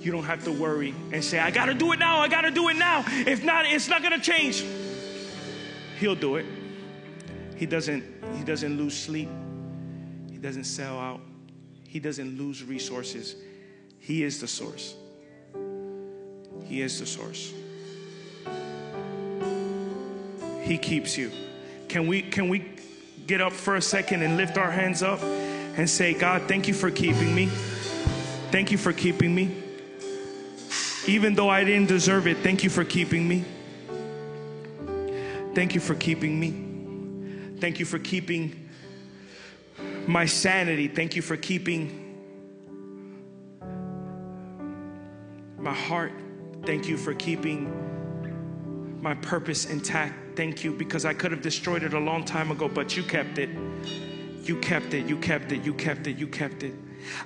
You 0.00 0.12
don't 0.12 0.24
have 0.24 0.44
to 0.44 0.52
worry 0.52 0.94
and 1.12 1.22
say, 1.22 1.38
I 1.38 1.50
gotta 1.50 1.74
do 1.74 1.92
it 1.92 1.98
now, 1.98 2.20
I 2.20 2.28
gotta 2.28 2.50
do 2.50 2.68
it 2.68 2.76
now. 2.76 3.04
If 3.06 3.44
not, 3.44 3.66
it's 3.66 3.88
not 3.88 4.02
gonna 4.02 4.20
change. 4.20 4.64
He'll 5.98 6.14
do 6.14 6.36
it. 6.36 6.46
He 7.56 7.66
doesn't, 7.66 8.04
he 8.36 8.44
doesn't 8.44 8.78
lose 8.78 8.96
sleep. 8.96 9.28
He 10.30 10.38
doesn't 10.38 10.64
sell 10.64 10.98
out. 10.98 11.20
He 11.88 12.00
doesn't 12.00 12.38
lose 12.38 12.62
resources. 12.62 13.34
He 13.98 14.22
is 14.22 14.40
the 14.40 14.46
source. 14.46 14.94
He 16.66 16.82
is 16.82 17.00
the 17.00 17.06
source. 17.06 17.52
He 20.62 20.76
keeps 20.76 21.16
you. 21.16 21.32
Can 21.88 22.06
we 22.06 22.20
can 22.20 22.50
we 22.50 22.70
get 23.26 23.40
up 23.40 23.54
for 23.54 23.76
a 23.76 23.82
second 23.82 24.22
and 24.22 24.36
lift 24.36 24.58
our 24.58 24.70
hands 24.70 25.02
up 25.02 25.22
and 25.22 25.88
say, 25.88 26.12
God, 26.12 26.42
thank 26.46 26.68
you 26.68 26.74
for 26.74 26.90
keeping 26.90 27.34
me. 27.34 27.46
Thank 28.50 28.70
you 28.70 28.76
for 28.76 28.92
keeping 28.92 29.34
me. 29.34 29.62
Even 31.06 31.34
though 31.34 31.48
I 31.48 31.64
didn't 31.64 31.88
deserve 31.88 32.26
it, 32.26 32.38
thank 32.38 32.62
you 32.62 32.68
for 32.68 32.84
keeping 32.84 33.26
me. 33.26 33.46
Thank 35.54 35.74
you 35.74 35.80
for 35.80 35.94
keeping 35.94 36.38
me. 36.38 37.56
Thank 37.60 37.78
you 37.78 37.86
for 37.86 37.98
keeping 37.98 38.57
my 40.08 40.24
sanity. 40.24 40.88
Thank 40.88 41.14
you 41.16 41.20
for 41.20 41.36
keeping 41.36 42.16
my 45.58 45.74
heart. 45.74 46.12
Thank 46.64 46.88
you 46.88 46.96
for 46.96 47.12
keeping 47.12 49.02
my 49.02 49.12
purpose 49.16 49.66
intact. 49.66 50.34
Thank 50.34 50.64
you 50.64 50.72
because 50.72 51.04
I 51.04 51.12
could 51.12 51.30
have 51.30 51.42
destroyed 51.42 51.82
it 51.82 51.92
a 51.92 51.98
long 51.98 52.24
time 52.24 52.50
ago, 52.50 52.68
but 52.68 52.96
you 52.96 53.02
kept 53.02 53.36
it. 53.36 53.50
You 54.44 54.58
kept 54.60 54.94
it. 54.94 55.06
You 55.06 55.18
kept 55.18 55.52
it. 55.52 55.62
You 55.62 55.74
kept 55.74 56.06
it. 56.06 56.16
You 56.16 56.26
kept 56.26 56.62
it. 56.62 56.74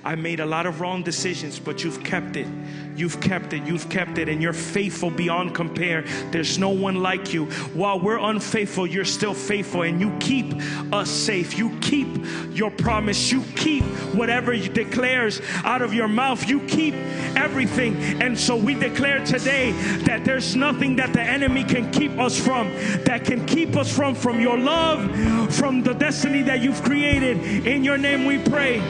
I 0.03 0.15
made 0.15 0.39
a 0.39 0.45
lot 0.45 0.65
of 0.65 0.81
wrong 0.81 1.03
decisions, 1.03 1.59
but 1.59 1.83
you've 1.83 2.03
kept 2.03 2.35
it. 2.35 2.47
You've 2.95 3.19
kept 3.19 3.53
it. 3.53 3.63
You've 3.63 3.89
kept 3.89 4.17
it. 4.17 4.29
And 4.29 4.41
you're 4.41 4.53
faithful 4.53 5.09
beyond 5.09 5.55
compare. 5.55 6.03
There's 6.31 6.57
no 6.57 6.69
one 6.69 6.95
like 7.01 7.33
you. 7.33 7.45
While 7.73 7.99
we're 7.99 8.19
unfaithful, 8.19 8.85
you're 8.87 9.05
still 9.05 9.33
faithful 9.33 9.81
and 9.81 9.99
you 9.99 10.15
keep 10.19 10.53
us 10.93 11.09
safe. 11.09 11.57
You 11.57 11.77
keep 11.81 12.07
your 12.51 12.71
promise. 12.71 13.31
You 13.31 13.43
keep 13.55 13.83
whatever 14.13 14.53
you 14.53 14.69
declares 14.69 15.41
out 15.63 15.81
of 15.81 15.93
your 15.93 16.07
mouth. 16.07 16.47
You 16.47 16.59
keep 16.67 16.93
everything. 17.35 18.21
And 18.21 18.37
so 18.37 18.55
we 18.55 18.75
declare 18.75 19.25
today 19.25 19.71
that 20.05 20.23
there's 20.25 20.55
nothing 20.55 20.95
that 20.97 21.13
the 21.13 21.21
enemy 21.21 21.63
can 21.63 21.91
keep 21.91 22.11
us 22.19 22.39
from, 22.39 22.69
that 23.05 23.25
can 23.25 23.45
keep 23.45 23.75
us 23.75 23.93
from 23.93 24.13
from 24.15 24.39
your 24.39 24.57
love, 24.57 25.53
from 25.53 25.83
the 25.83 25.93
destiny 25.93 26.41
that 26.43 26.61
you've 26.61 26.81
created. 26.83 27.67
In 27.67 27.83
your 27.83 27.97
name 27.97 28.25
we 28.25 28.37
pray. 28.37 28.81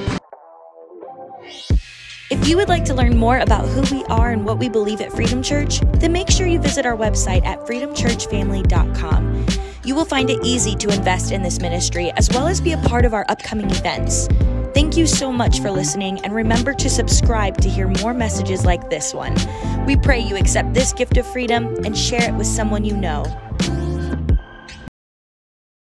If 2.29 2.47
you 2.47 2.55
would 2.55 2.69
like 2.69 2.85
to 2.85 2.93
learn 2.93 3.17
more 3.17 3.39
about 3.39 3.67
who 3.67 3.81
we 3.95 4.05
are 4.05 4.31
and 4.31 4.45
what 4.45 4.57
we 4.57 4.69
believe 4.69 5.01
at 5.01 5.11
Freedom 5.11 5.43
Church, 5.43 5.81
then 5.95 6.13
make 6.13 6.29
sure 6.29 6.47
you 6.47 6.57
visit 6.57 6.85
our 6.85 6.95
website 6.95 7.45
at 7.45 7.59
freedomchurchfamily.com. 7.67 9.45
You 9.83 9.93
will 9.93 10.05
find 10.05 10.29
it 10.29 10.39
easy 10.41 10.75
to 10.75 10.87
invest 10.89 11.33
in 11.33 11.43
this 11.43 11.59
ministry 11.59 12.11
as 12.11 12.29
well 12.29 12.47
as 12.47 12.61
be 12.61 12.71
a 12.71 12.77
part 12.77 13.03
of 13.03 13.13
our 13.13 13.25
upcoming 13.27 13.69
events. 13.69 14.29
Thank 14.73 14.95
you 14.95 15.05
so 15.05 15.33
much 15.33 15.59
for 15.59 15.69
listening, 15.69 16.21
and 16.23 16.33
remember 16.33 16.73
to 16.73 16.89
subscribe 16.89 17.57
to 17.57 17.69
hear 17.69 17.89
more 17.89 18.13
messages 18.13 18.65
like 18.65 18.89
this 18.89 19.13
one. 19.13 19.35
We 19.85 19.97
pray 19.97 20.19
you 20.19 20.37
accept 20.37 20.73
this 20.73 20.93
gift 20.93 21.17
of 21.17 21.27
freedom 21.27 21.75
and 21.85 21.95
share 21.95 22.29
it 22.29 22.33
with 22.35 22.47
someone 22.47 22.85
you 22.85 22.95
know. 22.95 23.25